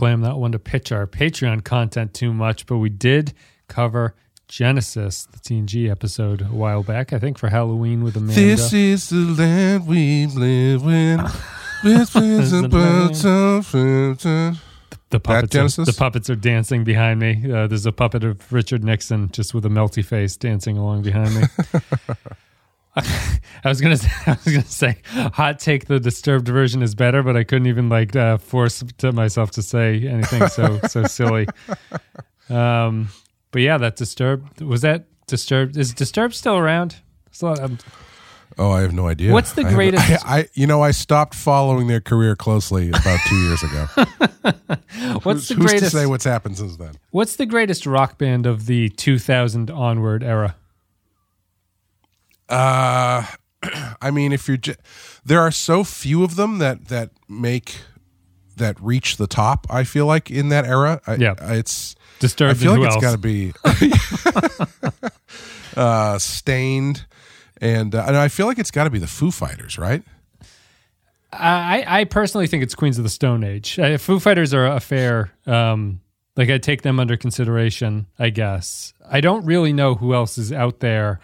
Clay, 0.00 0.12
I'm 0.12 0.22
one 0.22 0.52
to 0.52 0.58
pitch 0.58 0.92
our 0.92 1.06
Patreon 1.06 1.62
content 1.62 2.14
too 2.14 2.32
much, 2.32 2.64
but 2.64 2.78
we 2.78 2.88
did 2.88 3.34
cover 3.68 4.14
Genesis, 4.48 5.26
the 5.26 5.36
TNG 5.36 5.90
episode, 5.90 6.40
a 6.40 6.44
while 6.46 6.82
back. 6.82 7.12
I 7.12 7.18
think 7.18 7.36
for 7.36 7.50
Halloween 7.50 8.02
with 8.02 8.16
Amanda. 8.16 8.40
This 8.40 8.72
is 8.72 9.10
the 9.10 9.16
land 9.16 9.86
we 9.86 10.24
live 10.24 10.84
in. 10.84 11.20
With 11.84 12.14
wings 12.14 12.50
and 12.50 12.70
birds 12.70 13.26
of 13.26 13.70
the 13.72 15.20
puppets, 15.22 15.54
are, 15.54 15.84
the 15.84 15.94
puppets 15.94 16.30
are 16.30 16.34
dancing 16.34 16.82
behind 16.82 17.20
me. 17.20 17.52
Uh, 17.52 17.66
there's 17.66 17.84
a 17.84 17.92
puppet 17.92 18.24
of 18.24 18.50
Richard 18.50 18.82
Nixon 18.82 19.30
just 19.32 19.52
with 19.52 19.66
a 19.66 19.68
melty 19.68 20.02
face 20.02 20.34
dancing 20.34 20.78
along 20.78 21.02
behind 21.02 21.34
me. 21.34 21.42
I 22.96 23.68
was 23.68 23.80
gonna, 23.80 23.96
say, 23.96 24.08
I 24.26 24.30
was 24.44 24.44
gonna 24.54 24.62
say, 24.64 24.96
hot 25.32 25.58
take. 25.58 25.86
The 25.86 26.00
disturbed 26.00 26.48
version 26.48 26.82
is 26.82 26.94
better, 26.94 27.22
but 27.22 27.36
I 27.36 27.44
couldn't 27.44 27.66
even 27.68 27.88
like 27.88 28.16
uh, 28.16 28.38
force 28.38 28.82
to 28.98 29.12
myself 29.12 29.52
to 29.52 29.62
say 29.62 30.06
anything 30.08 30.48
so 30.48 30.80
so 30.88 31.04
silly. 31.18 31.46
Um, 32.48 33.08
but 33.52 33.62
yeah, 33.62 33.78
that 33.78 33.96
disturbed 33.96 34.60
was 34.60 34.80
that 34.82 35.04
disturbed. 35.26 35.76
Is 35.76 35.92
disturbed 35.94 36.34
still 36.34 36.56
around? 36.56 36.96
It's 37.28 37.42
a 37.42 37.46
lot- 37.46 37.60
um, 37.60 37.78
Oh, 38.58 38.72
I 38.72 38.80
have 38.82 38.92
no 38.92 39.06
idea. 39.06 39.32
What's 39.32 39.52
the 39.52 39.62
greatest- 39.62 40.26
I, 40.26 40.40
I, 40.40 40.48
you 40.54 40.66
know, 40.66 40.82
I 40.82 40.90
stopped 40.90 41.36
following 41.36 41.86
their 41.86 42.00
career 42.00 42.34
closely 42.34 42.88
about 42.88 43.20
two 43.28 43.36
years 43.36 43.62
ago. 43.62 43.86
what's 45.22 45.48
the 45.48 45.54
Who's 45.54 45.66
greatest? 45.70 45.92
to 45.92 45.98
say 45.98 46.06
what's 46.06 46.24
happened 46.24 46.58
since 46.58 46.76
then? 46.76 46.94
What's 47.10 47.36
the 47.36 47.46
greatest 47.46 47.86
rock 47.86 48.18
band 48.18 48.46
of 48.46 48.66
the 48.66 48.88
2000 48.90 49.70
onward 49.70 50.24
era? 50.24 50.56
Uh, 52.50 53.24
I 54.02 54.10
mean, 54.10 54.32
if 54.32 54.48
you're, 54.48 54.56
j- 54.56 54.76
there 55.24 55.40
are 55.40 55.50
so 55.50 55.84
few 55.84 56.24
of 56.24 56.36
them 56.36 56.58
that 56.58 56.88
that 56.88 57.10
make 57.28 57.76
that 58.56 58.80
reach 58.80 59.16
the 59.16 59.26
top. 59.26 59.66
I 59.68 59.84
feel 59.84 60.06
like 60.06 60.30
in 60.30 60.50
that 60.50 60.64
era, 60.64 61.00
I, 61.06 61.14
Yeah. 61.16 61.34
It's. 61.40 61.96
Disturbed. 62.20 62.50
I 62.50 62.62
feel 62.62 62.78
like 62.78 62.92
it's 62.92 63.02
got 63.02 63.12
to 63.12 63.18
be 63.18 63.54
uh, 65.76 66.18
Staind, 66.18 67.06
and, 67.62 67.94
uh, 67.94 68.04
and 68.06 68.14
I 68.16 68.28
feel 68.28 68.46
like 68.46 68.58
it's 68.58 68.70
got 68.70 68.84
to 68.84 68.90
be 68.90 68.98
the 68.98 69.06
Foo 69.06 69.30
Fighters, 69.30 69.78
right? 69.78 70.02
I, 71.32 71.84
I 71.86 72.04
personally 72.04 72.46
think 72.46 72.62
it's 72.62 72.74
Queens 72.74 72.98
of 72.98 73.04
the 73.04 73.10
Stone 73.10 73.42
Age. 73.42 73.78
Uh, 73.78 73.96
Foo 73.96 74.20
Fighters 74.20 74.52
are 74.52 74.66
a 74.66 74.80
fair, 74.80 75.30
um, 75.46 76.00
like 76.36 76.50
I 76.50 76.58
take 76.58 76.82
them 76.82 77.00
under 77.00 77.16
consideration, 77.16 78.06
I 78.18 78.28
guess. 78.28 78.92
I 79.08 79.22
don't 79.22 79.46
really 79.46 79.72
know 79.72 79.94
who 79.94 80.12
else 80.12 80.36
is 80.36 80.52
out 80.52 80.80
there 80.80 81.20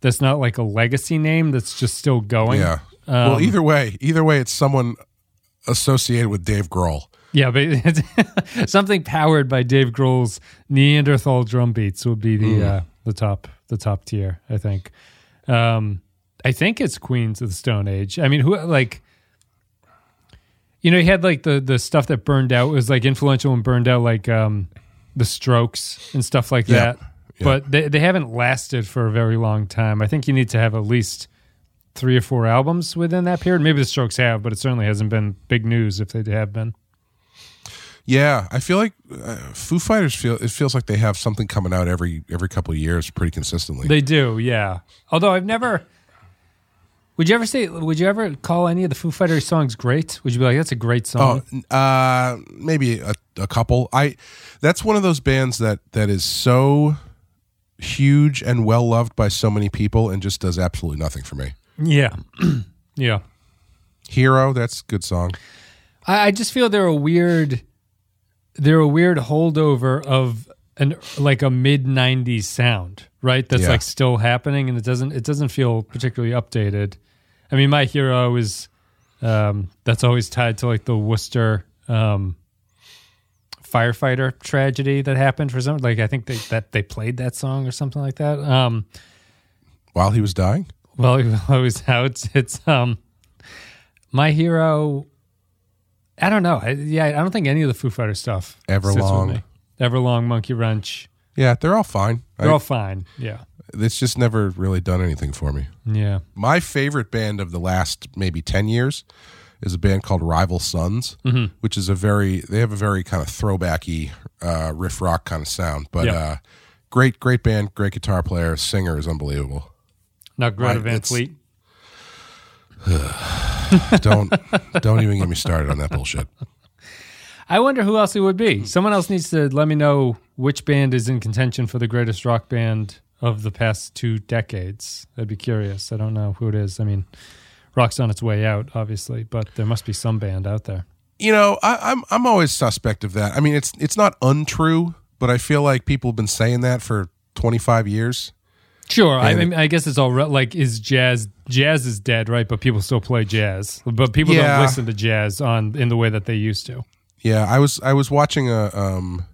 that's 0.00 0.20
not 0.20 0.38
like 0.38 0.58
a 0.58 0.62
legacy 0.62 1.18
name 1.18 1.50
that's 1.50 1.78
just 1.78 1.94
still 1.98 2.20
going. 2.20 2.60
Yeah. 2.60 2.78
Um, 3.08 3.14
well, 3.32 3.40
either 3.40 3.62
way, 3.62 3.96
either 4.00 4.22
way, 4.24 4.38
it's 4.40 4.52
someone 4.52 4.96
associated 5.68 6.28
with 6.28 6.44
Dave 6.44 6.68
Grohl. 6.68 7.02
Yeah, 7.32 7.50
but 7.50 7.62
it's 7.66 8.02
something 8.72 9.02
powered 9.02 9.48
by 9.48 9.62
Dave 9.62 9.88
Grohl's 9.88 10.40
Neanderthal 10.68 11.44
drum 11.44 11.72
beats 11.72 12.04
would 12.06 12.20
be 12.20 12.36
the 12.36 12.64
uh, 12.66 12.80
the 13.04 13.12
top 13.12 13.48
the 13.68 13.76
top 13.76 14.04
tier. 14.04 14.40
I 14.48 14.56
think. 14.58 14.90
Um, 15.48 16.00
I 16.44 16.52
think 16.52 16.80
it's 16.80 16.98
Queens 16.98 17.42
of 17.42 17.48
the 17.48 17.54
Stone 17.54 17.88
Age. 17.88 18.18
I 18.18 18.28
mean, 18.28 18.40
who 18.40 18.56
like. 18.56 19.02
You 20.82 20.90
know, 20.92 20.98
he 21.00 21.06
had 21.06 21.24
like 21.24 21.42
the 21.42 21.58
the 21.60 21.78
stuff 21.78 22.06
that 22.08 22.24
burned 22.24 22.52
out 22.52 22.70
was 22.70 22.88
like 22.88 23.04
influential 23.04 23.52
and 23.52 23.62
burned 23.64 23.88
out, 23.88 24.02
like 24.02 24.28
um, 24.28 24.68
the 25.16 25.24
Strokes 25.24 26.14
and 26.14 26.24
stuff 26.24 26.52
like 26.52 26.68
Yeah. 26.68 26.92
that. 26.92 26.98
But 27.40 27.70
they 27.70 27.88
they 27.88 28.00
haven't 28.00 28.32
lasted 28.32 28.86
for 28.86 29.06
a 29.06 29.10
very 29.12 29.36
long 29.36 29.66
time. 29.66 30.00
I 30.02 30.06
think 30.06 30.26
you 30.26 30.32
need 30.34 30.48
to 30.50 30.58
have 30.58 30.74
at 30.74 30.84
least 30.84 31.28
three 31.94 32.16
or 32.16 32.20
four 32.20 32.46
albums 32.46 32.96
within 32.96 33.24
that 33.24 33.40
period. 33.40 33.62
Maybe 33.62 33.78
the 33.78 33.84
Strokes 33.84 34.16
have, 34.16 34.42
but 34.42 34.52
it 34.52 34.58
certainly 34.58 34.86
hasn't 34.86 35.10
been 35.10 35.36
big 35.48 35.64
news 35.66 36.00
if 36.00 36.08
they 36.08 36.30
have 36.32 36.52
been. 36.52 36.74
Yeah, 38.08 38.46
I 38.52 38.60
feel 38.60 38.76
like 38.76 38.92
uh, 39.12 39.36
Foo 39.52 39.78
Fighters 39.80 40.14
feel 40.14 40.36
it 40.36 40.50
feels 40.50 40.74
like 40.74 40.86
they 40.86 40.96
have 40.96 41.16
something 41.16 41.48
coming 41.48 41.72
out 41.74 41.88
every 41.88 42.22
every 42.30 42.48
couple 42.48 42.72
of 42.72 42.78
years, 42.78 43.10
pretty 43.10 43.32
consistently. 43.32 43.88
They 43.88 44.00
do, 44.00 44.38
yeah. 44.38 44.80
Although 45.10 45.32
I've 45.32 45.44
never. 45.44 45.84
Would 47.16 47.28
you 47.30 47.34
ever 47.34 47.46
say? 47.46 47.66
Would 47.68 47.98
you 47.98 48.06
ever 48.06 48.34
call 48.36 48.68
any 48.68 48.84
of 48.84 48.90
the 48.90 48.94
Foo 48.94 49.10
Fighters 49.10 49.44
songs 49.46 49.74
great? 49.74 50.20
Would 50.22 50.34
you 50.34 50.38
be 50.38 50.44
like, 50.44 50.56
"That's 50.56 50.70
a 50.70 50.76
great 50.76 51.10
Oh, 51.16 51.40
song"? 51.50 51.64
uh, 51.70 52.36
maybe 52.52 53.00
a, 53.00 53.14
a 53.38 53.46
couple. 53.46 53.88
I 53.92 54.16
that's 54.60 54.84
one 54.84 54.96
of 54.96 55.02
those 55.02 55.18
bands 55.18 55.58
that 55.58 55.80
that 55.92 56.08
is 56.10 56.22
so 56.24 56.96
huge 57.78 58.42
and 58.42 58.64
well 58.64 58.88
loved 58.88 59.14
by 59.16 59.28
so 59.28 59.50
many 59.50 59.68
people 59.68 60.10
and 60.10 60.22
just 60.22 60.40
does 60.40 60.58
absolutely 60.58 60.98
nothing 60.98 61.22
for 61.22 61.34
me. 61.36 61.52
yeah, 61.78 62.14
yeah. 62.96 63.20
Hero, 64.08 64.52
that's 64.52 64.80
a 64.80 64.84
good 64.84 65.02
song. 65.04 65.32
I, 66.06 66.26
I 66.26 66.30
just 66.30 66.52
feel 66.52 66.68
they're 66.68 66.86
a 66.86 66.94
weird. 66.94 67.62
They're 68.54 68.78
a 68.80 68.88
weird 68.88 69.18
holdover 69.18 70.02
of 70.06 70.50
an 70.78 70.94
like 71.18 71.42
a 71.42 71.50
mid 71.50 71.84
'90s 71.86 72.44
sound, 72.44 73.08
right? 73.20 73.46
That's 73.48 73.64
Yeah. 73.64 73.70
like 73.70 73.82
still 73.82 74.16
happening, 74.18 74.68
and 74.68 74.78
it 74.78 74.84
doesn't. 74.84 75.12
It 75.12 75.24
doesn't 75.24 75.48
feel 75.48 75.82
particularly 75.82 76.34
updated. 76.34 76.94
I 77.50 77.56
mean, 77.56 77.68
my 77.70 77.84
hero 77.84 78.36
is 78.36 78.68
um, 79.22 79.70
that's 79.84 80.04
always 80.04 80.30
tied 80.30 80.58
to 80.58 80.66
like 80.68 80.84
the 80.84 80.96
Worcester 80.96 81.64
um, 81.88 82.36
firefighter 83.76 84.38
tragedy 84.42 85.02
that 85.02 85.16
happened 85.16 85.52
for 85.52 85.60
some. 85.60 85.78
Like 85.78 85.98
I 85.98 86.06
think 86.06 86.26
they 86.26 86.36
that 86.50 86.72
they 86.72 86.82
played 86.82 87.16
that 87.18 87.34
song 87.34 87.66
or 87.66 87.70
something 87.72 88.00
like 88.02 88.16
that. 88.16 88.38
Um, 88.38 88.86
While 89.92 90.10
he 90.10 90.20
was 90.20 90.34
dying, 90.34 90.66
well, 90.96 91.16
it 91.48 91.48
was 91.60 91.80
how 91.80 92.04
it's 92.04 92.60
um, 92.66 92.98
my 94.12 94.30
hero. 94.32 95.06
I 96.18 96.30
don't 96.30 96.42
know. 96.42 96.58
I, 96.62 96.70
yeah, 96.70 97.04
I 97.06 97.12
don't 97.12 97.30
think 97.30 97.46
any 97.46 97.60
of 97.62 97.68
the 97.68 97.74
Foo 97.74 97.90
Fighter 97.90 98.14
stuff 98.14 98.58
Everlong. 98.68 99.42
Everlong, 99.78 100.24
Monkey 100.24 100.54
Wrench. 100.54 101.10
yeah, 101.36 101.54
they're 101.60 101.76
all 101.76 101.84
fine. 101.84 102.22
They're 102.38 102.48
I- 102.48 102.52
all 102.52 102.58
fine. 102.58 103.04
Yeah, 103.18 103.44
it's 103.74 103.98
just 103.98 104.16
never 104.16 104.48
really 104.50 104.80
done 104.80 105.02
anything 105.02 105.32
for 105.32 105.52
me. 105.52 105.66
yeah. 105.84 106.20
My 106.34 106.60
favorite 106.60 107.10
band 107.10 107.40
of 107.40 107.50
the 107.50 107.58
last 107.60 108.08
maybe 108.16 108.40
10 108.40 108.68
years 108.68 109.04
is 109.62 109.74
a 109.74 109.78
band 109.78 110.02
called 110.02 110.22
Rival 110.22 110.58
Sons, 110.58 111.16
Mm-hmm. 111.24 111.54
which 111.60 111.76
is 111.76 111.88
a 111.88 111.94
very, 111.94 112.40
they 112.40 112.60
have 112.60 112.72
a 112.72 112.76
very 112.76 113.02
kind 113.04 113.22
of 113.22 113.28
throwbacky 113.28 114.10
uh, 114.42 114.72
riff 114.74 115.00
rock 115.00 115.24
kind 115.24 115.42
of 115.42 115.48
sound. 115.48 115.86
But 115.92 116.06
Yeah. 116.06 116.12
uh, 116.14 116.36
great, 116.90 117.18
great 117.20 117.42
band, 117.42 117.74
great 117.74 117.92
guitar 117.92 118.22
player, 118.22 118.56
singer 118.56 118.98
is 118.98 119.08
unbelievable. 119.08 119.72
Not 120.38 120.56
Greta 120.56 120.74
Right, 120.80 120.82
Van 120.82 121.00
Fleet. 121.00 121.32
Don't, 124.00 124.32
don't 124.80 125.00
even 125.02 125.18
get 125.18 125.28
me 125.28 125.34
started 125.34 125.70
on 125.70 125.78
that 125.78 125.90
bullshit. 125.90 126.28
I 127.48 127.58
wonder 127.58 127.82
who 127.82 127.96
else 127.96 128.14
it 128.14 128.20
would 128.20 128.36
be. 128.36 128.64
Someone 128.64 128.92
else 128.92 129.10
needs 129.10 129.30
to 129.30 129.48
let 129.48 129.66
me 129.66 129.74
know 129.74 130.16
which 130.36 130.64
band 130.64 130.94
is 130.94 131.08
in 131.08 131.18
contention 131.20 131.66
for 131.66 131.78
the 131.80 131.88
greatest 131.88 132.24
rock 132.24 132.48
band 132.48 132.98
of 133.20 133.42
the 133.42 133.50
past 133.50 133.94
two 133.94 134.18
decades. 134.18 135.06
I'd 135.16 135.26
be 135.28 135.36
curious. 135.36 135.90
I 135.90 135.96
don't 135.96 136.14
know 136.14 136.34
who 136.38 136.48
it 136.48 136.54
is. 136.54 136.78
I 136.78 136.84
mean, 136.84 137.06
rock's 137.76 138.00
on 138.00 138.10
its 138.10 138.22
way 138.22 138.44
out, 138.44 138.70
obviously, 138.74 139.22
but 139.24 139.48
there 139.54 139.66
must 139.66 139.84
be 139.86 139.92
some 139.92 140.18
band 140.18 140.46
out 140.46 140.64
there. 140.64 140.86
You 141.18 141.32
know, 141.32 141.58
I, 141.62 141.78
I'm, 141.92 142.02
I'm 142.10 142.26
always 142.26 142.52
suspect 142.52 143.04
of 143.04 143.12
that. 143.14 143.32
I 143.36 143.40
mean, 143.40 143.54
it's, 143.54 143.72
it's 143.78 143.96
not 143.96 144.16
untrue, 144.20 144.94
but 145.18 145.30
I 145.30 145.38
feel 145.38 145.62
like 145.62 145.86
people 145.86 146.10
have 146.10 146.16
been 146.16 146.26
saying 146.26 146.60
that 146.62 146.82
for 146.82 147.08
25 147.36 147.86
years. 147.88 148.32
Sure. 148.88 149.18
And- 149.18 149.26
I 149.26 149.34
mean, 149.34 149.54
I 149.54 149.66
guess 149.66 149.86
it's 149.86 149.98
all 149.98 150.12
re- 150.12 150.24
like 150.24 150.54
is 150.54 150.78
jazz. 150.78 151.28
Jazz 151.48 151.86
is 151.86 151.98
dead, 152.00 152.28
right? 152.28 152.46
But 152.46 152.60
people 152.60 152.80
still 152.82 153.00
play 153.00 153.24
jazz. 153.24 153.82
But 153.86 154.12
people 154.12 154.34
Yeah. 154.34 154.56
don't 154.56 154.62
listen 154.66 154.86
to 154.86 154.92
jazz 154.92 155.40
on 155.40 155.74
in 155.76 155.88
the 155.88 155.96
way 155.96 156.08
that 156.10 156.24
they 156.26 156.34
used 156.34 156.66
to. 156.66 156.84
Yeah, 157.20 157.44
I 157.48 157.58
was 157.58 157.80
I 157.82 157.92
was 157.94 158.10
watching 158.10 158.48
a 158.50 158.70
um 158.74 159.24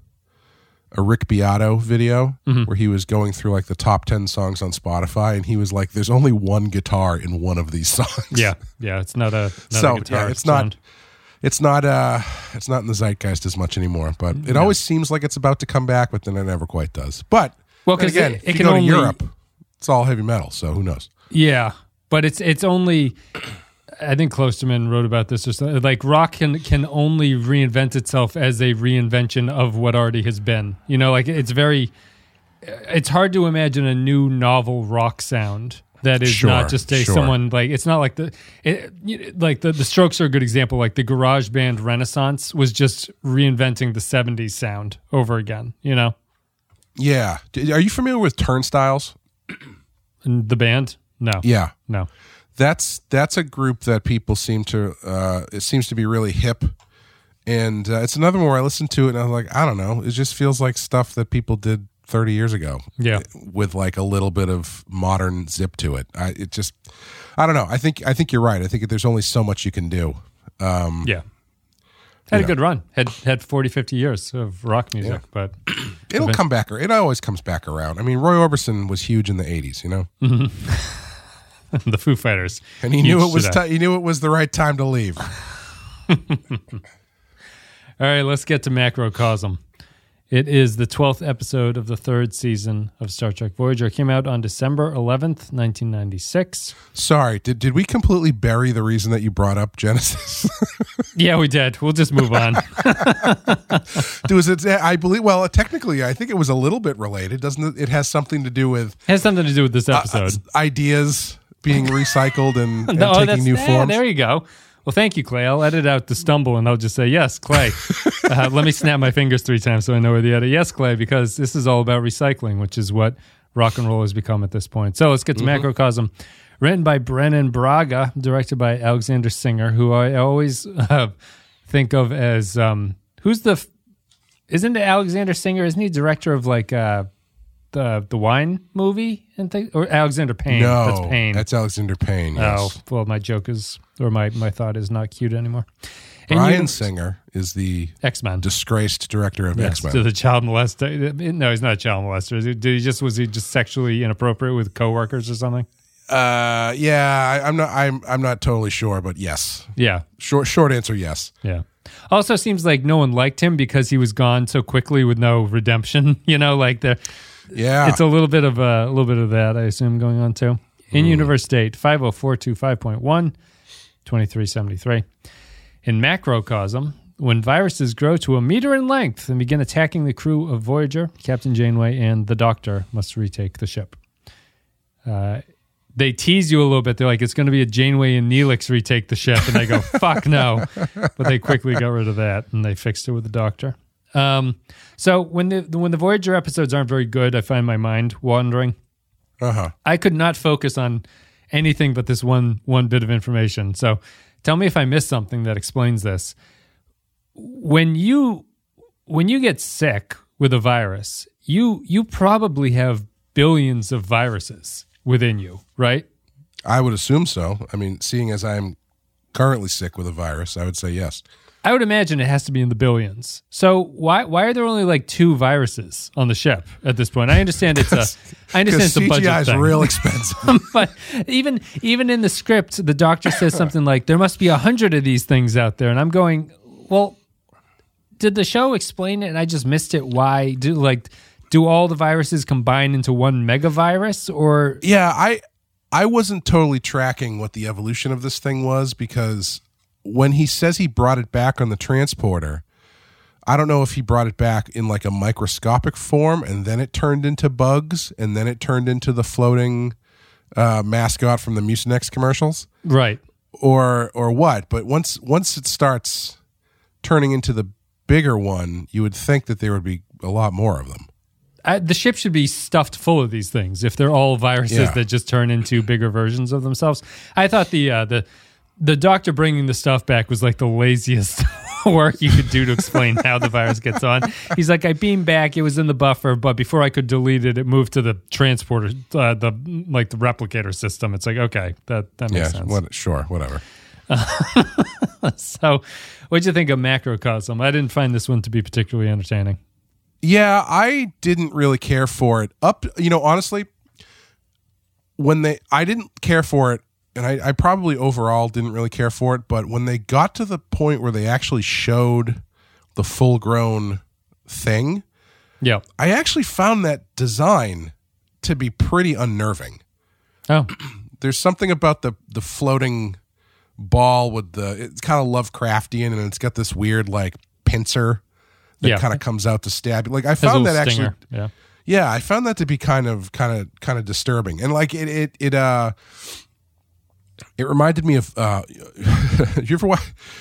a 0.97 1.03
Rick 1.03 1.27
Beato 1.29 1.77
video 1.77 2.37
Mm-hmm. 2.47 2.65
where 2.65 2.77
he 2.77 2.89
was 2.89 3.05
going 3.05 3.33
through 3.33 3.53
like 3.53 3.67
the 3.67 3.75
top 3.75 4.05
10 4.05 4.27
songs 4.27 4.61
on 4.63 4.73
Spotify 4.73 5.35
and 5.37 5.47
he 5.47 5.57
was 5.57 5.73
like 5.73 5.93
there's 5.93 6.11
only 6.11 6.33
one 6.33 6.65
guitar 6.67 7.17
in 7.17 7.41
one 7.41 7.59
of 7.59 7.71
these 7.71 7.89
songs. 7.99 8.27
Yeah, 8.31 8.55
yeah. 8.81 9.01
It's 9.01 9.17
not 9.17 9.33
a 9.35 9.45
not 9.45 9.53
So, 9.71 9.97
a 9.97 9.99
guitar. 10.01 10.25
yeah, 10.25 10.31
it's 10.31 10.45
not- 10.47 10.77
It's 11.43 11.61
not 11.61 11.85
uh 11.85 12.21
it's 12.55 12.69
not 12.69 12.83
in 12.83 12.87
the 12.87 12.95
zeitgeist 12.95 13.45
as 13.47 13.57
much 13.57 13.77
anymore, 13.77 14.15
but 14.19 14.37
it 14.47 14.57
always 14.57 14.79
seems 14.79 15.11
like 15.11 15.25
it's 15.25 15.37
about 15.37 15.59
to 15.61 15.67
come 15.67 15.87
back 15.87 16.11
but 16.13 16.23
then 16.25 16.37
it 16.37 16.45
never 16.45 16.67
quite 16.67 16.93
does. 16.93 17.23
But 17.25 17.55
Well, 17.85 17.97
again, 17.99 18.35
it- 18.35 18.43
if 18.45 18.49
you 18.49 18.55
can 18.55 18.67
go 18.67 18.75
only- 18.75 18.89
to 18.89 18.95
Europe, 18.97 19.23
it's 19.79 19.89
all 19.89 20.05
heavy 20.05 20.23
metal, 20.23 20.51
so 20.51 20.73
who 20.73 20.83
knows. 20.85 21.11
Yeah, 21.31 21.73
but 22.11 22.25
it's 22.25 22.41
it's 22.41 22.63
only. 22.63 23.17
I 24.03 24.15
think 24.15 24.33
Klosterman 24.33 24.91
wrote 24.91 25.05
about 25.05 25.29
this 25.29 25.47
or 25.49 25.53
something. 25.53 25.81
Like 25.81 26.05
rock 26.05 26.33
can 26.33 26.59
can 26.61 26.87
only 26.87 27.33
reinvent 27.35 27.95
itself 27.97 28.37
as 28.37 28.61
a 28.61 28.75
reinvention 28.75 29.51
of 29.51 29.77
what 29.77 29.95
already 29.95 30.23
has 30.23 30.41
been. 30.41 30.77
You 30.87 30.99
know, 30.99 31.11
like 31.13 31.29
it's 31.29 31.51
very. 31.53 31.93
It's 32.63 33.09
hard 33.09 33.33
to 33.33 33.47
imagine 33.47 33.87
a 33.87 33.95
new 33.95 34.29
novel 34.31 34.85
rock 34.85 35.21
sound 35.21 35.83
that 36.05 36.23
is 36.23 36.31
Sure, 36.31 36.49
not 36.51 36.69
just 36.71 36.93
a 36.93 37.03
sure. 37.05 37.15
someone 37.15 37.49
like 37.51 37.71
it's 37.71 37.87
not 37.87 37.99
like 37.99 38.15
the 38.15 38.33
it, 38.63 39.39
like 39.39 39.61
the 39.63 39.73
the 39.73 39.85
Strokes 39.85 40.21
are 40.21 40.27
a 40.27 40.29
good 40.29 40.43
example. 40.43 40.79
Like 40.79 40.95
the 40.95 41.03
Garage 41.03 41.49
Band 41.49 41.81
Renaissance 41.81 42.55
was 42.55 42.73
just 42.73 43.11
reinventing 43.25 43.95
the 43.95 44.01
'70s 44.01 44.53
sound 44.53 44.99
over 45.13 45.39
again. 45.39 45.75
You 45.83 45.95
know, 45.97 46.15
Yeah. 46.97 47.39
Are 47.57 47.81
you 47.81 47.91
familiar 47.91 48.19
with 48.21 48.37
Turnstiles? 48.37 49.15
and 50.25 50.49
the 50.49 50.57
band. 50.57 50.97
No, 51.19 51.33
Yeah. 51.43 51.71
no. 51.89 52.07
That's 52.63 53.01
that's 53.11 53.37
a 53.37 53.43
group 53.43 53.81
that 53.81 54.05
people 54.05 54.37
seem 54.37 54.63
to 54.65 54.95
uh, 55.05 55.43
it 55.53 55.61
seems 55.63 55.89
to 55.89 55.95
be 55.95 56.07
really 56.07 56.33
hip 56.33 56.65
and 57.47 57.89
uh, 57.89 58.03
it's 58.03 58.15
another 58.15 58.39
one 58.39 58.47
where 58.47 58.57
I 58.59 58.61
listened 58.61 58.91
to 58.93 59.07
it 59.07 59.11
and 59.11 59.19
I 59.19 59.25
was 59.25 59.33
like, 59.33 59.55
I 59.55 59.67
don't 59.67 59.77
know, 59.77 60.01
it 60.03 60.11
just 60.11 60.35
feels 60.35 60.61
like 60.61 60.79
stuff 60.79 61.15
that 61.17 61.31
people 61.31 61.57
did 61.57 61.89
30 62.07 62.33
years 62.33 62.53
ago. 62.53 62.79
Yeah. 62.99 63.21
with 63.53 63.75
like 63.75 63.97
a 63.97 64.03
little 64.03 64.31
bit 64.31 64.49
of 64.49 64.85
modern 64.89 65.49
zip 65.49 65.77
to 65.79 65.97
it. 65.97 66.07
I 66.15 66.29
it 66.37 66.51
just, 66.53 66.73
I 67.37 67.47
don't 67.47 67.57
know. 67.57 67.67
I 67.69 67.79
think 67.79 68.07
I 68.07 68.13
think 68.15 68.33
you're 68.33 68.43
right. 68.43 68.63
I 68.63 68.69
think 68.69 68.89
there's 68.89 69.05
only 69.05 69.23
so 69.23 69.43
much 69.43 69.65
you 69.65 69.73
can 69.73 69.89
do. 69.89 70.15
Um, 70.61 71.05
Yeah. 71.07 71.23
Had 72.31 72.41
a 72.41 72.45
good 72.45 72.61
run. 72.61 72.83
Had 72.93 73.09
had 73.25 73.43
40, 73.43 73.69
50 73.69 73.97
years 73.97 74.33
of 74.33 74.65
rock 74.65 74.95
music, 74.95 75.21
but 75.33 75.53
It'll 76.15 76.29
come 76.33 76.49
back. 76.49 76.71
It 76.71 76.91
always 76.91 77.21
comes 77.21 77.41
back 77.43 77.67
around. 77.69 77.99
I 77.99 78.03
mean, 78.03 78.19
Roy 78.19 78.35
Orbison 78.35 78.89
was 78.89 79.03
huge 79.03 79.29
in 79.31 79.37
the 79.37 79.45
'80s, 79.45 79.83
you 79.85 79.91
know, 79.91 80.07
the 81.87 81.99
Foo 81.99 82.17
Fighters. 82.17 82.61
and 82.83 82.95
he 82.95 83.03
knew 83.03 83.27
it 83.27 83.33
was 83.33 83.45
today. 83.45 83.67
ti 83.69 83.73
he 83.73 83.79
knew 83.79 83.95
it 83.95 84.03
was 84.03 84.21
the 84.21 84.31
right 84.31 84.53
time 84.53 84.77
to 84.77 84.85
leave. 84.85 85.17
All 86.11 86.17
right, 88.09 88.23
let's 88.23 88.45
get 88.45 88.63
to 88.65 88.71
Macrocosm. 88.71 89.59
It 90.33 90.49
is 90.49 90.77
the 90.77 90.87
12th 90.87 91.27
episode 91.27 91.77
of 91.77 91.89
the 91.89 91.97
third 91.97 92.35
season 92.35 92.91
of 93.01 93.13
Star 93.13 93.33
Trek 93.33 93.55
Voyager. 93.55 93.85
It 93.87 93.91
came 93.91 94.09
out 94.09 94.27
on 94.27 94.41
December 94.41 94.91
11th, 94.91 95.53
1996. 95.53 96.75
Sorry, 96.95 97.39
did 97.39 97.59
did 97.59 97.75
we 97.75 97.85
completely 97.85 98.31
bury 98.33 98.73
the 98.73 98.83
reason 98.83 99.13
that 99.13 99.21
you 99.21 99.31
brought 99.31 99.59
up 99.59 99.77
Genesis? 99.77 100.49
Yeah, 101.15 101.37
we 101.37 101.47
did. 101.47 101.83
We'll 101.83 101.93
just 101.93 102.11
move 102.11 102.33
on. 102.33 102.55
was 104.31 104.49
it? 104.49 104.65
I 104.67 104.97
believe. 104.97 105.23
Well, 105.23 105.47
technically, 105.47 106.03
I 106.03 106.15
think 106.15 106.31
it 106.31 106.39
was 106.39 106.49
a 106.49 106.55
little 106.55 106.81
bit 106.81 106.99
related, 106.99 107.43
doesn't 107.43 107.63
it? 107.77 107.83
It 107.83 107.89
has 107.91 108.09
something 108.09 108.45
to 108.45 108.51
do 108.51 108.71
with 108.71 108.97
has 109.09 109.21
something 109.21 109.45
to 109.45 109.53
do 109.53 109.63
with 109.63 109.75
this 109.75 109.91
uh, 109.91 109.99
episode. 109.99 110.41
ideas 110.57 111.39
being 111.63 111.87
recycled 111.87 112.57
and, 112.57 112.89
and 112.91 112.99
No, 112.99 113.25
taking 113.25 113.45
new 113.45 113.55
yeah, 113.57 113.67
forms. 113.67 113.89
There 113.89 114.05
you 114.05 114.15
go. 114.15 114.45
Well, 114.85 114.93
thank 114.93 115.17
you, 115.17 115.23
Clay. 115.23 115.47
I'll 115.47 115.63
edit 115.63 115.87
out 115.87 116.09
the 116.09 116.15
stumble 116.17 116.57
and 116.57 116.69
I'll 116.69 116.77
just 116.77 116.97
say, 116.97 117.07
yes, 117.07 117.39
Clay. 117.39 117.71
uh, 118.31 118.49
let 118.51 118.65
me 118.65 118.73
snap 118.73 118.99
my 118.99 119.13
fingers 119.13 119.43
three 119.43 119.61
times 119.61 119.85
so 119.85 119.95
I 119.95 120.01
know 120.01 120.11
where 120.11 120.23
the 120.23 120.35
edit. 120.35 120.49
Yes, 120.51 120.73
Clay, 120.73 120.97
because 120.97 121.37
this 121.37 121.55
is 121.55 121.69
all 121.69 121.81
about 121.81 122.03
recycling, 122.03 122.61
which 122.61 122.77
is 122.77 122.93
what 122.93 123.15
rock 123.55 123.79
and 123.79 123.87
roll 123.87 124.01
has 124.01 124.13
become 124.13 124.43
at 124.43 124.51
this 124.51 124.67
point. 124.67 124.97
So 124.97 125.11
let's 125.11 125.25
get 125.25 125.39
to 125.39 125.45
Macrocosm. 125.45 126.11
Written 126.59 126.83
by 126.83 126.99
Brannon 126.99 127.51
Braga, 127.51 128.13
directed 128.17 128.57
by 128.57 128.79
Alexander 128.79 129.31
Singer, 129.31 129.73
who 129.73 129.93
I 129.93 130.15
always 130.15 130.67
uh, 130.67 131.09
think 131.67 131.93
of 131.93 132.13
as 132.13 132.57
um, 132.57 132.97
who's 133.23 133.43
the. 133.43 133.53
F- 133.53 133.67
isn't 134.49 134.77
Alexander 134.77 135.35
Singer? 135.35 135.65
Isn't 135.65 135.81
he 135.81 135.89
director 135.89 136.33
of 136.33 136.47
like 136.47 136.73
uh, 136.73 137.05
the 137.73 138.07
the 138.09 138.17
wine 138.17 138.61
movie 138.75 139.27
and 139.37 139.51
things? 139.51 139.71
Or 139.75 139.87
Alexander 139.89 140.35
Payne? 140.35 140.63
no, 140.63 140.87
That's 140.87 141.01
Payne. 141.09 141.35
that's 141.35 141.53
Alexander 141.53 141.97
Payne. 141.97 142.37
Yes. 142.37 142.59
Oh, 142.61 142.71
well, 142.95 143.05
my 143.07 143.19
joke 143.19 143.49
is, 143.49 143.79
or 144.01 144.11
my, 144.11 144.31
my 144.31 144.51
thought 144.51 144.77
is 144.77 144.91
not 144.91 145.11
cute 145.11 145.33
anymore. 145.33 145.67
And 146.29 146.39
Bryan 146.39 146.63
you- 146.63 146.67
Singer 146.69 147.19
is 147.35 147.55
the 147.55 147.89
X-Men. 148.03 148.41
disgraced 148.41 149.11
director 149.11 149.47
of 149.49 149.59
Yes, 149.59 149.71
X 149.73 149.85
Men. 149.85 149.93
to 149.95 150.03
the 150.03 150.13
child 150.13 150.45
molester. 150.45 151.13
No, 151.15 151.51
he's 151.51 151.61
not 151.63 151.73
a 151.73 151.77
child 151.77 152.05
molester. 152.05 152.37
Is 152.37 152.45
he- 152.45 152.55
Did 152.55 152.79
he 152.79 152.81
just, 152.85 153.03
was 153.03 153.17
he 153.17 153.27
just 153.27 153.51
sexually 153.51 154.05
inappropriate 154.05 154.55
with 154.55 154.75
coworkers 154.75 155.29
or 155.29 155.35
something? 155.35 155.67
Uh, 156.09 156.75
yeah, 156.77 157.41
I, 157.43 157.47
I'm 157.49 157.57
not. 157.57 157.71
I'm 157.71 158.03
I'm 158.07 158.21
not 158.21 158.41
totally 158.43 158.69
sure, 158.71 159.01
but 159.01 159.17
yes. 159.17 159.67
Yeah. 159.77 160.03
Short 160.19 160.47
short 160.47 160.71
answer, 160.71 160.95
yes. 160.95 161.33
Yeah. 161.43 161.63
Also 162.11 162.37
seems 162.37 162.67
like 162.67 162.85
no 162.85 162.99
one 162.99 163.13
liked 163.13 163.41
him 163.43 163.57
because 163.57 163.89
he 163.89 163.97
was 163.97 164.13
gone 164.13 164.47
so 164.47 164.63
quickly 164.63 165.05
with 165.05 165.17
no 165.19 165.43
redemption. 165.43 166.21
You 166.27 166.37
know, 166.39 166.57
like 166.57 166.81
the, 166.81 166.99
Yeah, 167.55 167.89
it's 167.89 168.01
a 168.01 168.07
little 168.07 168.29
bit 168.29 168.45
of 168.45 168.59
a, 168.59 168.87
a 168.87 168.89
little 168.89 169.05
bit 169.05 169.19
of 169.19 169.31
that, 169.31 169.57
I 169.57 169.63
assume, 169.63 169.99
going 169.99 170.21
on 170.21 170.35
too. 170.35 170.59
In 170.91 171.07
universe 171.07 171.43
state, 171.43 171.77
50425.1, 171.77 173.01
2373. 174.05 175.05
In 175.85 176.01
macrocosm, 176.01 176.95
when 177.17 177.41
viruses 177.41 177.95
grow 177.95 178.17
to 178.19 178.37
a 178.37 178.43
meter 178.43 178.75
in 178.75 178.89
length 178.89 179.29
and 179.29 179.39
begin 179.39 179.61
attacking 179.61 180.05
the 180.05 180.13
crew 180.13 180.53
of 180.53 180.61
Voyager, 180.61 181.11
Captain 181.23 181.55
Janeway 181.55 181.99
and 181.99 182.27
the 182.27 182.35
Doctor 182.35 182.85
must 182.93 183.17
retake 183.17 183.59
the 183.59 183.67
ship. 183.67 183.97
Uh, 185.07 185.41
they 185.95 186.13
tease 186.13 186.51
you 186.51 186.61
a 186.61 186.65
little 186.65 186.83
bit. 186.83 186.97
They're 186.97 187.07
like, 187.07 187.23
it's 187.23 187.35
going 187.35 187.47
to 187.47 187.53
be 187.53 187.63
a 187.63 187.67
Janeway 187.67 188.17
and 188.17 188.31
Neelix 188.31 188.71
retake 188.71 189.09
the 189.09 189.17
ship. 189.17 189.39
And 189.47 189.57
I 189.57 189.67
go, 189.67 189.81
fuck 189.81 190.27
no. 190.27 190.65
But 190.95 191.27
they 191.27 191.39
quickly 191.39 191.75
got 191.75 191.89
rid 191.89 192.09
of 192.09 192.17
that 192.17 192.53
and 192.53 192.65
they 192.65 192.75
fixed 192.75 193.09
it 193.09 193.13
with 193.13 193.25
the 193.25 193.31
Doctor. 193.31 193.77
Um, 194.15 194.57
so 194.97 195.21
when 195.21 195.49
the 195.49 195.79
when 195.79 195.91
the 195.91 195.97
Voyager 195.97 196.35
episodes 196.35 196.75
aren't 196.75 196.89
very 196.89 197.05
good, 197.07 197.35
I 197.35 197.41
find 197.41 197.67
my 197.67 197.77
mind 197.77 198.15
wandering. 198.21 198.75
uh 199.41 199.53
huh. 199.53 199.71
I 199.87 199.97
could 199.97 200.15
not 200.15 200.37
focus 200.37 200.77
on 200.79 201.05
anything 201.51 201.95
but 201.95 202.07
this 202.07 202.23
one 202.25 202.61
one 202.65 202.89
bit 202.89 203.03
of 203.03 203.11
information. 203.11 203.75
So 203.75 204.01
tell 204.43 204.57
me 204.57 204.67
if 204.67 204.77
I 204.77 204.85
missed 204.85 205.09
something 205.09 205.45
that 205.45 205.57
explains 205.57 206.03
this. 206.03 206.35
When 207.35 207.95
you 207.95 208.45
when 209.05 209.29
you 209.29 209.41
get 209.41 209.61
sick 209.61 210.17
with 210.39 210.53
a 210.53 210.59
virus, 210.59 211.27
you 211.43 211.83
you 211.87 212.05
probably 212.05 212.73
have 212.73 213.05
billions 213.35 213.93
of 213.93 214.05
viruses 214.05 214.87
within 215.05 215.39
you, 215.39 215.61
right? 215.77 216.07
I 216.65 216.81
would 216.81 216.93
assume 216.93 217.27
so. 217.27 217.67
I 217.73 217.77
mean, 217.77 218.01
seeing 218.01 218.31
as 218.31 218.45
I'm 218.45 218.77
currently 219.33 219.69
sick 219.69 219.97
with 219.99 220.07
a 220.07 220.13
virus, 220.13 220.57
I 220.57 220.65
would 220.65 220.77
say 220.77 220.91
yes. 220.91 221.23
I 221.65 221.73
would 221.73 221.83
imagine 221.83 222.21
it 222.21 222.27
has 222.27 222.45
to 222.45 222.53
be 222.53 222.61
in 222.61 222.69
the 222.71 222.75
billions. 222.75 223.43
So 223.51 223.85
why 223.85 224.25
why 224.25 224.47
are 224.47 224.53
there 224.53 224.65
only 224.65 224.85
like 224.85 225.07
two 225.07 225.37
viruses 225.37 226.11
on 226.17 226.27
the 226.29 226.35
ship 226.35 226.67
at 226.85 226.97
this 226.97 227.09
point? 227.09 227.31
I 227.31 227.39
understand 227.41 227.79
it's 227.79 227.93
a 227.93 228.05
I 228.55 228.61
understand 228.61 228.83
it's 228.85 228.97
a 228.97 229.09
budget 229.09 229.29
CGI 229.29 229.41
is 229.43 229.47
thing. 229.49 229.61
real 229.61 229.83
expensive. 229.89 230.61
but 230.73 230.91
even 231.29 231.61
even 231.81 232.11
in 232.11 232.21
the 232.21 232.29
script, 232.29 232.85
the 232.85 232.95
doctor 232.95 233.31
says 233.31 233.55
something 233.55 233.85
like, 233.85 234.07
"There 234.07 234.19
must 234.19 234.39
be 234.41 234.49
a 234.49 234.57
hundred 234.57 234.93
of 234.95 235.05
these 235.05 235.25
things 235.25 235.57
out 235.57 235.79
there," 235.79 235.89
and 235.91 236.01
I'm 236.01 236.11
going, 236.11 236.51
"Well, 236.91 237.17
did 238.19 238.35
the 238.35 238.45
show 238.45 238.75
explain 238.75 239.23
it, 239.23 239.29
and 239.29 239.39
I 239.39 239.45
just 239.45 239.65
missed 239.65 239.95
it? 239.95 240.05
Why 240.07 240.55
do 240.55 240.75
like 240.75 241.11
do 241.51 241.67
all 241.67 241.87
the 241.87 241.95
viruses 241.95 242.45
combine 242.45 242.95
into 242.95 243.13
one 243.13 243.47
mega 243.47 243.69
virus, 243.71 244.29
or 244.29 244.81
yeah, 244.83 245.13
I 245.15 245.43
I 245.93 246.07
wasn't 246.07 246.45
totally 246.45 246.81
tracking 246.81 247.39
what 247.39 247.53
the 247.53 247.69
evolution 247.69 248.11
of 248.11 248.23
this 248.23 248.39
thing 248.41 248.65
was 248.65 248.95
because 248.95 249.61
when 250.05 250.33
he 250.33 250.47
says 250.47 250.79
he 250.79 250.87
brought 250.87 251.19
it 251.19 251.31
back 251.33 251.61
on 251.61 251.69
the 251.69 251.77
transporter, 251.77 252.65
I 253.47 253.57
don't 253.57 253.69
know 253.69 253.83
if 253.83 253.93
he 253.93 254.01
brought 254.03 254.27
it 254.27 254.37
back 254.37 254.69
in 254.71 254.87
like 254.89 255.05
a 255.05 255.11
microscopic 255.11 255.97
form 255.97 256.43
and 256.43 256.65
then 256.65 256.79
it 256.81 256.93
turned 256.93 257.27
into 257.27 257.49
bugs 257.49 258.13
and 258.19 258.37
then 258.37 258.47
it 258.47 258.61
turned 258.61 258.89
into 258.89 259.13
the 259.13 259.25
floating 259.25 259.95
uh, 260.57 260.83
mascot 260.85 261.41
from 261.41 261.55
the 261.55 261.61
Mucinex 261.61 262.11
commercials 262.11 262.67
right?" 262.85 263.19
or 263.61 264.11
or 264.15 264.31
what. 264.31 264.69
But 264.69 264.85
once 264.85 265.19
once 265.21 265.57
it 265.57 265.67
starts 265.67 266.39
turning 267.03 267.33
into 267.33 267.53
the 267.53 267.67
bigger 268.07 268.39
one, 268.39 268.87
you 268.91 269.03
would 269.03 269.15
think 269.15 269.47
that 269.47 269.59
there 269.61 269.73
would 269.73 269.83
be 269.85 270.03
a 270.23 270.29
lot 270.29 270.53
more 270.53 270.81
of 270.81 270.89
them. 270.89 271.07
I, 271.65 271.79
the 271.79 271.95
ship 271.95 272.17
should 272.17 272.33
be 272.33 272.47
stuffed 272.49 272.97
full 272.97 273.21
of 273.21 273.31
these 273.31 273.49
things 273.51 273.85
if 273.85 273.95
they're 273.97 274.11
all 274.11 274.37
viruses 274.37 274.79
Yeah. 274.79 274.91
that 274.93 275.05
just 275.07 275.29
turn 275.29 275.51
into 275.51 275.83
bigger 275.83 276.11
versions 276.11 276.51
of 276.53 276.63
themselves. 276.65 277.03
I 277.37 277.47
thought 277.49 277.71
the 277.71 277.91
uh, 277.91 278.05
the 278.05 278.25
the 278.85 278.97
doctor 278.97 279.33
bringing 279.33 279.67
the 279.67 279.75
stuff 279.75 280.05
back 280.05 280.29
was 280.29 280.43
like 280.43 280.59
the 280.59 280.67
laziest 280.67 281.43
work 281.87 282.21
you 282.21 282.31
could 282.31 282.51
do 282.51 282.65
to 282.67 282.73
explain 282.73 283.15
how 283.17 283.39
the 283.39 283.49
virus 283.49 283.79
gets 283.79 284.03
on. 284.03 284.23
He's 284.57 284.69
like, 284.69 284.85
I 284.85 284.93
beamed 284.93 285.25
back, 285.25 285.57
it 285.57 285.63
was 285.63 285.79
in 285.79 285.87
the 285.87 285.95
buffer, 285.95 286.35
but 286.35 286.55
before 286.57 286.83
I 286.83 286.91
could 286.91 287.07
delete 287.07 287.45
it, 287.45 287.57
it 287.59 287.67
moved 287.67 287.93
to 287.93 288.03
the 288.03 288.15
transporter, 288.33 288.89
uh, 289.15 289.35
the 289.35 289.53
like 289.89 290.11
the 290.11 290.17
replicator 290.17 290.75
system. 290.75 291.15
It's 291.15 291.27
like, 291.27 291.37
okay, 291.37 291.77
that 291.87 292.19
that 292.19 292.33
makes 292.33 292.53
Yeah, 292.53 292.61
sense. 292.61 292.71
what, 292.71 292.93
sure, 292.93 293.23
whatever. 293.29 293.63
So, 295.37 295.83
what'd 296.29 296.45
you 296.45 296.53
think 296.53 296.69
of 296.71 296.81
macrocosm? 296.81 297.61
I 297.61 297.71
didn't 297.71 297.93
find 297.93 298.13
this 298.13 298.29
one 298.29 298.43
to 298.43 298.51
be 298.51 298.61
particularly 298.61 299.09
entertaining. 299.09 299.59
Yeah, 300.21 300.65
I 300.67 301.13
didn't 301.21 301.55
really 301.55 301.79
care 301.79 302.09
for 302.09 302.43
it. 302.43 302.51
Up, 302.61 302.85
you 302.97 303.09
know, 303.09 303.21
honestly, 303.23 303.67
when 305.17 305.43
they, 305.43 305.59
I 305.71 305.85
didn't 305.85 306.11
care 306.21 306.43
for 306.43 306.73
it, 306.73 306.81
and 307.15 307.27
I, 307.27 307.49
I 307.49 307.53
probably 307.53 307.97
overall 307.97 308.49
didn't 308.49 308.73
really 308.73 308.89
care 308.89 309.11
for 309.11 309.35
it. 309.35 309.43
But 309.49 309.67
when 309.67 309.85
they 309.85 309.99
got 309.99 310.35
to 310.37 310.45
the 310.45 310.59
point 310.59 311.01
where 311.03 311.13
they 311.13 311.27
actually 311.27 311.63
showed 311.63 312.43
the 312.95 313.05
full 313.05 313.39
grown 313.39 314.01
thing, 314.47 315.03
Yeah. 315.61 315.81
I 315.99 316.11
actually 316.11 316.43
found 316.45 316.85
that 316.85 317.05
design 317.17 317.93
to 318.43 318.57
be 318.57 318.71
pretty 318.71 319.15
unnerving. 319.15 319.81
Oh, 320.49 320.67
There's 321.21 321.39
something 321.39 321.71
about 321.71 322.03
the 322.03 322.15
the 322.29 322.41
floating 322.41 323.15
ball 323.79 324.31
with 324.33 324.53
the 324.53 324.73
it's 324.85 325.01
kind 325.01 325.21
of 325.21 325.27
Lovecraftian, 325.33 326.07
and 326.13 326.21
it's 326.21 326.39
got 326.39 326.57
this 326.57 326.75
weird 326.75 327.09
like 327.09 327.37
pincer 327.65 328.23
that 328.81 328.89
Yeah. 328.89 328.99
kind 328.99 329.15
of 329.15 329.21
comes 329.21 329.47
out 329.47 329.63
to 329.63 329.71
stab 329.71 330.09
you. 330.09 330.13
Like 330.13 330.25
I 330.27 330.35
found 330.35 330.67
that 330.67 330.75
actually 330.75 330.95
stinger. 330.95 331.17
Yeah. 331.31 331.49
yeah, 331.87 332.11
I 332.11 332.19
found 332.19 332.45
that 332.47 332.57
to 332.57 332.67
be 332.67 332.77
kind 332.77 333.07
of 333.07 333.31
kind 333.31 333.57
of 333.57 333.69
kind 333.81 334.01
of 334.01 334.05
disturbing. 334.05 334.61
And 334.61 334.73
like 334.73 334.95
it 334.95 335.09
it 335.09 335.37
it 335.39 335.55
uh 335.55 335.93
it 337.59 337.67
reminded 337.67 338.05
me 338.05 338.15
of 338.17 338.37
uh 338.37 338.63
you 339.63 339.75
ever 339.75 339.87
wa- 339.87 339.99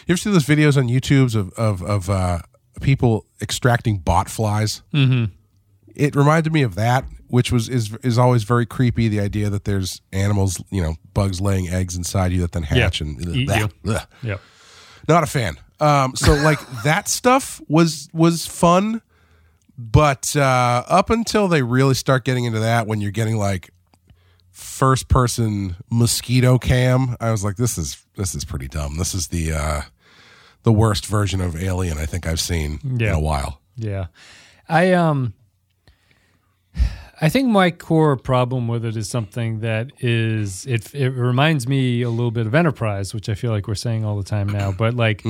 you 0.07 0.13
ever 0.13 0.17
see 0.17 0.31
those 0.31 0.45
videos 0.45 0.77
on 0.77 0.88
YouTube's 0.88 1.36
of 1.36 1.51
of 1.53 1.81
of 1.81 2.10
uh 2.10 2.39
people 2.81 3.25
extracting 3.41 3.98
bot 4.00 4.29
flies? 4.29 4.81
Mm-hmm. 4.93 5.33
It 5.95 6.15
reminded 6.15 6.53
me 6.53 6.63
of 6.63 6.75
that, 6.75 7.05
which 7.27 7.51
was 7.51 7.67
is 7.69 7.93
is 8.03 8.17
always 8.17 8.43
very 8.43 8.65
creepy 8.65 9.07
the 9.07 9.19
idea 9.19 9.50
that 9.50 9.65
there's 9.65 10.01
animals, 10.13 10.63
you 10.69 10.81
know, 10.81 10.95
bugs 11.13 11.41
laying 11.41 11.67
eggs 11.69 11.95
inside 11.95 12.31
you 12.31 12.41
that 12.41 12.51
then 12.53 12.63
hatch 12.63 13.01
and 13.01 13.36
Eat. 13.36 13.50
Ugh. 13.51 13.71
Yeah. 14.24 14.38
not 15.07 15.24
a 15.24 15.27
fan. 15.27 15.57
Um, 15.79 16.15
so 16.15 16.33
like 16.33 16.60
that 16.83 17.07
stuff 17.07 17.62
was 17.67 18.07
was 18.13 18.45
fun, 18.45 19.01
but 19.77 20.36
uh, 20.36 20.83
up 20.88 21.10
until 21.10 21.48
they 21.48 21.62
really 21.63 21.95
start 21.95 22.24
getting 22.24 22.45
into 22.45 22.60
that, 22.60 22.88
when 22.88 23.01
you're 23.01 23.12
getting 23.12 23.38
like 23.38 23.71
first 24.61 25.07
person 25.07 25.75
mosquito 25.89 26.57
cam, 26.57 27.15
I 27.19 27.31
was 27.31 27.43
like, 27.43 27.55
this 27.57 27.77
is 27.77 28.05
this 28.15 28.35
is 28.35 28.45
pretty 28.45 28.67
dumb. 28.67 28.97
This 28.97 29.13
is 29.13 29.27
the 29.27 29.53
uh, 29.53 29.81
the 30.63 30.71
worst 30.71 31.05
version 31.05 31.41
of 31.41 31.55
Alien 31.55 31.97
I 31.97 32.05
think 32.05 32.27
I've 32.27 32.39
seen 32.39 32.79
Yeah. 32.83 33.09
in 33.09 33.15
a 33.15 33.19
while. 33.19 33.59
Yeah. 33.75 34.07
I 34.69 34.93
um 34.93 35.33
I 37.23 37.29
think 37.29 37.49
my 37.49 37.69
core 37.71 38.15
problem 38.17 38.67
with 38.67 38.83
it 38.83 38.97
is 38.97 39.09
something 39.09 39.59
that 39.59 39.91
is 39.99 40.65
it 40.65 40.93
it 40.95 41.09
reminds 41.09 41.67
me 41.67 42.01
a 42.01 42.09
little 42.09 42.31
bit 42.31 42.47
of 42.47 42.55
Enterprise, 42.55 43.13
which 43.13 43.29
I 43.29 43.35
feel 43.35 43.51
like 43.51 43.67
we're 43.67 43.75
saying 43.75 44.05
all 44.05 44.17
the 44.17 44.23
time 44.23 44.47
now, 44.47 44.71
but 44.71 44.93
like 44.95 45.23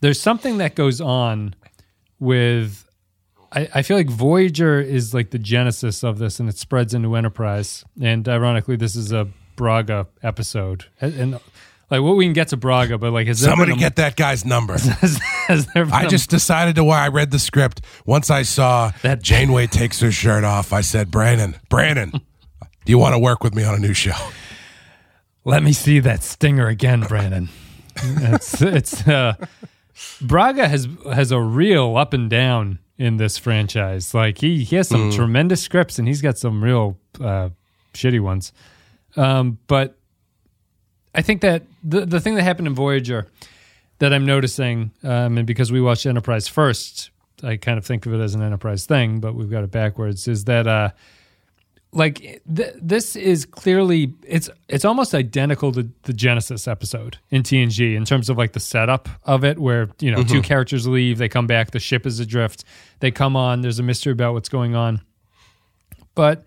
there's 0.00 0.20
something 0.20 0.58
that 0.58 0.74
goes 0.74 1.00
on 1.00 1.54
with 2.18 2.87
I, 3.52 3.68
I 3.76 3.82
feel 3.82 3.96
like 3.96 4.08
Voyager 4.08 4.80
is 4.80 5.14
like 5.14 5.30
the 5.30 5.38
genesis 5.38 6.02
of 6.04 6.18
this 6.18 6.38
and 6.40 6.48
it 6.48 6.58
spreads 6.58 6.92
into 6.94 7.16
Enterprise. 7.16 7.84
And 8.00 8.28
ironically 8.28 8.76
this 8.76 8.94
is 8.96 9.12
a 9.12 9.28
Braga 9.56 10.06
episode. 10.22 10.84
And, 11.00 11.14
and 11.14 11.32
like 11.90 12.02
what 12.02 12.16
we 12.16 12.26
can 12.26 12.34
get 12.34 12.48
to 12.48 12.56
Braga, 12.58 12.98
but 12.98 13.12
like 13.12 13.26
has 13.26 13.40
Somebody 13.40 13.72
a- 13.72 13.76
get 13.76 13.96
that 13.96 14.16
guy's 14.16 14.44
number. 14.44 14.74
has, 14.78 15.18
has 15.46 15.66
I 15.74 16.04
a- 16.04 16.08
just 16.08 16.28
decided 16.30 16.76
to 16.76 16.84
why 16.84 17.04
I 17.04 17.08
read 17.08 17.30
the 17.30 17.38
script. 17.38 17.80
Once 18.04 18.30
I 18.30 18.42
saw 18.42 18.92
That- 19.02 19.22
Janeway 19.22 19.66
takes 19.68 20.00
her 20.00 20.12
shirt 20.12 20.44
off, 20.44 20.72
I 20.72 20.82
said, 20.82 21.10
Brandon, 21.10 21.56
Brandon, 21.70 22.10
do 22.84 22.92
you 22.92 22.98
want 22.98 23.14
to 23.14 23.18
work 23.18 23.42
with 23.42 23.54
me 23.54 23.64
on 23.64 23.74
a 23.74 23.78
new 23.78 23.94
show? 23.94 24.12
Let 25.44 25.62
me 25.62 25.72
see 25.72 25.98
that 26.00 26.22
stinger 26.22 26.68
again, 26.68 27.00
Brandon. 27.00 27.48
it's 27.96 28.60
it's 28.60 29.08
uh, 29.08 29.34
Braga 30.20 30.68
has 30.68 30.88
has 31.12 31.30
a 31.32 31.40
real 31.40 31.96
up 31.96 32.12
and 32.12 32.28
down 32.28 32.78
in 32.96 33.16
this 33.16 33.38
franchise. 33.38 34.14
Like 34.14 34.38
he 34.38 34.64
he 34.64 34.76
has 34.76 34.88
some 34.88 35.10
tremendous 35.10 35.62
scripts 35.62 35.98
and 35.98 36.08
he's 36.08 36.20
got 36.20 36.38
some 36.38 36.62
real 36.62 36.98
uh, 37.20 37.50
shitty 37.94 38.20
ones. 38.20 38.52
Um, 39.16 39.58
but 39.66 39.96
I 41.14 41.22
think 41.22 41.40
that 41.42 41.62
the 41.82 42.04
the 42.06 42.20
thing 42.20 42.34
that 42.34 42.42
happened 42.42 42.68
in 42.68 42.74
Voyager 42.74 43.28
that 43.98 44.12
I'm 44.12 44.26
noticing, 44.26 44.92
um, 45.02 45.38
and 45.38 45.46
because 45.46 45.72
we 45.72 45.80
watched 45.80 46.06
Enterprise 46.06 46.46
first, 46.46 47.10
I 47.42 47.56
kind 47.56 47.78
of 47.78 47.84
think 47.84 48.06
of 48.06 48.14
it 48.14 48.20
as 48.20 48.34
an 48.34 48.42
Enterprise 48.42 48.86
thing, 48.86 49.20
but 49.20 49.34
we've 49.34 49.50
got 49.50 49.64
it 49.64 49.70
backwards. 49.70 50.28
Is 50.28 50.44
that 50.44 50.66
uh, 50.66 50.90
like 51.92 52.18
th- 52.18 52.74
this 52.80 53.16
is 53.16 53.46
clearly 53.46 54.14
it's 54.26 54.50
it's 54.68 54.84
almost 54.84 55.14
identical 55.14 55.72
to 55.72 55.88
the 56.02 56.12
Genesis 56.12 56.68
episode 56.68 57.18
in 57.30 57.42
TNG 57.42 57.94
in 57.94 58.04
terms 58.04 58.28
of 58.28 58.36
like 58.36 58.52
the 58.52 58.60
setup 58.60 59.08
of 59.24 59.44
it, 59.44 59.58
where 59.58 59.88
you 60.00 60.10
know 60.10 60.22
two 60.22 60.42
characters 60.42 60.86
leave, 60.86 61.18
they 61.18 61.28
come 61.28 61.46
back, 61.46 61.70
the 61.70 61.80
ship 61.80 62.06
is 62.06 62.20
adrift, 62.20 62.64
they 63.00 63.10
come 63.10 63.36
on, 63.36 63.62
there's 63.62 63.78
a 63.78 63.82
mystery 63.82 64.12
about 64.12 64.34
what's 64.34 64.48
going 64.48 64.74
on, 64.74 65.00
but 66.14 66.44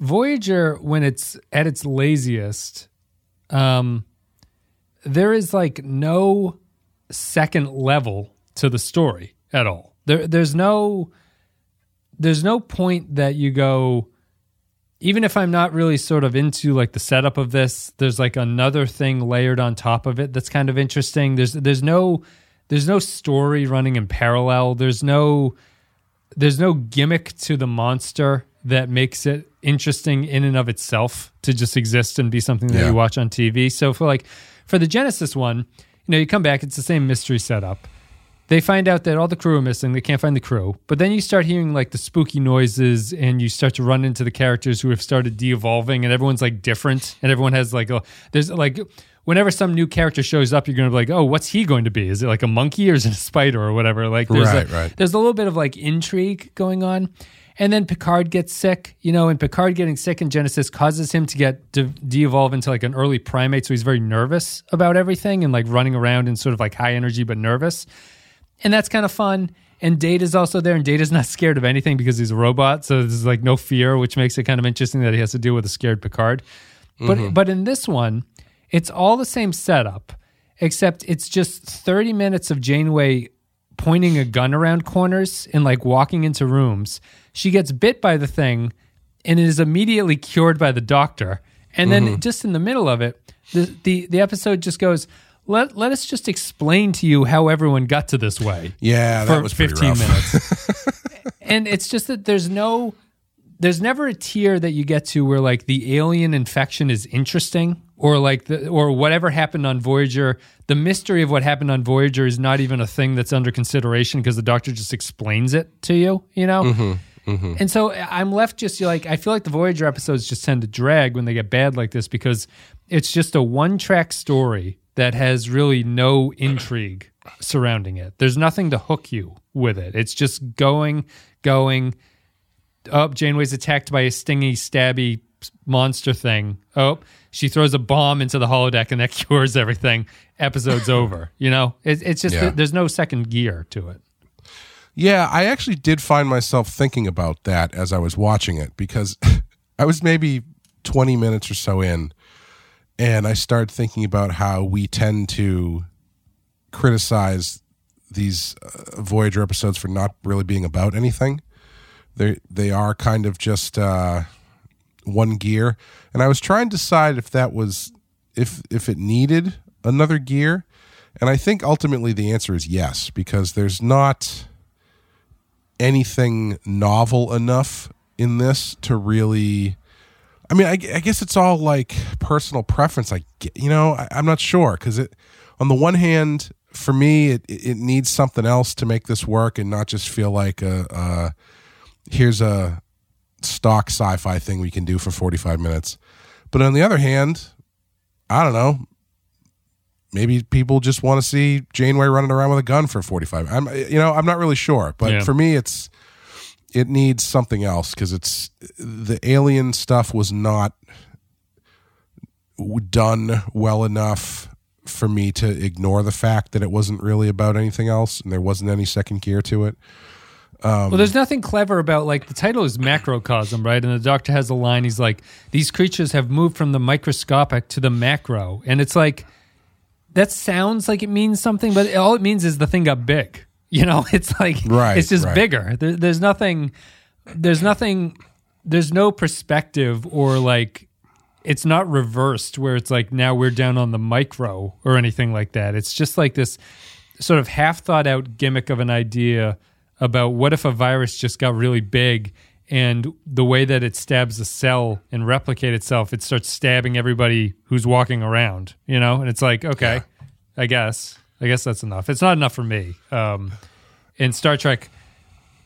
Voyager 0.00 0.76
when 0.80 1.04
it's 1.04 1.38
at 1.52 1.66
its 1.68 1.86
laziest, 1.86 2.88
um, 3.50 4.04
there 5.04 5.32
is 5.32 5.54
like 5.54 5.84
no 5.84 6.58
second 7.10 7.70
level 7.70 8.34
to 8.56 8.68
the 8.68 8.78
story 8.78 9.34
at 9.52 9.66
all. 9.66 9.94
There, 10.06 10.26
there's 10.26 10.54
no, 10.54 11.12
there's 12.18 12.42
no 12.42 12.58
point 12.58 13.14
that 13.14 13.34
you 13.36 13.50
go. 13.50 14.08
Even 15.02 15.24
if 15.24 15.36
I'm 15.36 15.50
not 15.50 15.72
really 15.72 15.96
sort 15.96 16.22
of 16.24 16.36
into 16.36 16.74
like 16.74 16.92
the 16.92 17.00
setup 17.00 17.36
of 17.36 17.50
this, 17.50 17.92
there's 17.98 18.18
like 18.20 18.36
another 18.36 18.86
thing 18.86 19.20
layered 19.28 19.58
on 19.60 19.74
top 19.74 20.06
of 20.06 20.20
it 20.20 20.32
that's 20.32 20.48
kind 20.48 20.70
of 20.70 20.78
interesting. 20.78 21.34
There's 21.34 21.52
there's 21.54 21.82
no 21.82 22.22
there's 22.68 22.86
no 22.86 22.98
story 23.00 23.66
running 23.66 23.96
in 23.96 24.06
parallel. 24.06 24.74
There's 24.76 25.02
no 25.02 25.54
there's 26.36 26.58
no 26.60 26.72
gimmick 26.74 27.36
to 27.40 27.56
the 27.56 27.66
monster 27.66 28.44
that 28.64 28.88
makes 28.88 29.26
it 29.26 29.50
interesting 29.62 30.24
in 30.24 30.44
and 30.44 30.56
of 30.56 30.68
itself 30.68 31.32
to 31.42 31.52
just 31.52 31.76
exist 31.76 32.18
and 32.20 32.30
be 32.30 32.38
something 32.40 32.68
that 32.68 32.78
Yeah. 32.78 32.86
you 32.88 32.94
watch 32.94 33.18
on 33.18 33.28
TV. 33.28 33.70
So 33.72 33.92
for 33.92 34.06
like 34.06 34.24
for 34.66 34.78
the 34.78 34.86
Genesis 34.86 35.34
one, 35.34 35.58
you 35.58 36.12
know, 36.12 36.18
you 36.18 36.26
come 36.26 36.42
back, 36.44 36.62
it's 36.62 36.76
the 36.76 36.82
same 36.82 37.06
mystery 37.08 37.38
setup. 37.40 37.88
They 38.48 38.60
find 38.60 38.86
out 38.88 39.04
that 39.04 39.16
all 39.16 39.28
the 39.28 39.36
crew 39.36 39.56
are 39.56 39.62
missing. 39.62 39.92
They 39.92 40.00
can't 40.00 40.20
find 40.20 40.36
the 40.36 40.40
crew. 40.40 40.76
But 40.86 40.98
then 40.98 41.12
you 41.12 41.20
start 41.20 41.46
hearing 41.46 41.72
like 41.72 41.90
the 41.90 41.98
spooky 41.98 42.38
noises 42.40 43.12
and 43.12 43.40
you 43.40 43.48
start 43.48 43.74
to 43.74 43.82
run 43.82 44.04
into 44.04 44.24
the 44.24 44.30
characters 44.30 44.80
who 44.82 44.90
have 44.90 45.00
started 45.00 45.36
de-evolving 45.36 46.04
and 46.04 46.12
everyone's 46.12 46.42
like 46.42 46.60
different 46.60 47.16
and 47.22 47.32
everyone 47.32 47.54
has 47.54 47.72
like 47.72 47.88
a 47.88 48.02
there's 48.32 48.50
like 48.50 48.78
whenever 49.24 49.50
some 49.50 49.72
new 49.72 49.86
character 49.86 50.22
shows 50.22 50.52
up, 50.52 50.66
you're 50.66 50.76
going 50.76 50.88
to 50.88 50.90
be 50.90 50.96
like, 50.96 51.08
oh, 51.10 51.22
what's 51.24 51.46
he 51.48 51.64
going 51.64 51.84
to 51.84 51.90
be? 51.90 52.08
Is 52.08 52.22
it 52.22 52.26
like 52.26 52.42
a 52.42 52.48
monkey 52.48 52.90
or 52.90 52.94
is 52.94 53.06
it 53.06 53.12
a 53.12 53.16
spider 53.16 53.62
or 53.62 53.72
whatever? 53.72 54.08
Like, 54.08 54.28
there's 54.28 54.48
Right, 54.48 54.68
a, 54.68 54.72
right. 54.72 54.96
there's 54.96 55.14
a 55.14 55.18
little 55.18 55.32
bit 55.34 55.46
of 55.46 55.54
like 55.56 55.76
intrigue 55.76 56.50
going 56.56 56.82
on. 56.82 57.08
And 57.58 57.72
then 57.72 57.86
Picard 57.86 58.30
gets 58.30 58.52
sick, 58.52 58.96
you 59.02 59.12
know, 59.12 59.28
and 59.28 59.38
Picard 59.38 59.76
getting 59.76 59.94
sick 59.96 60.20
in 60.20 60.30
Genesis 60.30 60.68
causes 60.70 61.12
him 61.12 61.26
to 61.26 61.36
get 61.38 61.70
de- 61.70 61.84
de-evolve 61.84 62.52
into 62.54 62.70
like 62.70 62.82
an 62.82 62.94
early 62.94 63.18
primate. 63.20 63.64
So 63.66 63.74
he's 63.74 63.82
very 63.84 64.00
nervous 64.00 64.62
about 64.72 64.96
everything 64.96 65.44
and 65.44 65.52
like 65.52 65.66
running 65.68 65.94
around 65.94 66.26
and 66.28 66.36
sort 66.38 66.54
of 66.54 66.58
like 66.60 66.74
high 66.74 66.94
energy 66.94 67.22
but 67.24 67.38
nervous. 67.38 67.86
And 68.62 68.72
that's 68.72 68.88
kind 68.88 69.04
of 69.04 69.12
fun. 69.12 69.50
And 69.80 69.98
Data's 69.98 70.34
also 70.34 70.60
there, 70.60 70.76
and 70.76 70.84
Data's 70.84 71.10
not 71.10 71.26
scared 71.26 71.58
of 71.58 71.64
anything 71.64 71.96
because 71.96 72.16
he's 72.16 72.30
a 72.30 72.36
robot. 72.36 72.84
So 72.84 73.00
there's 73.00 73.26
like 73.26 73.42
no 73.42 73.56
fear, 73.56 73.98
which 73.98 74.16
makes 74.16 74.38
it 74.38 74.44
kind 74.44 74.60
of 74.60 74.66
interesting 74.66 75.00
that 75.02 75.12
he 75.12 75.20
has 75.20 75.32
to 75.32 75.38
deal 75.38 75.54
with 75.54 75.64
a 75.64 75.68
scared 75.68 76.00
Picard. 76.00 76.42
But 77.00 77.18
mm-hmm. 77.18 77.34
but 77.34 77.48
in 77.48 77.64
this 77.64 77.88
one, 77.88 78.22
it's 78.70 78.90
all 78.90 79.16
the 79.16 79.24
same 79.24 79.52
setup, 79.52 80.12
except 80.60 81.04
it's 81.08 81.28
just 81.28 81.64
30 81.64 82.12
minutes 82.12 82.50
of 82.50 82.60
Janeway 82.60 83.30
pointing 83.76 84.18
a 84.18 84.24
gun 84.24 84.54
around 84.54 84.84
corners 84.84 85.48
and 85.52 85.64
like 85.64 85.84
walking 85.84 86.22
into 86.22 86.46
rooms. 86.46 87.00
She 87.32 87.50
gets 87.50 87.72
bit 87.72 88.00
by 88.00 88.16
the 88.16 88.28
thing 88.28 88.72
and 89.24 89.40
is 89.40 89.58
immediately 89.58 90.16
cured 90.16 90.58
by 90.58 90.70
the 90.70 90.80
doctor. 90.80 91.40
And 91.76 91.90
then 91.90 92.06
mm-hmm. 92.06 92.20
just 92.20 92.44
in 92.44 92.52
the 92.52 92.58
middle 92.60 92.88
of 92.88 93.00
it, 93.00 93.32
the, 93.52 93.74
the 93.82 94.06
the 94.06 94.20
episode 94.20 94.60
just 94.60 94.78
goes, 94.78 95.08
let 95.46 95.76
let 95.76 95.92
us 95.92 96.04
just 96.06 96.28
explain 96.28 96.92
to 96.92 97.06
you 97.06 97.24
how 97.24 97.48
everyone 97.48 97.86
got 97.86 98.08
to 98.08 98.18
this 98.18 98.40
way 98.40 98.72
Yeah, 98.80 99.24
that 99.24 99.36
for 99.36 99.42
was 99.42 99.52
15 99.52 99.88
rough. 99.90 99.98
minutes. 99.98 101.06
and 101.40 101.66
it's 101.68 101.88
just 101.88 102.06
that 102.06 102.24
there's 102.24 102.48
no 102.48 102.94
there's 103.60 103.80
never 103.80 104.06
a 104.08 104.14
tier 104.14 104.58
that 104.58 104.72
you 104.72 104.84
get 104.84 105.04
to 105.06 105.24
where 105.24 105.40
like 105.40 105.66
the 105.66 105.96
alien 105.96 106.34
infection 106.34 106.90
is 106.90 107.06
interesting 107.06 107.80
or 107.96 108.18
like 108.18 108.44
the 108.46 108.66
or 108.68 108.90
whatever 108.92 109.30
happened 109.30 109.66
on 109.66 109.80
Voyager 109.80 110.38
the 110.66 110.74
mystery 110.74 111.22
of 111.22 111.30
what 111.30 111.42
happened 111.42 111.70
on 111.70 111.82
Voyager 111.84 112.26
is 112.26 112.38
not 112.38 112.60
even 112.60 112.80
a 112.80 112.86
thing 112.86 113.14
that's 113.14 113.32
under 113.32 113.50
consideration 113.52 114.20
because 114.20 114.36
the 114.36 114.42
doctor 114.42 114.72
just 114.72 114.92
explains 114.92 115.54
it 115.54 115.80
to 115.82 115.94
you 115.94 116.24
you 116.34 116.46
know 116.46 116.96
Mm-hmm, 117.24 117.54
and 117.60 117.70
so 117.70 117.92
I'm 117.92 118.32
left 118.32 118.56
just 118.56 118.80
like 118.80 119.06
I 119.06 119.14
feel 119.14 119.32
like 119.32 119.44
the 119.44 119.50
Voyager 119.50 119.86
episodes 119.86 120.26
just 120.26 120.44
tend 120.44 120.62
to 120.62 120.66
drag 120.66 121.14
when 121.14 121.24
they 121.24 121.34
get 121.34 121.50
bad 121.50 121.76
like 121.76 121.92
this 121.92 122.08
because 122.08 122.48
it's 122.88 123.12
just 123.12 123.36
a 123.36 123.42
one 123.42 123.78
track 123.78 124.12
story 124.12 124.80
that 124.94 125.14
has 125.14 125.48
really 125.48 125.82
no 125.84 126.32
intrigue 126.36 127.10
surrounding 127.40 127.96
it. 127.96 128.14
There's 128.18 128.36
nothing 128.36 128.70
to 128.70 128.78
hook 128.78 129.12
you 129.12 129.36
with 129.54 129.78
it. 129.78 129.94
It's 129.94 130.14
just 130.14 130.54
going, 130.56 131.06
going. 131.42 131.94
Oh, 132.90 133.08
Janeway's 133.08 133.52
attacked 133.52 133.92
by 133.92 134.02
a 134.02 134.10
stingy, 134.10 134.54
stabby 134.54 135.20
monster 135.66 136.12
thing. 136.12 136.58
Oh, 136.76 136.98
she 137.30 137.48
throws 137.48 137.74
a 137.74 137.78
bomb 137.78 138.20
into 138.20 138.38
the 138.38 138.46
holodeck 138.46 138.90
and 138.92 139.00
that 139.00 139.10
cures 139.12 139.56
everything. 139.56 140.06
Episode's 140.38 140.88
over. 141.00 141.30
You 141.38 141.50
know, 141.50 141.74
it, 141.84 142.02
it's 142.02 142.22
just 142.22 142.34
Yeah. 142.34 142.50
there's 142.50 142.72
no 142.72 142.86
second 142.88 143.30
gear 143.30 143.66
to 143.70 143.88
it. 143.88 144.00
Yeah, 144.94 145.28
I 145.32 145.46
actually 145.46 145.76
did 145.76 146.02
find 146.02 146.28
myself 146.28 146.68
thinking 146.68 147.06
about 147.06 147.44
that 147.44 147.74
as 147.74 147.92
I 147.92 147.98
was 147.98 148.16
watching 148.16 148.58
it 148.58 148.76
because 148.76 149.16
I 149.78 149.84
was 149.86 150.02
maybe 150.02 150.42
20 150.84 151.16
minutes 151.16 151.50
or 151.50 151.54
so 151.54 151.80
in 151.80 152.12
and 152.98 153.26
I 153.26 153.34
started 153.34 153.70
thinking 153.70 154.04
about 154.04 154.32
how 154.32 154.62
we 154.62 154.86
tend 154.86 155.28
to 155.30 155.84
criticize 156.70 157.62
these 158.10 158.54
uh, 158.62 159.00
Voyager 159.00 159.42
episodes 159.42 159.78
for 159.78 159.88
not 159.88 160.14
really 160.24 160.44
being 160.44 160.64
about 160.64 160.94
anything. 160.94 161.40
They 162.16 162.38
they 162.50 162.70
are 162.70 162.94
kind 162.94 163.24
of 163.26 163.38
just 163.38 163.78
uh, 163.78 164.22
one 165.04 165.36
gear, 165.36 165.76
and 166.12 166.22
I 166.22 166.28
was 166.28 166.40
trying 166.40 166.68
to 166.70 166.76
decide 166.76 167.18
if 167.18 167.30
that 167.30 167.52
was 167.52 167.92
if 168.34 168.62
if 168.70 168.88
it 168.88 168.98
needed 168.98 169.54
another 169.82 170.18
gear, 170.18 170.64
and 171.20 171.30
I 171.30 171.36
think 171.36 171.62
ultimately 171.62 172.12
the 172.12 172.30
answer 172.30 172.54
is 172.54 172.66
yes 172.66 173.10
because 173.10 173.52
there's 173.52 173.80
not 173.80 174.44
anything 175.80 176.58
novel 176.64 177.32
enough 177.34 177.92
in 178.18 178.38
this 178.38 178.76
to 178.82 178.96
really 178.96 179.76
i 180.52 180.54
mean 180.54 180.66
i, 180.66 180.72
I 180.72 181.00
guess 181.00 181.22
it's 181.22 181.36
all 181.36 181.56
like 181.56 181.96
personal 182.20 182.62
preference 182.62 183.10
i 183.12 183.24
get 183.40 183.56
you 183.56 183.68
know 183.70 183.94
I, 183.94 184.06
i'm 184.12 184.26
not 184.26 184.38
sure 184.38 184.72
because 184.74 184.98
it 184.98 185.16
on 185.58 185.68
the 185.68 185.74
one 185.74 185.94
hand 185.94 186.50
for 186.72 186.92
me 186.92 187.30
it, 187.30 187.44
it 187.48 187.76
needs 187.78 188.10
something 188.10 188.44
else 188.46 188.74
to 188.76 188.86
make 188.86 189.06
this 189.06 189.26
work 189.26 189.58
and 189.58 189.68
not 189.70 189.86
just 189.88 190.08
feel 190.08 190.30
like 190.30 190.62
a, 190.62 190.86
a 190.90 191.34
here's 192.10 192.40
a 192.40 192.82
stock 193.42 193.88
sci-fi 193.88 194.38
thing 194.38 194.60
we 194.60 194.70
can 194.70 194.84
do 194.84 194.98
for 194.98 195.10
45 195.10 195.58
minutes 195.58 195.98
but 196.50 196.62
on 196.62 196.74
the 196.74 196.82
other 196.82 196.98
hand 196.98 197.48
i 198.30 198.44
don't 198.44 198.52
know 198.52 198.86
maybe 200.12 200.42
people 200.42 200.80
just 200.80 201.02
want 201.02 201.20
to 201.20 201.26
see 201.26 201.62
Janeway 201.72 202.06
running 202.06 202.30
around 202.30 202.50
with 202.50 202.58
a 202.58 202.62
gun 202.62 202.86
for 202.86 203.00
45. 203.00 203.50
I'm 203.50 203.66
you 203.90 203.98
know, 203.98 204.12
I'm 204.12 204.26
not 204.26 204.36
really 204.36 204.54
sure, 204.56 204.94
but 204.98 205.10
Yeah. 205.10 205.20
for 205.24 205.32
me 205.34 205.56
it's 205.56 205.88
it 206.74 206.88
needs 206.88 207.22
something 207.22 207.64
else 207.64 207.94
cuz 207.94 208.12
it's 208.12 208.50
the 208.78 209.18
alien 209.22 209.72
stuff 209.72 210.12
was 210.14 210.32
not 210.32 210.74
done 212.90 213.42
well 213.52 213.84
enough 213.84 214.48
for 214.86 215.08
me 215.08 215.32
to 215.32 215.48
ignore 215.48 216.02
the 216.02 216.12
fact 216.12 216.52
that 216.52 216.62
it 216.62 216.70
wasn't 216.70 217.02
really 217.02 217.28
about 217.28 217.56
anything 217.56 217.88
else 217.88 218.20
and 218.20 218.32
there 218.32 218.40
wasn't 218.40 218.68
any 218.70 218.84
second 218.84 219.22
gear 219.22 219.40
to 219.42 219.64
it. 219.64 219.76
Um, 220.64 220.90
well, 220.90 220.98
there's 220.98 221.14
nothing 221.14 221.40
clever 221.40 221.78
about 221.78 222.06
like 222.06 222.26
the 222.26 222.34
title 222.34 222.62
is 222.64 222.78
macrocosm, 222.78 223.64
right? 223.64 223.84
And 223.84 223.92
the 223.92 224.02
doctor 224.02 224.32
has 224.32 224.48
a 224.48 224.54
line. 224.54 224.84
He's 224.84 225.00
like, 225.00 225.22
"These 225.50 225.72
creatures 225.72 226.12
have 226.12 226.30
moved 226.30 226.56
from 226.56 226.70
the 226.70 226.78
microscopic 226.78 227.66
to 227.68 227.80
the 227.80 227.90
macro," 227.90 228.62
and 228.64 228.80
it's 228.80 228.94
like 228.94 229.26
that 230.14 230.30
sounds 230.30 230.86
like 230.86 231.02
it 231.02 231.08
means 231.08 231.40
something, 231.40 231.74
but 231.74 231.92
all 231.96 232.14
it 232.14 232.22
means 232.22 232.44
is 232.44 232.58
the 232.58 232.68
thing 232.68 232.84
got 232.84 233.04
big. 233.04 233.44
You 233.78 233.86
know, 233.86 234.04
it's 234.12 234.38
like 234.38 234.58
Right, 234.66 234.98
it's 234.98 235.08
just 235.08 235.24
right. 235.24 235.34
bigger. 235.34 235.76
There, 235.78 235.96
there's 235.96 236.20
nothing. 236.20 236.72
There's 237.24 237.62
nothing. 237.62 238.18
There's 238.66 238.92
no 238.92 239.10
perspective 239.10 240.06
or 240.06 240.38
like 240.38 240.88
it's 241.42 241.64
not 241.64 241.88
reversed 241.90 242.58
where 242.58 242.76
it's 242.76 242.90
like 242.90 243.12
now 243.12 243.34
we're 243.34 243.50
down 243.50 243.78
on 243.78 243.90
the 243.90 243.98
micro 243.98 244.74
or 244.84 244.96
anything 244.96 245.32
like 245.32 245.52
that. 245.52 245.74
It's 245.74 245.94
just 245.94 246.18
like 246.18 246.34
this 246.34 246.58
sort 247.18 247.40
of 247.40 247.48
half 247.48 247.80
thought 247.80 248.06
out 248.06 248.36
gimmick 248.36 248.68
of 248.70 248.78
an 248.78 248.90
idea 248.90 249.56
about 250.00 250.30
what 250.30 250.52
if 250.52 250.64
a 250.64 250.70
virus 250.70 251.16
just 251.16 251.38
got 251.38 251.54
really 251.54 251.80
big 251.80 252.32
and 252.70 253.12
the 253.26 253.44
way 253.44 253.64
that 253.64 253.82
it 253.82 253.96
stabs 253.96 254.38
a 254.40 254.44
cell 254.44 255.02
and 255.10 255.26
replicate 255.26 255.74
itself, 255.74 256.12
it 256.12 256.22
starts 256.22 256.48
stabbing 256.48 256.96
everybody 256.96 257.54
who's 257.64 257.86
walking 257.86 258.22
around, 258.22 258.74
you 258.86 258.98
know? 258.98 259.20
And 259.20 259.28
it's 259.28 259.42
like, 259.42 259.64
okay, 259.64 260.02
I 260.56 260.66
guess. 260.66 261.18
I 261.42 261.46
guess 261.48 261.64
that's 261.64 261.82
enough. 261.82 262.08
It's 262.08 262.22
not 262.22 262.32
enough 262.38 262.54
for 262.54 262.62
me. 262.64 262.94
Um, 263.10 263.52
in 264.16 264.32
Star 264.32 264.56
Trek, 264.56 264.88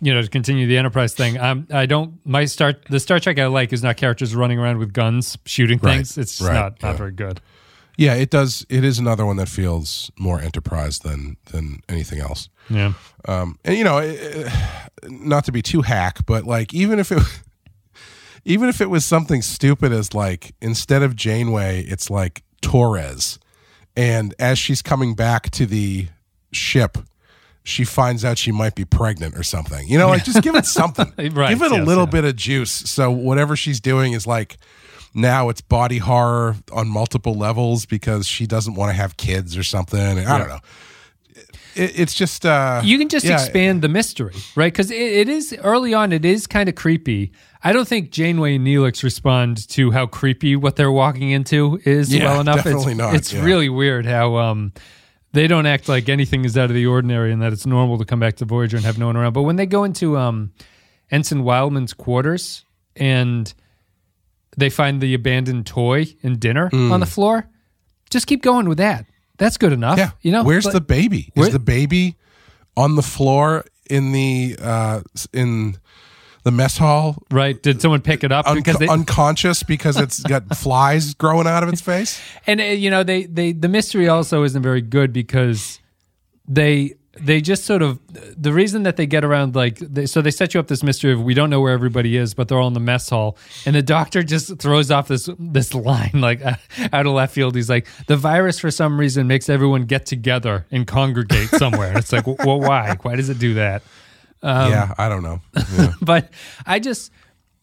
you 0.00 0.12
know, 0.14 0.22
to 0.22 0.28
continue 0.28 0.66
the 0.66 0.78
Enterprise 0.78 1.14
thing, 1.14 1.38
um, 1.38 1.66
I 1.70 1.86
don't. 1.86 2.18
My 2.24 2.46
Star 2.46 2.74
the 2.90 2.98
Star 2.98 3.20
Trek 3.20 3.38
I 3.38 3.46
like 3.46 3.72
is 3.72 3.82
not 3.82 3.96
characters 3.96 4.34
running 4.34 4.58
around 4.58 4.78
with 4.78 4.92
guns 4.92 5.36
shooting 5.44 5.78
Right, 5.82 5.96
things. 5.96 6.18
It's 6.18 6.38
just 6.38 6.48
right, 6.48 6.54
not 6.54 6.82
not 6.82 6.92
yeah. 6.92 6.96
very 6.96 7.12
good. 7.12 7.40
Yeah, 7.98 8.14
it 8.14 8.28
does 8.30 8.66
it 8.68 8.84
is 8.84 8.98
another 8.98 9.24
one 9.24 9.36
that 9.36 9.48
feels 9.48 10.10
more 10.18 10.40
enterprise 10.40 10.98
than 10.98 11.36
than 11.52 11.80
anything 11.88 12.20
else. 12.20 12.48
Yeah, 12.68 12.94
Um, 13.28 13.58
and 13.64 13.76
you 13.78 13.84
know, 13.84 13.98
it, 13.98 14.18
it- 14.20 14.52
not 15.08 15.44
to 15.44 15.52
be 15.52 15.62
too 15.62 15.82
hack, 15.82 16.26
but 16.26 16.44
like 16.44 16.74
even 16.74 16.98
if 16.98 17.12
it, 17.12 17.22
even 18.44 18.68
if 18.68 18.80
it 18.80 18.90
was 18.90 19.04
something 19.04 19.40
stupid 19.42 19.92
as 19.92 20.14
like 20.14 20.52
instead 20.60 21.02
of 21.02 21.14
Janeway, 21.16 21.82
it's 21.82 22.10
like 22.10 22.42
Torres, 22.60 23.38
and 23.96 24.34
as 24.38 24.58
she's 24.58 24.82
coming 24.82 25.14
back 25.14 25.50
to 25.50 25.66
the 25.66 26.08
ship, 26.52 26.98
she 27.62 27.84
finds 27.84 28.24
out 28.24 28.38
she 28.38 28.52
might 28.52 28.74
be 28.74 28.84
pregnant 28.84 29.36
or 29.36 29.42
something. 29.42 29.88
You 29.88 29.98
know, 29.98 30.08
like 30.08 30.24
just 30.24 30.42
give 30.42 30.54
it 30.54 30.66
something, 30.66 31.12
Right, 31.34 31.50
give 31.50 31.62
it 31.62 31.72
a 31.72 31.82
little 31.82 32.04
yeah. 32.04 32.10
bit 32.10 32.24
of 32.24 32.36
juice. 32.36 32.70
So 32.70 33.10
whatever 33.10 33.56
she's 33.56 33.80
doing 33.80 34.12
is 34.12 34.26
like. 34.26 34.58
Now 35.18 35.48
it's 35.48 35.62
body 35.62 35.96
horror 35.96 36.56
on 36.70 36.88
multiple 36.88 37.34
levels 37.34 37.86
because 37.86 38.26
she 38.26 38.46
doesn't 38.46 38.74
want 38.74 38.90
to 38.90 38.92
have 38.92 39.16
kids 39.16 39.56
or 39.56 39.62
something. 39.62 39.98
I 39.98 40.36
don't 40.36 40.48
know. 40.48 40.58
It's 41.74 42.12
just 42.12 42.44
uh, 42.44 42.82
you 42.84 42.98
can 42.98 43.08
just 43.08 43.24
yeah, 43.24 43.32
expand 43.32 43.80
the 43.80 43.88
mystery, 43.88 44.34
right? 44.56 44.70
Because 44.70 44.90
it, 44.90 45.00
it 45.00 45.28
is 45.30 45.56
early 45.62 45.94
on. 45.94 46.12
It 46.12 46.26
is 46.26 46.46
kind 46.46 46.68
of 46.68 46.74
creepy. 46.74 47.32
I 47.66 47.72
don't 47.72 47.86
think 47.88 48.10
Janeway 48.12 48.56
and 48.56 48.66
Neelix 48.66 49.02
respond 49.02 49.68
to 49.70 49.90
how 49.90 50.06
creepy 50.06 50.54
what 50.56 50.76
they're 50.76 50.92
walking 50.92 51.30
into 51.32 51.80
is 51.84 52.14
Yeah, 52.14 52.24
well 52.26 52.40
enough. 52.40 52.56
definitely 52.56 52.92
it's 52.92 52.98
not, 52.98 53.14
it's 53.14 53.32
yeah. 53.32 53.42
really 53.44 53.68
weird 53.68 54.06
how 54.06 54.36
um, 54.36 54.72
they 55.32 55.46
don't 55.48 55.66
act 55.66 55.88
like 55.88 56.08
anything 56.08 56.44
is 56.44 56.56
out 56.56 56.70
of 56.70 56.74
the 56.74 56.86
ordinary 56.86 57.32
and 57.32 57.42
that 57.42 57.52
it's 57.52 57.66
normal 57.66 57.98
to 57.98 58.04
come 58.04 58.20
back 58.20 58.36
to 58.36 58.44
Voyager 58.44 58.76
and 58.76 58.86
have 58.86 58.98
no 58.98 59.06
one 59.06 59.16
around. 59.16 59.32
But 59.32 59.42
when 59.42 59.56
they 59.56 59.66
go 59.66 59.82
into 59.84 60.16
um, 60.16 60.52
Ensign 61.10 61.42
Wildman's 61.42 61.92
quarters 61.92 62.64
and 62.94 63.52
they 64.56 64.70
find 64.70 65.00
the 65.00 65.14
abandoned 65.14 65.66
toy 65.66 66.06
and 66.22 66.38
dinner 66.38 66.70
on 66.72 67.00
the 67.00 67.06
floor, 67.06 67.48
just 68.10 68.26
keep 68.28 68.42
going 68.42 68.68
with 68.68 68.78
that. 68.78 69.06
That's 69.38 69.56
good 69.58 69.72
enough. 69.72 69.96
Mm. 69.96 70.02
Yeah. 70.02 70.10
You 70.22 70.32
know, 70.32 70.44
where's 70.44 70.64
the 70.64 70.80
baby? 70.80 71.30
Where- 71.34 71.48
Is 71.48 71.52
the 71.52 71.58
baby 71.58 72.16
on 72.76 72.94
the 72.94 73.02
floor 73.02 73.64
in 73.90 74.12
the 74.12 74.56
uh 74.62 75.00
in 75.32 75.76
the 76.46 76.52
mess 76.52 76.78
hall. 76.78 77.16
Right? 77.28 77.60
Did 77.60 77.82
someone 77.82 78.00
pick 78.00 78.22
it 78.22 78.30
up 78.30 78.46
unco- 78.46 78.60
because 78.60 78.78
they, 78.78 78.86
unconscious 78.86 79.64
because 79.64 79.96
it's 79.98 80.20
got 80.20 80.56
flies 80.56 81.12
growing 81.12 81.48
out 81.48 81.64
of 81.64 81.68
its 81.68 81.80
face? 81.80 82.22
and 82.46 82.60
uh, 82.60 82.64
you 82.64 82.88
know 82.88 83.02
they 83.02 83.24
they 83.24 83.50
the 83.50 83.68
mystery 83.68 84.08
also 84.08 84.44
isn't 84.44 84.62
very 84.62 84.80
good 84.80 85.12
because 85.12 85.80
they 86.46 86.94
they 87.18 87.40
just 87.40 87.64
sort 87.64 87.82
of 87.82 87.98
the 88.40 88.52
reason 88.52 88.84
that 88.84 88.96
they 88.96 89.06
get 89.06 89.24
around 89.24 89.56
like 89.56 89.78
they, 89.78 90.06
so 90.06 90.22
they 90.22 90.30
set 90.30 90.54
you 90.54 90.60
up 90.60 90.68
this 90.68 90.84
mystery 90.84 91.12
of 91.12 91.20
we 91.20 91.34
don't 91.34 91.50
know 91.50 91.60
where 91.60 91.72
everybody 91.72 92.16
is 92.16 92.32
but 92.32 92.46
they're 92.46 92.60
all 92.60 92.68
in 92.68 92.74
the 92.74 92.80
mess 92.80 93.08
hall. 93.08 93.36
And 93.64 93.74
the 93.74 93.82
doctor 93.82 94.22
just 94.22 94.56
throws 94.58 94.92
off 94.92 95.08
this 95.08 95.28
this 95.40 95.74
line 95.74 96.12
like 96.14 96.44
uh, 96.44 96.54
out 96.92 97.06
of 97.06 97.12
left 97.12 97.34
field. 97.34 97.56
He's 97.56 97.68
like 97.68 97.88
the 98.06 98.16
virus 98.16 98.60
for 98.60 98.70
some 98.70 99.00
reason 99.00 99.26
makes 99.26 99.48
everyone 99.48 99.82
get 99.82 100.06
together 100.06 100.64
and 100.70 100.86
congregate 100.86 101.48
somewhere. 101.48 101.88
And 101.88 101.98
it's 101.98 102.12
like 102.12 102.24
well 102.24 102.60
why? 102.60 102.96
Why 103.02 103.16
does 103.16 103.30
it 103.30 103.40
do 103.40 103.54
that 103.54 103.82
Um, 104.46 104.70
yeah, 104.70 104.94
I 104.98 105.08
don't 105.08 105.22
know. 105.22 105.40
Yeah. 105.76 105.92
but 106.00 106.30
I 106.66 106.78
just, 106.78 107.10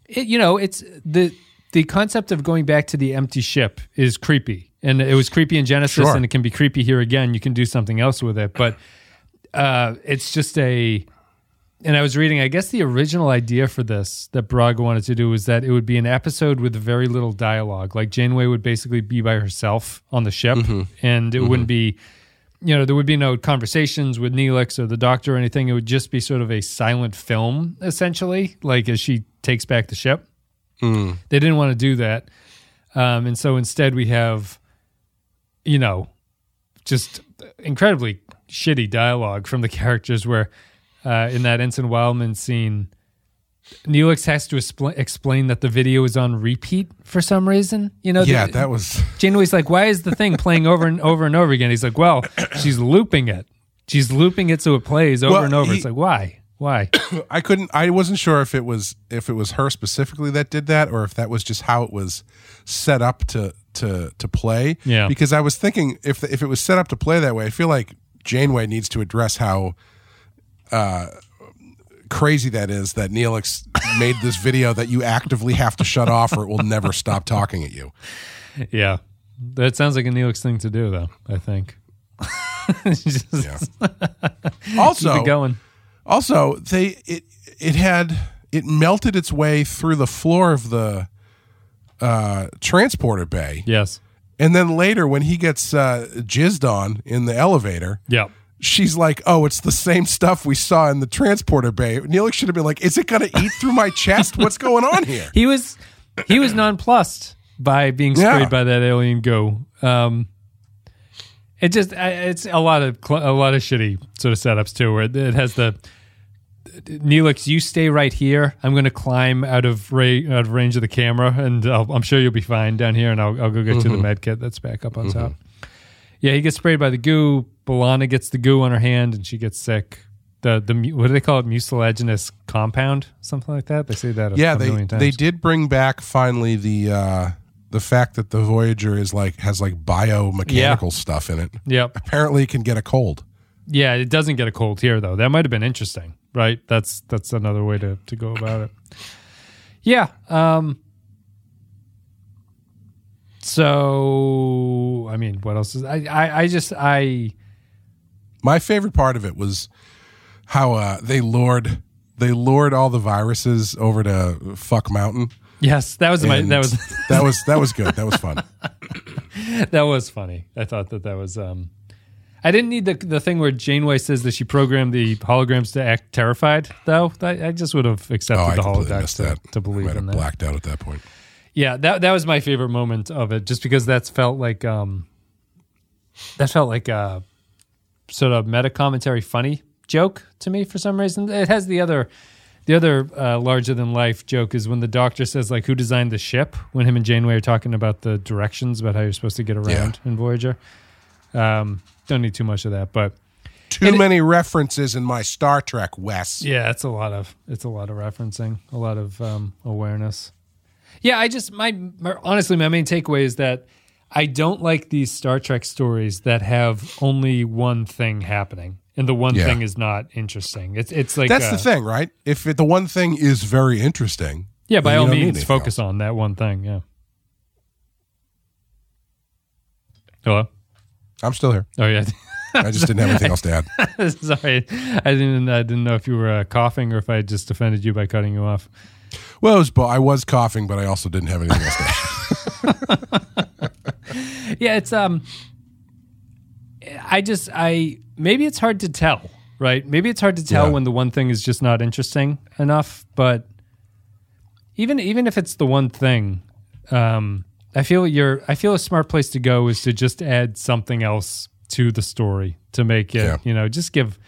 it, 0.10 0.28
you 0.28 0.38
know, 0.38 0.58
it's 0.58 0.84
the 1.06 1.34
the 1.72 1.84
concept 1.86 2.32
of 2.32 2.44
going 2.44 2.66
back 2.66 2.88
to 2.88 2.98
the 2.98 3.14
empty 3.16 3.42
ship 3.42 3.80
is 3.96 4.18
creepy, 4.18 4.72
and 4.84 5.02
it 5.02 5.16
was 5.16 5.30
creepy 5.30 5.58
in 5.58 5.66
Genesis, 5.66 6.06
Sure. 6.06 6.16
and 6.16 6.24
it 6.26 6.30
can 6.30 6.42
be 6.42 6.50
creepy 6.52 6.84
here 6.84 7.00
again. 7.00 7.34
You 7.34 7.40
can 7.40 7.54
do 7.54 7.66
something 7.66 8.00
else 8.00 8.22
with 8.22 8.38
it, 8.38 8.54
but 8.54 8.78
uh, 9.54 9.96
it's 10.04 10.32
just 10.32 10.58
a. 10.58 11.06
And 11.86 11.98
I 11.98 12.02
was 12.02 12.16
reading, 12.16 12.40
I 12.40 12.48
guess 12.48 12.70
the 12.70 12.82
original 12.82 13.28
idea 13.28 13.68
for 13.68 13.84
this 13.84 14.30
that 14.32 14.44
Braga 14.44 14.82
wanted 14.82 15.04
to 15.06 15.16
do 15.16 15.30
was 15.30 15.48
that 15.48 15.66
it 15.66 15.72
would 15.72 15.86
be 15.86 15.98
an 15.98 16.06
episode 16.06 16.62
with 16.62 16.74
very 16.78 17.08
little 17.08 17.34
dialogue. 17.34 17.94
Like 17.94 18.10
Janeway 18.10 18.46
would 18.46 18.62
basically 18.64 19.02
be 19.02 19.20
by 19.22 19.34
herself 19.40 20.02
on 20.12 20.24
the 20.24 20.32
ship, 20.32 20.60
and 21.02 21.36
it 21.36 21.42
wouldn't 21.42 21.68
be 21.68 21.98
you 22.64 22.78
know, 22.78 22.86
there 22.86 22.96
would 22.96 23.06
be 23.06 23.18
no 23.18 23.38
conversations 23.38 24.20
with 24.20 24.34
Neelix 24.34 24.80
or 24.80 24.88
the 24.88 24.98
doctor 24.98 25.36
or 25.36 25.38
anything. 25.38 25.68
It 25.70 25.74
would 25.74 25.86
just 25.86 26.12
be 26.12 26.20
sort 26.20 26.42
of 26.42 26.52
a 26.52 26.62
silent 26.62 27.16
film, 27.16 27.78
essentially, 27.82 28.56
like 28.64 28.88
as 28.90 29.00
she 29.00 29.26
takes 29.42 29.66
back 29.66 29.88
the 29.88 29.96
ship. 29.96 30.26
They 31.30 31.40
didn't 31.40 31.58
want 31.58 31.72
to 31.72 31.76
do 31.76 31.96
that. 31.98 32.30
Um, 32.96 33.26
and 33.26 33.38
so 33.38 33.58
instead, 33.58 33.96
we 33.96 34.08
have, 34.08 34.60
you 35.66 35.80
know, 35.80 36.10
just 36.86 37.22
incredibly 37.60 38.22
shitty 38.48 38.90
dialogue 38.90 39.48
from 39.48 39.62
the 39.62 39.70
characters 39.82 40.26
where 40.26 40.50
uh, 41.06 41.30
in 41.32 41.44
that 41.44 41.60
Ensign 41.60 41.90
Wildman 41.90 42.36
scene, 42.36 42.90
Neelix 43.86 44.26
has 44.26 44.48
to 44.50 44.56
expl- 44.58 44.98
explain 44.98 45.48
that 45.48 45.62
the 45.62 45.70
video 45.70 46.04
is 46.04 46.18
on 46.18 46.36
repeat 46.36 46.90
for 47.04 47.22
some 47.22 47.48
reason. 47.48 47.92
You 48.04 48.14
know, 48.14 48.24
yeah, 48.24 48.46
the- 48.48 48.54
that 48.54 48.70
was 48.70 49.02
Janeway's 49.18 49.54
like, 49.54 49.70
why 49.70 49.86
is 49.86 50.04
the 50.04 50.14
thing 50.16 50.36
playing 50.38 50.68
over 50.68 50.86
and 50.86 51.00
over 51.02 51.26
and 51.26 51.36
over 51.36 51.52
again? 51.52 51.70
He's 51.70 51.84
like, 51.84 51.98
well, 51.98 52.24
she's 52.60 52.78
looping 52.80 53.28
it. 53.30 53.48
She's 53.88 54.12
looping 54.12 54.50
it 54.50 54.62
so 54.62 54.76
it 54.76 54.84
plays 54.86 55.24
over 55.24 55.34
Well, 55.34 55.44
and 55.46 55.54
over. 55.54 55.72
he- 55.72 55.78
it's 55.78 55.86
like, 55.86 55.96
why? 55.96 56.40
Why? 56.58 56.90
I 57.30 57.42
couldn't 57.42 57.72
I 57.74 57.90
wasn't 57.90 58.20
sure 58.20 58.40
if 58.42 58.56
it 58.56 58.64
was 58.64 58.96
if 59.10 59.28
it 59.30 59.34
was 59.34 59.52
her 59.52 59.70
specifically 59.70 60.30
that 60.32 60.50
did 60.50 60.68
that 60.68 60.90
or 60.90 61.04
if 61.04 61.14
that 61.16 61.30
was 61.30 61.44
just 61.44 61.64
how 61.64 61.84
it 61.84 61.92
was 61.92 62.24
set 62.64 63.02
up 63.02 63.26
to 63.28 63.54
to 63.76 64.12
to 64.18 64.28
play. 64.28 64.78
Yeah. 64.86 65.08
Because 65.08 65.34
I 65.34 65.42
was 65.42 65.58
thinking 65.58 65.98
if 66.04 66.24
if 66.24 66.42
it 66.42 66.48
was 66.48 66.62
set 66.62 66.78
up 66.78 66.88
to 66.90 66.96
play 66.96 67.20
that 67.20 67.36
way, 67.36 67.46
I 67.46 67.50
feel 67.50 67.68
like 67.68 67.96
Janeway 68.24 68.68
needs 68.68 68.88
to 68.90 69.02
address 69.02 69.38
how 69.38 69.74
uh 70.72 71.08
crazy 72.14 72.50
that 72.52 72.70
is 72.70 72.94
that 72.94 73.10
Neelix 73.12 73.66
made 74.00 74.16
this 74.22 74.38
video 74.38 74.74
that 74.74 74.88
you 74.90 75.04
actively 75.04 75.54
have 75.54 75.76
to 75.78 75.84
shut 75.84 76.10
off 76.10 76.36
or 76.38 76.44
it 76.44 76.48
will 76.48 76.58
never 76.64 76.94
stop 76.94 77.26
talking 77.26 77.64
at 77.64 77.72
you. 77.72 77.92
yeah. 78.72 78.98
That 79.56 79.76
sounds 79.76 79.96
like 79.96 80.06
a 80.06 80.10
Neelix 80.10 80.42
thing 80.42 80.58
to 80.60 80.70
do, 80.70 80.90
though, 80.92 81.10
I 81.28 81.38
think. 81.38 81.78
Just 82.86 83.26
Also, 84.78 85.22
it 85.22 85.26
going. 85.26 85.58
Also, 86.06 86.56
they 86.58 86.98
it 87.06 87.24
it 87.60 87.76
had 87.76 88.18
it 88.52 88.66
melted 88.66 89.16
its 89.16 89.32
way 89.32 89.64
through 89.64 89.96
the 89.96 90.08
floor 90.08 90.54
of 90.54 90.70
the 90.70 91.08
uh, 92.02 92.48
transporter 92.60 93.26
bay, 93.26 93.64
Yes. 93.66 94.00
and 94.40 94.54
then 94.56 94.76
later 94.78 95.08
when 95.08 95.24
he 95.24 95.38
gets 95.38 95.74
uh, 95.74 96.08
jizzed 96.20 96.68
on 96.70 97.02
in 97.06 97.26
the 97.26 97.36
elevator, 97.36 98.00
Yeah. 98.08 98.28
She's 98.64 98.96
like, 98.98 99.22
"Oh, 99.26 99.46
it's 99.46 99.62
the 99.62 99.72
same 99.72 100.06
stuff 100.06 100.46
we 100.46 100.56
saw 100.56 100.90
in 100.90 101.00
the 101.00 101.08
transporter 101.08 101.72
bay." 101.72 102.00
Neelix 102.00 102.34
should 102.34 102.48
have 102.50 102.56
been 102.56 102.64
like, 102.64 102.82
"Is 102.82 102.98
it 102.98 103.08
going 103.08 103.22
to 103.30 103.40
eat 103.40 103.52
through 103.60 103.74
my 103.74 103.90
chest? 103.92 104.38
What's 104.38 104.58
going 104.58 104.84
on 104.84 105.04
here?" 105.04 105.30
He 105.34 105.46
was 105.46 105.78
he 106.28 106.40
was 106.40 106.54
nonplussed 106.54 107.36
by 107.60 107.92
being 107.92 108.16
sprayed 108.16 108.42
Yeah. 108.42 108.50
by 108.50 108.64
that 108.64 108.82
alien 108.82 109.22
go. 109.22 109.62
Um, 109.82 110.28
it 111.60 111.70
just 111.72 111.94
it's 111.94 112.46
a 112.46 112.60
lot 112.60 112.82
of 112.82 112.98
a 113.10 113.32
lot 113.32 113.54
of 113.54 113.62
shitty 113.62 113.98
sort 114.20 114.32
of 114.34 114.38
setups 114.40 114.74
too, 114.76 114.94
where 114.94 115.04
it 115.04 115.34
has 115.34 115.56
the 115.56 115.76
Neelix, 116.88 117.46
you 117.46 117.60
stay 117.60 117.90
right 117.90 118.12
here. 118.12 118.56
I'm 118.64 118.72
going 118.72 118.84
to 118.86 118.90
climb 118.90 119.44
out 119.44 119.64
of 119.66 119.92
ra- 119.94 120.22
out 120.32 120.42
of 120.42 120.50
range 120.52 120.76
of 120.76 120.82
the 120.82 120.88
camera, 120.88 121.34
and 121.38 121.66
I'll, 121.68 121.92
I'm 121.92 122.02
sure 122.02 122.20
you'll 122.20 122.32
be 122.32 122.42
fine 122.42 122.78
down 122.78 122.96
here. 122.96 123.12
And 123.12 123.22
I'll, 123.22 123.40
I'll 123.42 123.52
go 123.52 123.64
get 123.64 123.76
you 123.84 123.92
the 123.92 123.98
med 123.98 124.22
kit 124.22 124.40
that's 124.40 124.58
back 124.60 124.84
up 124.84 124.98
on 124.98 125.10
top. 125.10 125.34
Yeah, 126.24 126.32
he 126.32 126.40
gets 126.40 126.56
sprayed 126.56 126.80
by 126.80 126.90
the 126.90 126.98
goo. 126.98 127.46
B'Elanna 127.68 128.10
gets 128.10 128.30
the 128.30 128.38
goo 128.38 128.62
on 128.62 128.72
her 128.72 128.80
hand, 128.80 129.14
and 129.14 129.28
she 129.28 129.38
gets 129.38 129.60
sick. 129.60 130.00
The 130.40 130.64
the 130.66 130.94
what 130.94 131.08
do 131.08 131.14
they 131.14 131.20
call 131.20 131.40
it? 131.40 131.46
Mucilaginous 131.46 132.32
compound, 132.48 133.08
something 133.20 133.54
like 133.54 133.66
that. 133.66 133.88
They 133.88 133.96
say 133.96 134.14
that. 134.14 134.32
A, 134.32 134.36
yeah, 134.38 134.54
a 134.54 134.58
they 134.58 134.70
times. 134.70 135.00
they 135.00 135.12
did 135.12 135.42
bring 135.42 135.68
back 135.68 136.00
finally 136.00 136.56
the 136.56 136.92
uh 136.94 137.32
the 137.72 137.82
fact 137.82 138.16
that 138.16 138.30
the 138.30 138.40
Voyager 138.40 138.98
is 138.98 139.14
like 139.14 139.36
has 139.42 139.60
like 139.60 139.84
biomechanical 139.84 140.94
stuff 140.94 141.30
in 141.30 141.40
it. 141.40 141.52
Yep. 141.66 141.98
Apparently, 141.98 142.44
it 142.44 142.50
can 142.50 142.62
get 142.62 142.78
a 142.78 142.82
cold. 142.82 143.26
Yeah, 143.68 143.96
it 143.96 144.10
doesn't 144.10 144.38
get 144.38 144.48
a 144.48 144.52
cold 144.52 144.80
here 144.80 145.02
though. 145.02 145.18
That 145.18 145.28
might 145.28 145.44
have 145.44 145.52
been 145.52 145.64
interesting, 145.64 146.14
right? 146.34 146.66
That's 146.68 147.02
that's 147.10 147.34
another 147.34 147.66
way 147.66 147.78
to 147.80 147.98
to 148.06 148.16
go 148.16 148.32
about 148.34 148.62
it. 148.62 148.72
Yeah. 149.82 150.08
Um 150.30 150.80
so 153.44 155.08
I 155.10 155.18
mean, 155.18 155.36
what 155.42 155.56
else 155.56 155.76
is 155.76 155.84
I 155.84 156.06
I, 156.10 156.42
I 156.42 156.48
just 156.48 156.74
I 156.78 157.32
My 158.44 158.60
favorite 158.60 158.94
part 158.94 159.16
of 159.16 159.26
it 159.26 159.36
was 159.38 159.70
how 160.48 160.74
uh, 160.74 160.98
they 161.02 161.22
lured 161.22 161.82
they 162.18 162.32
lured 162.32 162.74
all 162.74 162.90
the 162.90 163.00
viruses 163.00 163.76
over 163.80 164.04
to 164.04 164.56
Fuck 164.56 164.90
Mountain. 164.92 165.30
yes, 165.60 165.96
that 165.98 166.10
was 166.10 166.26
my 166.26 166.42
that 166.42 166.58
was 166.58 166.72
that 167.10 167.24
was 167.24 167.44
that 167.48 167.60
was 167.60 167.74
good. 167.74 167.96
That 167.96 168.06
was 168.06 168.16
fun. 168.16 168.44
that 169.72 169.82
was 169.82 170.10
funny. 170.10 170.46
I 170.56 170.66
thought 170.66 170.90
that 170.90 171.04
that 171.04 171.16
was 171.18 171.38
um 171.38 171.70
I 172.44 172.52
didn't 172.52 172.70
need 172.70 172.86
the 172.86 172.94
the 172.96 173.20
thing 173.20 173.40
where 173.40 173.52
Janeway 173.52 173.98
says 174.00 174.24
that 174.24 174.34
she 174.34 174.44
programmed 174.44 174.94
the 174.94 175.16
holograms 175.18 175.72
to 175.74 175.84
act 175.84 176.12
terrified 176.14 176.70
though. 176.86 177.12
I, 177.22 177.48
I 177.48 177.52
just 177.52 177.74
would 177.74 177.86
have 177.86 178.12
accepted 178.12 178.44
Oh, 178.44 178.56
the 178.56 178.62
holograms 178.62 179.16
to, 179.18 179.36
to 179.52 179.60
I 179.60 179.62
believe 179.62 179.86
might 179.86 179.92
in 179.92 179.98
have 179.98 180.06
that. 180.08 180.16
blacked 180.16 180.44
out 180.44 180.56
at 180.56 180.64
that 180.64 180.80
point. 180.80 181.02
Yeah, 181.54 181.78
that 181.78 182.02
that 182.02 182.12
was 182.12 182.26
my 182.26 182.40
favorite 182.40 182.70
moment 182.70 183.12
of 183.12 183.32
it, 183.32 183.46
just 183.46 183.62
because 183.64 183.86
that's 183.86 184.10
felt 184.10 184.40
like 184.40 184.66
um, 184.66 185.08
that 186.38 186.50
felt 186.50 186.68
like 186.70 186.88
a 186.88 187.24
sort 188.10 188.32
of 188.32 188.48
meta 188.48 188.70
commentary, 188.70 189.22
funny 189.22 189.62
joke 189.88 190.26
to 190.40 190.50
me 190.50 190.64
for 190.64 190.78
some 190.78 191.00
reason. 191.00 191.30
It 191.30 191.48
has 191.50 191.68
the 191.68 191.80
other, 191.82 192.10
the 192.66 192.74
other 192.74 193.08
uh, 193.18 193.40
larger 193.40 193.74
than 193.74 193.94
life 193.94 194.26
joke 194.26 194.56
is 194.56 194.68
when 194.68 194.80
the 194.80 194.88
doctor 194.88 195.26
says 195.26 195.52
like, 195.52 195.66
"Who 195.66 195.76
designed 195.76 196.12
the 196.12 196.18
ship?" 196.18 196.56
When 196.72 196.88
him 196.88 196.96
and 196.96 197.06
Janeway 197.06 197.36
are 197.36 197.40
talking 197.42 197.74
about 197.76 198.02
the 198.02 198.18
directions 198.18 198.82
about 198.82 198.96
how 198.96 199.02
you're 199.02 199.14
supposed 199.14 199.36
to 199.38 199.44
get 199.44 199.58
around 199.58 200.00
in 200.06 200.16
Voyager. 200.18 200.58
Um, 201.36 201.82
don't 202.08 202.22
need 202.22 202.34
too 202.34 202.44
much 202.44 202.66
of 202.66 202.72
that, 202.72 202.92
but 202.94 203.14
Too 203.70 203.88
it- 203.88 203.98
many 203.98 204.22
references 204.22 204.96
in 204.96 205.04
my 205.04 205.22
Star 205.22 205.62
Trek, 205.62 205.98
Wes. 205.98 206.42
Yeah, 206.44 206.70
it's 206.72 206.84
a 206.84 206.90
lot 206.90 207.14
of 207.14 207.36
it's 207.48 207.64
a 207.64 207.70
lot 207.70 207.90
of 207.92 207.98
referencing, 207.98 208.58
a 208.72 208.78
lot 208.78 208.98
of 208.98 209.22
um, 209.22 209.54
awareness. 209.64 210.32
Yeah, 211.04 211.20
I 211.20 211.28
just 211.28 211.52
my, 211.52 211.72
my 212.00 212.16
honestly 212.24 212.56
my 212.58 212.70
main 212.70 212.86
takeaway 212.86 213.22
is 213.22 213.36
that 213.36 213.68
I 214.10 214.26
don't 214.26 214.62
like 214.62 214.90
these 214.90 215.12
Star 215.12 215.40
Trek 215.40 215.66
stories 215.66 216.22
that 216.22 216.42
have 216.42 216.98
only 217.02 217.44
one 217.44 217.86
thing 217.86 218.22
happening, 218.22 218.78
and 218.98 219.08
the 219.08 219.14
one 219.14 219.36
Yeah. 219.36 219.46
thing 219.46 219.62
is 219.62 219.78
not 219.78 220.06
interesting. 220.14 220.76
It's 220.76 220.92
it's 220.92 221.18
like 221.18 221.30
That's 221.30 221.46
uh, 221.46 221.52
the 221.52 221.58
thing, 221.58 221.84
right? 221.84 222.10
If 222.26 222.48
it, 222.48 222.58
the 222.58 222.64
one 222.66 222.88
thing 222.88 223.18
is 223.18 223.44
very 223.44 223.82
interesting, 223.82 224.48
Yeah, 224.68 224.80
by 224.82 224.96
all 224.96 225.08
means, 225.08 225.44
focus 225.44 225.78
else. 225.78 225.90
on 225.90 225.98
that 226.00 226.16
one 226.16 226.36
thing. 226.36 226.64
Yeah. 226.64 226.80
Hello. 230.24 230.48
I'm 231.22 231.34
still 231.34 231.52
here. 231.52 231.66
Oh 231.78 231.86
yeah. 231.88 232.06
I 232.56 232.70
just 232.72 232.86
didn't 232.88 233.00
have 233.00 233.10
anything 233.10 233.32
else 233.32 233.42
to 233.42 233.64
add. 233.98 234.12
Sorry, 234.22 234.66
I 235.04 235.12
didn't. 235.16 235.50
I 235.50 235.64
didn't 235.64 235.84
know 235.84 235.96
if 235.96 236.08
you 236.08 236.16
were 236.16 236.30
uh, 236.32 236.44
coughing 236.44 236.94
or 236.94 236.98
if 236.98 237.10
I 237.10 237.22
just 237.24 237.50
offended 237.50 237.84
you 237.84 237.94
by 237.94 238.06
cutting 238.06 238.34
you 238.34 238.44
off. 238.44 238.70
Well, 239.44 239.56
it 239.56 239.60
was, 239.60 239.72
I 239.78 240.00
was 240.00 240.24
coughing, 240.24 240.68
but 240.68 240.80
I 240.80 240.86
also 240.86 241.10
didn't 241.10 241.28
have 241.28 241.42
anything 241.42 241.62
else 241.62 241.80
yeah 244.60 244.78
it's 244.78 244.94
um 244.94 245.22
i 247.06 247.22
just 247.22 247.50
i 247.54 247.98
maybe 248.18 248.46
it's 248.46 248.60
hard 248.60 248.80
to 248.82 248.90
tell 248.90 249.30
right 249.60 249.86
maybe 249.88 250.10
it's 250.10 250.22
hard 250.22 250.36
to 250.38 250.46
tell 250.46 250.68
Yeah. 250.68 250.72
when 250.72 250.84
the 250.84 250.92
one 250.92 251.12
thing 251.12 251.30
is 251.30 251.42
just 251.44 251.62
not 251.62 251.82
interesting 251.82 252.38
enough 252.60 253.06
but 253.16 253.48
even 254.76 255.00
even 255.00 255.28
if 255.28 255.38
it's 255.38 255.56
the 255.56 255.66
one 255.66 255.90
thing 255.90 256.44
um 256.92 257.46
i 257.76 257.84
feel 257.84 258.06
you're 258.08 258.44
i 258.48 258.56
feel 258.56 258.74
a 258.74 258.80
smart 258.80 259.10
place 259.10 259.30
to 259.32 259.40
go 259.40 259.68
is 259.68 259.82
to 259.82 259.92
just 259.94 260.22
add 260.22 260.58
something 260.58 261.04
else 261.04 261.50
to 261.70 261.92
the 261.92 262.02
story 262.02 262.58
to 262.74 262.84
make 262.84 263.16
it 263.16 263.24
Yeah. 263.26 263.38
you 263.44 263.54
know 263.54 263.68
just 263.68 263.92
give 263.94 264.20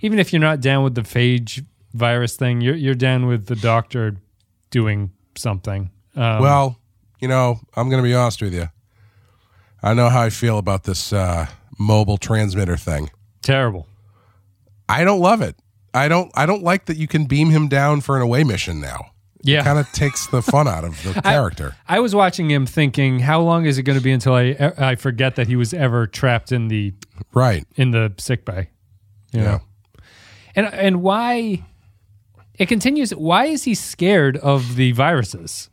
even 0.00 0.18
if 0.18 0.32
you're 0.32 0.40
not 0.40 0.60
down 0.60 0.82
with 0.84 0.94
the 0.94 1.02
phage 1.02 1.64
virus 1.94 2.36
thing 2.36 2.60
you're 2.60 2.74
you're 2.76 2.94
down 2.94 3.26
with 3.26 3.46
the 3.46 3.56
doctor 3.56 4.16
doing 4.70 5.10
something 5.36 5.90
um, 6.16 6.42
well, 6.42 6.76
you 7.20 7.28
know, 7.28 7.60
I'm 7.76 7.88
going 7.88 8.02
to 8.02 8.08
be 8.08 8.14
honest 8.14 8.42
with 8.42 8.52
you. 8.54 8.68
I 9.82 9.94
know 9.94 10.08
how 10.08 10.22
I 10.22 10.30
feel 10.30 10.58
about 10.58 10.82
this 10.84 11.12
uh, 11.12 11.46
mobile 11.78 12.16
transmitter 12.18 12.76
thing. 12.76 13.10
terrible 13.42 13.86
I 14.88 15.04
don't 15.04 15.20
love 15.20 15.42
it. 15.42 15.54
I 15.94 16.08
don't. 16.08 16.30
I 16.34 16.46
don't 16.46 16.62
like 16.62 16.86
that 16.86 16.96
you 16.96 17.06
can 17.06 17.26
beam 17.26 17.50
him 17.50 17.68
down 17.68 18.00
for 18.00 18.16
an 18.16 18.22
away 18.22 18.42
mission 18.44 18.80
now. 18.80 19.10
yeah 19.42 19.62
Kind 19.62 19.78
of 19.78 19.90
takes 19.92 20.26
the 20.28 20.42
fun 20.42 20.66
out 20.66 20.82
of 20.84 21.00
the 21.02 21.20
character. 21.24 21.76
I 21.86 22.00
was 22.00 22.14
watching 22.14 22.50
him 22.50 22.66
thinking, 22.66 23.20
how 23.20 23.40
long 23.40 23.66
is 23.66 23.78
it 23.78 23.82
going 23.84 23.98
to 23.98 24.02
be 24.04 24.12
until 24.12 24.34
I 24.34 24.72
I 24.78 24.94
forget 24.96 25.36
that 25.36 25.46
he 25.46 25.56
was 25.56 25.72
ever 25.74 26.06
trapped 26.06 26.52
in 26.52 26.68
the 26.68 26.94
right. 27.34 27.64
in 27.76 27.90
the 27.90 28.12
sick 28.18 28.44
bay? 28.44 28.70
You 29.32 29.40
Yeah. 29.40 29.44
know? 29.44 29.60
And 30.56 30.66
and 30.66 31.02
why 31.02 31.64
it 32.58 32.66
continues 32.66 33.10
why 33.14 33.46
is 33.46 33.64
he 33.64 33.74
scared 33.74 34.36
of 34.36 34.76
the 34.76 34.92
viruses? 34.92 35.70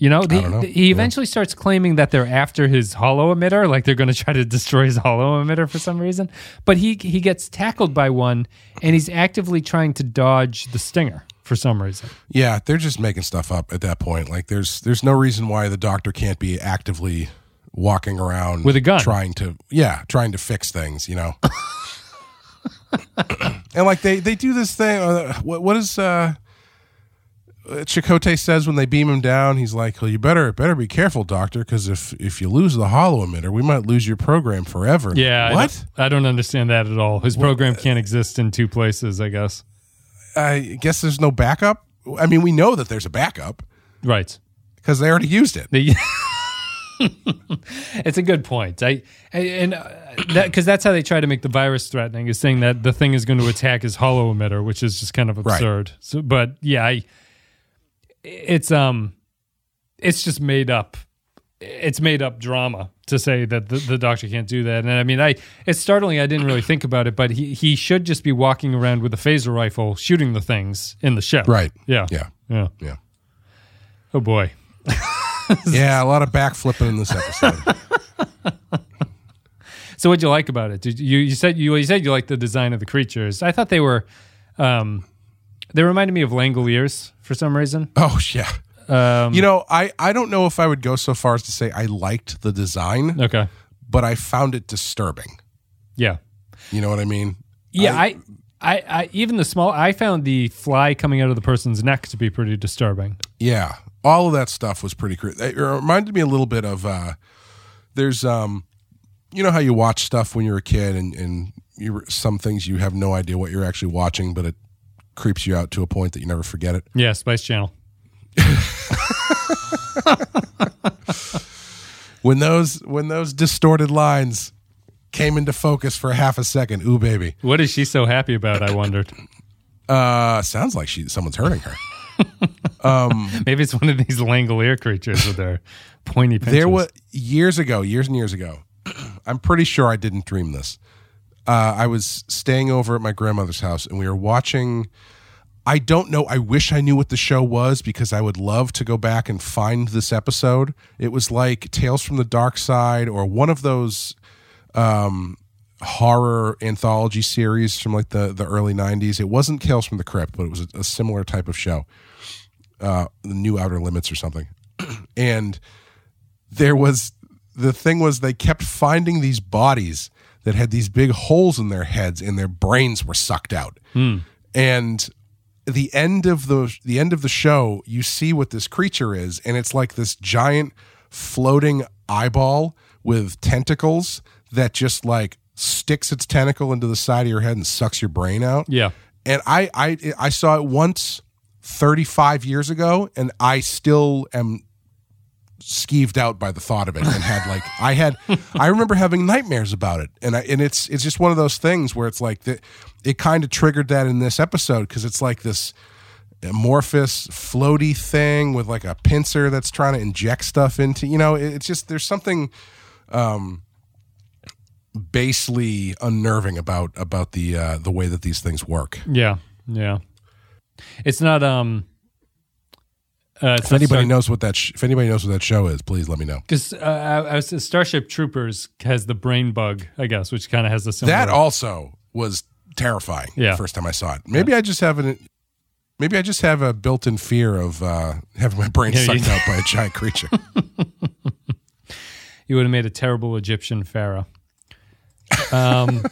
You 0.00 0.08
know, 0.08 0.22
the, 0.22 0.40
know. 0.40 0.60
the- 0.62 0.66
he 0.66 0.90
eventually 0.90 1.26
starts 1.26 1.52
claiming 1.54 1.96
that 1.96 2.10
they're 2.10 2.26
after 2.26 2.68
his 2.68 2.94
holo-emitter, 2.94 3.68
like 3.68 3.84
they're 3.84 3.94
going 3.94 4.08
to 4.08 4.14
try 4.14 4.32
to 4.32 4.46
destroy 4.46 4.86
his 4.86 4.96
holo-emitter 4.96 5.68
for 5.68 5.78
some 5.78 5.98
reason. 5.98 6.30
But 6.64 6.78
he 6.78 6.98
he 7.00 7.20
gets 7.20 7.50
tackled 7.50 7.92
by 7.92 8.08
one, 8.08 8.46
and 8.82 8.94
he's 8.94 9.10
actively 9.10 9.60
trying 9.60 9.92
to 9.94 10.02
dodge 10.02 10.72
the 10.72 10.78
stinger 10.78 11.24
for 11.42 11.54
some 11.54 11.82
reason. 11.82 12.08
Yeah, 12.30 12.60
they're 12.64 12.78
just 12.78 12.98
making 12.98 13.24
stuff 13.24 13.52
up 13.52 13.74
at 13.74 13.82
that 13.82 13.98
point. 13.98 14.30
Like 14.30 14.46
there's 14.46 14.80
there's 14.80 15.02
no 15.02 15.12
reason 15.12 15.48
why 15.48 15.68
the 15.68 15.76
doctor 15.76 16.12
can't 16.12 16.38
be 16.38 16.58
actively 16.58 17.28
walking 17.72 18.18
around 18.18 18.64
With 18.64 18.76
a 18.76 18.80
gun. 18.80 19.00
trying 19.00 19.34
to 19.34 19.58
yeah, 19.68 20.04
trying 20.08 20.32
to 20.32 20.38
fix 20.38 20.72
things, 20.72 21.10
you 21.10 21.14
know. 21.14 21.34
and 23.74 23.86
like 23.86 24.00
they 24.02 24.20
they 24.20 24.34
do 24.34 24.52
this 24.54 24.74
thing 24.74 25.00
uh, 25.00 25.34
what 25.42 25.62
what 25.62 25.76
is 25.76 25.98
uh 25.98 26.34
Chakotay 27.66 28.36
says 28.38 28.66
when 28.66 28.74
they 28.74 28.86
beam 28.86 29.08
him 29.08 29.20
down, 29.20 29.56
he's 29.58 29.74
like, 29.74 30.00
"Well, 30.02 30.10
you 30.10 30.18
better 30.18 30.52
better 30.52 30.74
be 30.74 30.88
careful, 30.88 31.22
doctor, 31.24 31.60
because 31.60 31.88
if 31.88 32.12
if 32.14 32.40
you 32.40 32.48
lose 32.48 32.74
the 32.74 32.88
holo-emitter, 32.88 33.50
we 33.50 33.62
might 33.62 33.86
lose 33.86 34.08
your 34.08 34.16
program 34.16 34.64
forever." 34.64 35.12
Yeah, 35.14 35.46
I 35.50 35.54
what? 35.54 35.84
don't, 35.96 36.04
I 36.04 36.08
don't 36.08 36.26
understand 36.26 36.70
that 36.70 36.86
at 36.88 36.98
all. 36.98 37.20
His 37.20 37.36
program 37.36 37.76
can't 37.76 37.98
exist 37.98 38.38
in 38.40 38.50
two 38.50 38.66
places, 38.66 39.20
I 39.20 39.28
guess. 39.28 39.62
I 40.34 40.78
guess 40.80 41.00
there's 41.02 41.20
no 41.20 41.30
backup. 41.30 41.86
I 42.18 42.26
mean, 42.26 42.42
we 42.42 42.50
know 42.50 42.74
that 42.74 42.88
there's 42.88 43.06
a 43.06 43.10
backup 43.10 43.62
Right. 44.02 44.36
because 44.76 44.98
they 44.98 45.08
already 45.10 45.28
used 45.28 45.56
it. 45.56 45.68
The- 45.70 45.94
it's 47.00 48.18
a 48.18 48.22
good 48.22 48.44
point. 48.44 48.82
I 48.82 49.02
and 49.32 49.74
uh, 49.74 49.88
that 50.34 50.46
because 50.46 50.64
that's 50.64 50.84
how 50.84 50.92
they 50.92 51.02
try 51.02 51.20
to 51.20 51.26
make 51.26 51.42
the 51.42 51.48
virus 51.48 51.88
threatening 51.88 52.26
is 52.28 52.38
saying 52.38 52.60
that 52.60 52.82
the 52.82 52.92
thing 52.92 53.14
is 53.14 53.24
going 53.24 53.38
to 53.40 53.48
attack 53.48 53.82
his 53.82 53.96
holo-emitter, 53.96 54.64
which 54.64 54.82
is 54.82 55.00
just 55.00 55.14
kind 55.14 55.30
of 55.30 55.38
Right. 55.38 55.54
absurd. 55.54 55.92
So, 56.00 56.20
but 56.22 56.56
yeah, 56.60 56.84
I, 56.84 57.02
it's 58.22 58.70
um, 58.70 59.14
it's 59.98 60.22
just 60.22 60.40
made 60.40 60.70
up. 60.70 60.96
It's 61.62 62.00
made 62.00 62.22
up 62.22 62.38
drama 62.38 62.90
to 63.06 63.18
say 63.18 63.44
that 63.44 63.68
the, 63.68 63.76
the 63.76 63.98
doctor 63.98 64.26
can't 64.28 64.48
do 64.48 64.62
that. 64.64 64.78
And 64.78 64.90
I 64.90 65.02
mean, 65.04 65.20
I 65.20 65.34
it's 65.66 65.78
startling. 65.78 66.18
I 66.18 66.26
didn't 66.26 66.46
really 66.46 66.62
think 66.62 66.84
about 66.84 67.06
it, 67.06 67.14
but 67.16 67.30
he 67.30 67.52
he 67.54 67.76
should 67.76 68.04
just 68.04 68.24
be 68.24 68.32
walking 68.32 68.74
around 68.74 69.02
with 69.02 69.12
a 69.12 69.18
phaser 69.18 69.54
rifle, 69.54 69.94
shooting 69.94 70.32
the 70.32 70.40
things 70.40 70.96
in 71.02 71.16
the 71.16 71.22
ship. 71.22 71.46
Right. 71.48 71.70
Yeah. 71.86 72.06
Yeah. 72.10 72.28
Yeah. 72.48 72.68
Yeah. 72.80 72.96
Oh 74.14 74.20
boy. 74.20 74.52
Yeah, 75.70 76.02
a 76.02 76.04
lot 76.04 76.22
of 76.22 76.30
backflipping 76.30 76.88
in 76.88 76.96
this 76.96 77.10
episode. 77.12 77.76
So 79.96 80.08
what'd 80.08 80.22
you 80.22 80.30
like 80.30 80.48
about 80.48 80.70
it? 80.70 80.80
Did 80.80 80.98
you 80.98 81.18
you 81.18 81.34
said 81.34 81.58
you 81.58 81.76
you 81.76 81.84
said 81.84 82.02
you 82.02 82.10
liked 82.10 82.28
the 82.28 82.36
design 82.38 82.72
of 82.72 82.80
the 82.80 82.86
creatures? 82.86 83.42
I 83.42 83.52
thought 83.52 83.68
they 83.68 83.80
were, 83.80 84.06
um, 84.56 85.04
they 85.74 85.82
reminded 85.82 86.14
me 86.14 86.22
of 86.22 86.30
Langoliers 86.30 87.12
for 87.20 87.34
some 87.34 87.54
reason. 87.54 87.90
oh 87.96 88.18
yeah. 88.32 88.50
Um, 88.88 89.34
You 89.34 89.42
know, 89.42 89.64
I 89.68 89.92
I 89.98 90.14
don't 90.14 90.30
know 90.30 90.46
if 90.46 90.58
I 90.58 90.66
would 90.66 90.80
go 90.80 90.96
so 90.96 91.12
far 91.12 91.34
as 91.34 91.42
to 91.42 91.52
say 91.52 91.70
I 91.72 91.84
liked 91.84 92.40
the 92.40 92.50
design, 92.50 93.20
okay, 93.20 93.46
but 93.90 94.02
I 94.02 94.14
found 94.14 94.54
it 94.54 94.66
disturbing. 94.66 95.38
yeah, 95.96 96.16
You 96.70 96.80
know 96.80 96.88
what 96.88 96.98
I 96.98 97.04
mean? 97.04 97.36
yeah. 97.70 97.94
I, 97.94 98.16
I, 98.62 98.82
I, 98.88 99.08
even 99.12 99.36
the 99.36 99.44
small. 99.44 99.68
I 99.70 99.92
found 99.92 100.24
the 100.24 100.48
fly 100.48 100.94
coming 100.94 101.20
out 101.20 101.28
of 101.28 101.36
the 101.36 101.42
person's 101.42 101.84
neck 101.84 102.08
to 102.08 102.16
be 102.16 102.30
pretty 102.30 102.56
disturbing. 102.56 103.16
Yeah, 103.38 103.74
all 104.04 104.26
of 104.26 104.32
that 104.32 104.48
stuff 104.48 104.82
was 104.82 104.94
pretty. 104.94 105.16
Cre- 105.16 105.30
it 105.38 105.56
reminded 105.56 106.14
me 106.14 106.20
a 106.20 106.26
little 106.26 106.46
bit 106.46 106.64
of. 106.64 106.84
uh 106.86 107.12
There's 107.94 108.24
um, 108.24 108.64
you 109.32 109.42
know 109.42 109.50
how 109.50 109.58
you 109.58 109.74
watch 109.74 110.04
stuff 110.04 110.34
when 110.34 110.44
you're 110.46 110.58
a 110.58 110.62
kid, 110.62 110.96
and 110.96 111.14
and 111.14 111.52
you 111.76 112.02
some 112.08 112.38
things 112.38 112.66
you 112.66 112.78
have 112.78 112.94
no 112.94 113.12
idea 113.14 113.38
what 113.38 113.50
you're 113.50 113.64
actually 113.64 113.92
watching, 113.92 114.34
but 114.34 114.44
it 114.44 114.54
creeps 115.14 115.46
you 115.46 115.56
out 115.56 115.70
to 115.72 115.82
a 115.82 115.86
point 115.86 116.12
that 116.12 116.20
you 116.20 116.26
never 116.26 116.42
forget 116.42 116.74
it. 116.74 116.84
Yeah, 116.94 117.12
Spice 117.12 117.42
Channel. 117.42 117.72
when 122.22 122.38
those 122.38 122.80
when 122.84 123.08
those 123.08 123.32
distorted 123.32 123.90
lines 123.90 124.52
came 125.12 125.36
into 125.36 125.52
focus 125.52 125.96
for 125.96 126.12
half 126.12 126.38
a 126.38 126.44
second. 126.44 126.82
Ooh, 126.86 126.98
baby. 126.98 127.34
What 127.42 127.60
is 127.60 127.70
she 127.70 127.84
so 127.84 128.06
happy 128.06 128.34
about? 128.34 128.62
I 128.62 128.72
wondered. 128.74 129.10
Uh, 129.88 130.40
sounds 130.42 130.74
like 130.76 130.88
she 130.88 131.08
someone's 131.08 131.36
hurting 131.36 131.60
her. 131.60 131.74
Maybe 133.46 133.62
it's 133.62 133.74
one 133.74 133.88
of 133.88 133.98
these 133.98 134.20
Langolier 134.20 134.80
creatures 134.80 135.26
with 135.26 135.36
their 135.36 135.60
pointy 136.04 136.38
pinches. 136.38 136.54
There 136.54 136.68
was 136.68 136.88
years 137.10 137.58
ago, 137.58 137.82
years 137.82 138.06
and 138.06 138.16
years 138.16 138.32
ago. 138.32 138.60
I'm 139.26 139.38
pretty 139.38 139.64
sure 139.64 139.88
I 139.88 139.96
didn't 139.96 140.24
dream 140.24 140.52
this. 140.52 140.78
Uh, 141.46 141.74
I 141.76 141.86
was 141.86 142.24
staying 142.28 142.70
over 142.70 142.94
at 142.94 143.00
my 143.00 143.12
grandmother's 143.12 143.60
house, 143.60 143.86
and 143.86 143.98
we 143.98 144.06
were 144.06 144.16
watching. 144.16 144.88
I 145.66 145.78
don't 145.78 146.10
know. 146.10 146.24
I 146.24 146.38
wish 146.38 146.72
I 146.72 146.80
knew 146.80 146.96
what 146.96 147.10
the 147.10 147.18
show 147.18 147.42
was 147.42 147.82
because 147.82 148.12
I 148.12 148.22
would 148.22 148.38
love 148.38 148.72
to 148.72 148.84
go 148.84 148.96
back 148.96 149.28
and 149.28 149.42
find 149.42 149.88
this 149.88 150.10
episode. 150.10 150.74
It 150.98 151.12
was 151.12 151.30
like 151.30 151.70
Tales 151.70 152.02
from 152.02 152.16
the 152.16 152.24
Darkside 152.24 153.12
or 153.12 153.26
one 153.26 153.50
of 153.50 153.60
those 153.60 154.14
um, 154.74 155.36
horror 155.82 156.56
anthology 156.60 157.22
series 157.22 157.78
from 157.78 157.92
like 157.92 158.10
the, 158.10 158.32
the 158.32 158.44
early 158.46 158.74
90s. 158.74 159.20
It 159.20 159.28
wasn't 159.28 159.62
Tales 159.62 159.86
from 159.86 159.98
the 159.98 160.04
Crypt, 160.04 160.36
but 160.36 160.44
it 160.44 160.50
was 160.50 160.60
a, 160.60 160.78
a 160.80 160.84
similar 160.84 161.24
type 161.24 161.48
of 161.48 161.56
show, 161.56 161.86
uh, 162.80 163.06
The 163.22 163.34
New 163.34 163.58
Outer 163.58 163.80
Limits 163.80 164.10
or 164.10 164.14
something. 164.14 164.48
and 165.16 165.58
there 166.50 166.74
was 166.76 167.12
the 167.56 167.72
thing 167.72 167.98
was 168.00 168.20
they 168.20 168.32
kept 168.32 168.62
finding 168.62 169.20
these 169.20 169.40
bodies 169.40 170.10
that 170.44 170.54
had 170.54 170.70
these 170.70 170.88
big 170.88 171.10
holes 171.10 171.58
in 171.58 171.68
their 171.68 171.84
heads 171.84 172.22
and 172.22 172.38
their 172.38 172.48
brains 172.48 173.04
were 173.04 173.14
sucked 173.14 173.52
out. 173.52 173.78
And 174.54 175.08
the 175.66 175.92
end 175.94 176.26
of 176.26 176.46
the 176.48 176.74
the 176.84 176.98
end 176.98 177.12
of 177.12 177.22
the 177.22 177.28
show, 177.28 177.82
you 177.86 178.02
see 178.02 178.32
what 178.32 178.50
this 178.50 178.66
creature 178.66 179.14
is, 179.14 179.40
and 179.44 179.56
it's 179.56 179.74
like 179.74 179.94
this 179.94 180.16
giant 180.16 180.72
floating 181.10 181.84
eyeball 182.08 182.76
with 183.02 183.40
tentacles 183.40 184.22
that 184.52 184.72
just 184.72 185.04
like 185.04 185.38
sticks 185.54 186.10
its 186.10 186.26
tentacle 186.26 186.72
into 186.72 186.86
the 186.86 186.96
side 186.96 187.22
of 187.22 187.28
your 187.28 187.40
head 187.40 187.56
and 187.56 187.66
sucks 187.66 188.00
your 188.02 188.08
brain 188.08 188.42
out. 188.42 188.66
yeah. 188.68 188.90
And 189.26 189.42
I 189.46 189.68
I 189.74 189.98
I 190.18 190.28
saw 190.30 190.56
it 190.56 190.64
once 190.64 191.20
35 191.62 192.44
years 192.44 192.70
ago 192.70 193.10
and 193.16 193.30
I 193.38 193.60
still 193.60 194.26
am 194.32 194.60
skeeved 195.60 196.16
out 196.16 196.38
by 196.38 196.50
the 196.52 196.60
thought 196.60 196.88
of 196.88 196.96
it 196.96 197.02
and 197.02 197.22
had 197.22 197.46
like 197.46 197.62
I 197.80 197.92
had 197.92 198.16
I 198.58 198.68
remember 198.68 198.94
having 198.94 199.26
nightmares 199.26 199.72
about 199.74 200.00
it 200.00 200.08
and 200.22 200.34
I 200.34 200.40
and 200.42 200.60
it's 200.62 200.88
it's 200.88 201.02
just 201.02 201.20
one 201.20 201.30
of 201.30 201.36
those 201.36 201.58
things 201.58 201.94
where 201.94 202.08
it's 202.08 202.20
like 202.20 202.44
that 202.44 202.60
it 203.04 203.18
kind 203.18 203.44
of 203.44 203.50
triggered 203.50 203.88
that 203.88 204.06
in 204.06 204.20
this 204.20 204.40
episode 204.40 204.88
because 204.88 205.04
it's 205.04 205.20
like 205.20 205.42
this 205.42 205.74
amorphous 206.42 207.26
floaty 207.26 207.94
thing 207.94 208.54
with 208.54 208.66
like 208.66 208.84
a 208.84 208.94
pincer 209.04 209.50
that's 209.50 209.70
trying 209.70 209.92
to 209.92 210.00
inject 210.00 210.46
stuff 210.46 210.80
into 210.80 211.06
you 211.06 211.18
know 211.18 211.34
it's 211.34 211.66
just 211.66 211.88
there's 211.88 212.04
something 212.04 212.50
um 213.10 213.60
basely 215.12 215.94
unnerving 216.00 216.56
about 216.56 216.90
about 216.96 217.32
the 217.32 217.56
uh 217.56 217.78
the 217.78 217.90
way 217.90 218.06
that 218.06 218.22
these 218.22 218.40
things 218.40 218.66
work 218.66 218.98
Yeah. 219.06 219.36
Yeah. 219.68 219.98
It's 221.04 221.20
not 221.20 221.42
um 221.42 221.84
uh, 223.42 223.56
it's 223.58 223.66
if 223.68 223.72
anybody 223.72 224.04
knows 224.06 224.28
what 224.28 224.40
that 224.40 224.54
sh- 224.56 224.72
if 224.74 224.84
anybody 224.84 225.08
knows 225.08 225.24
what 225.24 225.32
that 225.32 225.42
show 225.42 225.66
is 225.66 225.80
please 225.82 226.08
let 226.08 226.18
me 226.18 226.24
know 226.26 226.40
because 226.40 226.72
uh, 226.74 226.76
I, 227.26 227.30
I 227.30 227.34
was 227.36 227.64
Starship 227.64 228.08
Troopers 228.08 228.68
has 228.82 229.06
the 229.06 229.14
brain 229.14 229.52
bug, 229.52 229.86
I 229.96 230.06
guess, 230.06 230.30
which 230.30 230.50
kind 230.50 230.66
of 230.66 230.72
has 230.72 230.84
the 230.84 230.92
similar. 230.92 231.16
that 231.16 231.28
also 231.30 231.98
was 232.12 232.42
terrifying 232.76 233.28
Yeah. 233.36 233.52
the 233.52 233.56
first 233.56 233.74
time 233.74 233.86
i 233.86 233.90
saw 233.90 234.14
it 234.14 234.22
maybe 234.26 234.54
i 234.54 234.60
just 234.60 234.80
have 234.80 234.98
an 234.98 235.18
maybe 235.98 236.16
i 236.16 236.22
just 236.22 236.40
have 236.42 236.62
a 236.62 236.72
built-in 236.72 237.16
fear 237.16 237.56
of 237.56 237.82
uh 237.82 238.14
having 238.38 238.58
my 238.58 238.68
brain 238.68 238.92
Yeah, 238.92 239.04
sucked 239.06 239.28
out 239.28 239.40
by 239.46 239.56
a 239.56 239.62
giant 239.62 239.92
creature 239.94 240.28
you 242.46 242.56
would 242.56 242.62
have 242.62 242.70
made 242.70 242.86
a 242.86 242.90
terrible 242.90 243.36
Egyptian 243.36 243.84
pharaoh. 243.84 244.26
Um, 245.52 246.02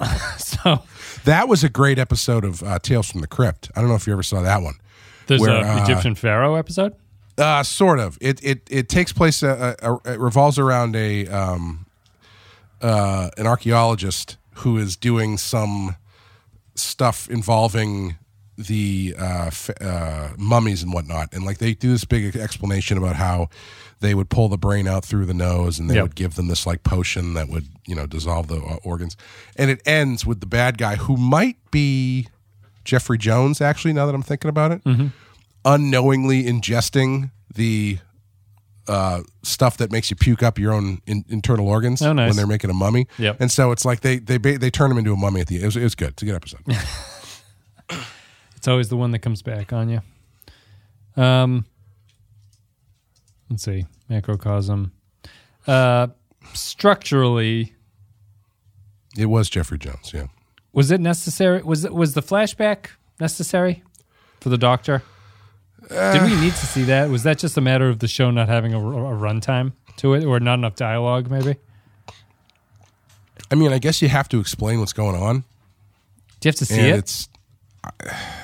so 0.38 0.82
that 1.24 1.48
was 1.48 1.62
a 1.64 1.68
great 1.68 1.98
episode 1.98 2.44
of 2.44 2.62
uh, 2.62 2.78
tales 2.78 3.10
from 3.10 3.20
the 3.20 3.26
crypt 3.26 3.70
i 3.76 3.80
don't 3.80 3.88
know 3.88 3.96
if 3.96 4.06
you 4.06 4.12
ever 4.12 4.22
saw 4.22 4.42
that 4.42 4.62
one 4.62 4.74
there's 5.26 5.40
Where, 5.40 5.64
a 5.64 5.66
uh, 5.66 5.82
Egyptian 5.82 6.14
pharaoh 6.14 6.54
episode. 6.56 6.94
Uh, 7.38 7.62
sort 7.62 7.98
of. 7.98 8.18
It 8.20 8.42
it 8.44 8.62
it 8.70 8.88
takes 8.88 9.12
place. 9.12 9.42
Uh, 9.42 9.74
uh, 9.82 9.96
it 10.04 10.20
revolves 10.20 10.58
around 10.58 10.94
a 10.94 11.26
um, 11.28 11.86
uh, 12.80 13.30
an 13.38 13.46
archaeologist 13.46 14.36
who 14.56 14.76
is 14.76 14.96
doing 14.96 15.38
some 15.38 15.96
stuff 16.74 17.28
involving 17.30 18.16
the 18.58 19.14
uh, 19.18 19.46
f- 19.46 19.70
uh, 19.80 20.28
mummies 20.36 20.82
and 20.82 20.92
whatnot, 20.92 21.32
and 21.32 21.44
like 21.44 21.58
they 21.58 21.74
do 21.74 21.90
this 21.90 22.04
big 22.04 22.36
explanation 22.36 22.98
about 22.98 23.16
how 23.16 23.48
they 24.02 24.14
would 24.14 24.28
pull 24.28 24.48
the 24.50 24.58
brain 24.58 24.86
out 24.86 25.04
through 25.04 25.24
the 25.24 25.32
nose, 25.34 25.78
and 25.78 25.88
they 25.88 25.94
Yep. 25.94 26.02
would 26.02 26.14
give 26.14 26.34
them 26.34 26.48
this 26.48 26.66
like 26.66 26.82
potion 26.82 27.32
that 27.34 27.48
would 27.48 27.68
you 27.86 27.94
know 27.94 28.06
dissolve 28.06 28.48
the 28.48 28.56
uh, 28.56 28.76
organs, 28.84 29.16
and 29.56 29.70
it 29.70 29.80
ends 29.86 30.26
with 30.26 30.40
the 30.40 30.46
bad 30.46 30.76
guy 30.76 30.96
who 30.96 31.16
might 31.16 31.56
be 31.70 32.28
Jeffrey 32.84 33.16
Jones. 33.16 33.60
Actually, 33.62 33.94
now 33.94 34.04
that 34.06 34.14
I'm 34.14 34.22
thinking 34.22 34.50
about 34.50 34.72
it 34.72 34.82
unknowingly 35.64 36.42
ingesting 36.44 37.30
the 37.54 37.98
uh, 38.88 39.22
stuff 39.44 39.76
that 39.76 39.92
makes 39.92 40.10
you 40.10 40.16
puke 40.16 40.42
up 40.42 40.58
your 40.58 40.72
own 40.72 41.00
in, 41.06 41.24
internal 41.28 41.68
organs 41.68 42.02
Oh, 42.02 42.12
nice. 42.12 42.30
when 42.30 42.36
they're 42.36 42.48
making 42.48 42.68
a 42.68 42.74
mummy. 42.74 43.06
Yep. 43.18 43.36
And 43.40 43.50
so 43.52 43.70
it's 43.70 43.84
like 43.84 44.00
they 44.00 44.18
they 44.18 44.38
they 44.38 44.70
turn 44.70 44.90
him 44.90 44.98
into 44.98 45.12
a 45.12 45.16
mummy 45.16 45.40
at 45.40 45.46
the 45.46 45.54
end. 45.56 45.62
It 45.62 45.66
was, 45.68 45.76
it 45.76 45.82
was 45.84 45.94
good. 45.94 46.08
It's 46.10 46.22
a 46.22 46.26
good 46.26 46.34
episode. 46.34 46.60
It's 48.56 48.68
always 48.68 48.88
the 48.88 48.96
one 48.96 49.10
that 49.10 49.18
comes 49.18 49.42
back 49.42 49.72
on 49.72 49.88
you. 49.88 50.00
Um, 51.20 51.64
let's 53.52 53.64
see, 53.64 53.86
macrocosm. 54.08 54.92
Uh, 55.66 56.08
structurally, 56.54 57.74
it 59.16 59.26
was 59.26 59.48
Jeffrey 59.48 59.78
Jones. 59.78 60.12
Yeah. 60.12 60.26
was 60.72 60.90
it 60.90 61.00
necessary? 61.00 61.62
Was 61.62 61.84
it 61.84 61.94
was 61.94 62.14
the 62.14 62.22
flashback 62.22 62.86
necessary 63.20 63.82
for 64.40 64.48
the 64.48 64.58
Doctor? 64.58 65.02
Did 65.88 66.22
we 66.22 66.34
need 66.36 66.52
to 66.52 66.66
see 66.66 66.84
that? 66.84 67.10
Was 67.10 67.24
that 67.24 67.38
just 67.38 67.56
a 67.58 67.60
matter 67.60 67.88
of 67.88 67.98
the 67.98 68.08
show 68.08 68.30
not 68.30 68.48
having 68.48 68.72
a, 68.72 68.78
a 68.78 69.14
runtime 69.14 69.72
to 69.98 70.14
it, 70.14 70.24
or 70.24 70.40
not 70.40 70.54
enough 70.54 70.76
dialogue? 70.76 71.30
Maybe. 71.30 71.56
I 73.50 73.54
mean, 73.54 73.72
I 73.72 73.78
guess 73.78 74.00
you 74.00 74.08
have 74.08 74.28
to 74.30 74.40
explain 74.40 74.80
what's 74.80 74.94
going 74.94 75.16
on. 75.16 75.40
Do 76.40 76.46
you 76.46 76.50
have 76.50 76.56
to 76.56 76.64
see 76.64 76.80
and 76.80 76.86
it? 76.86 76.98
it's 76.98 77.28
I, 77.84 78.41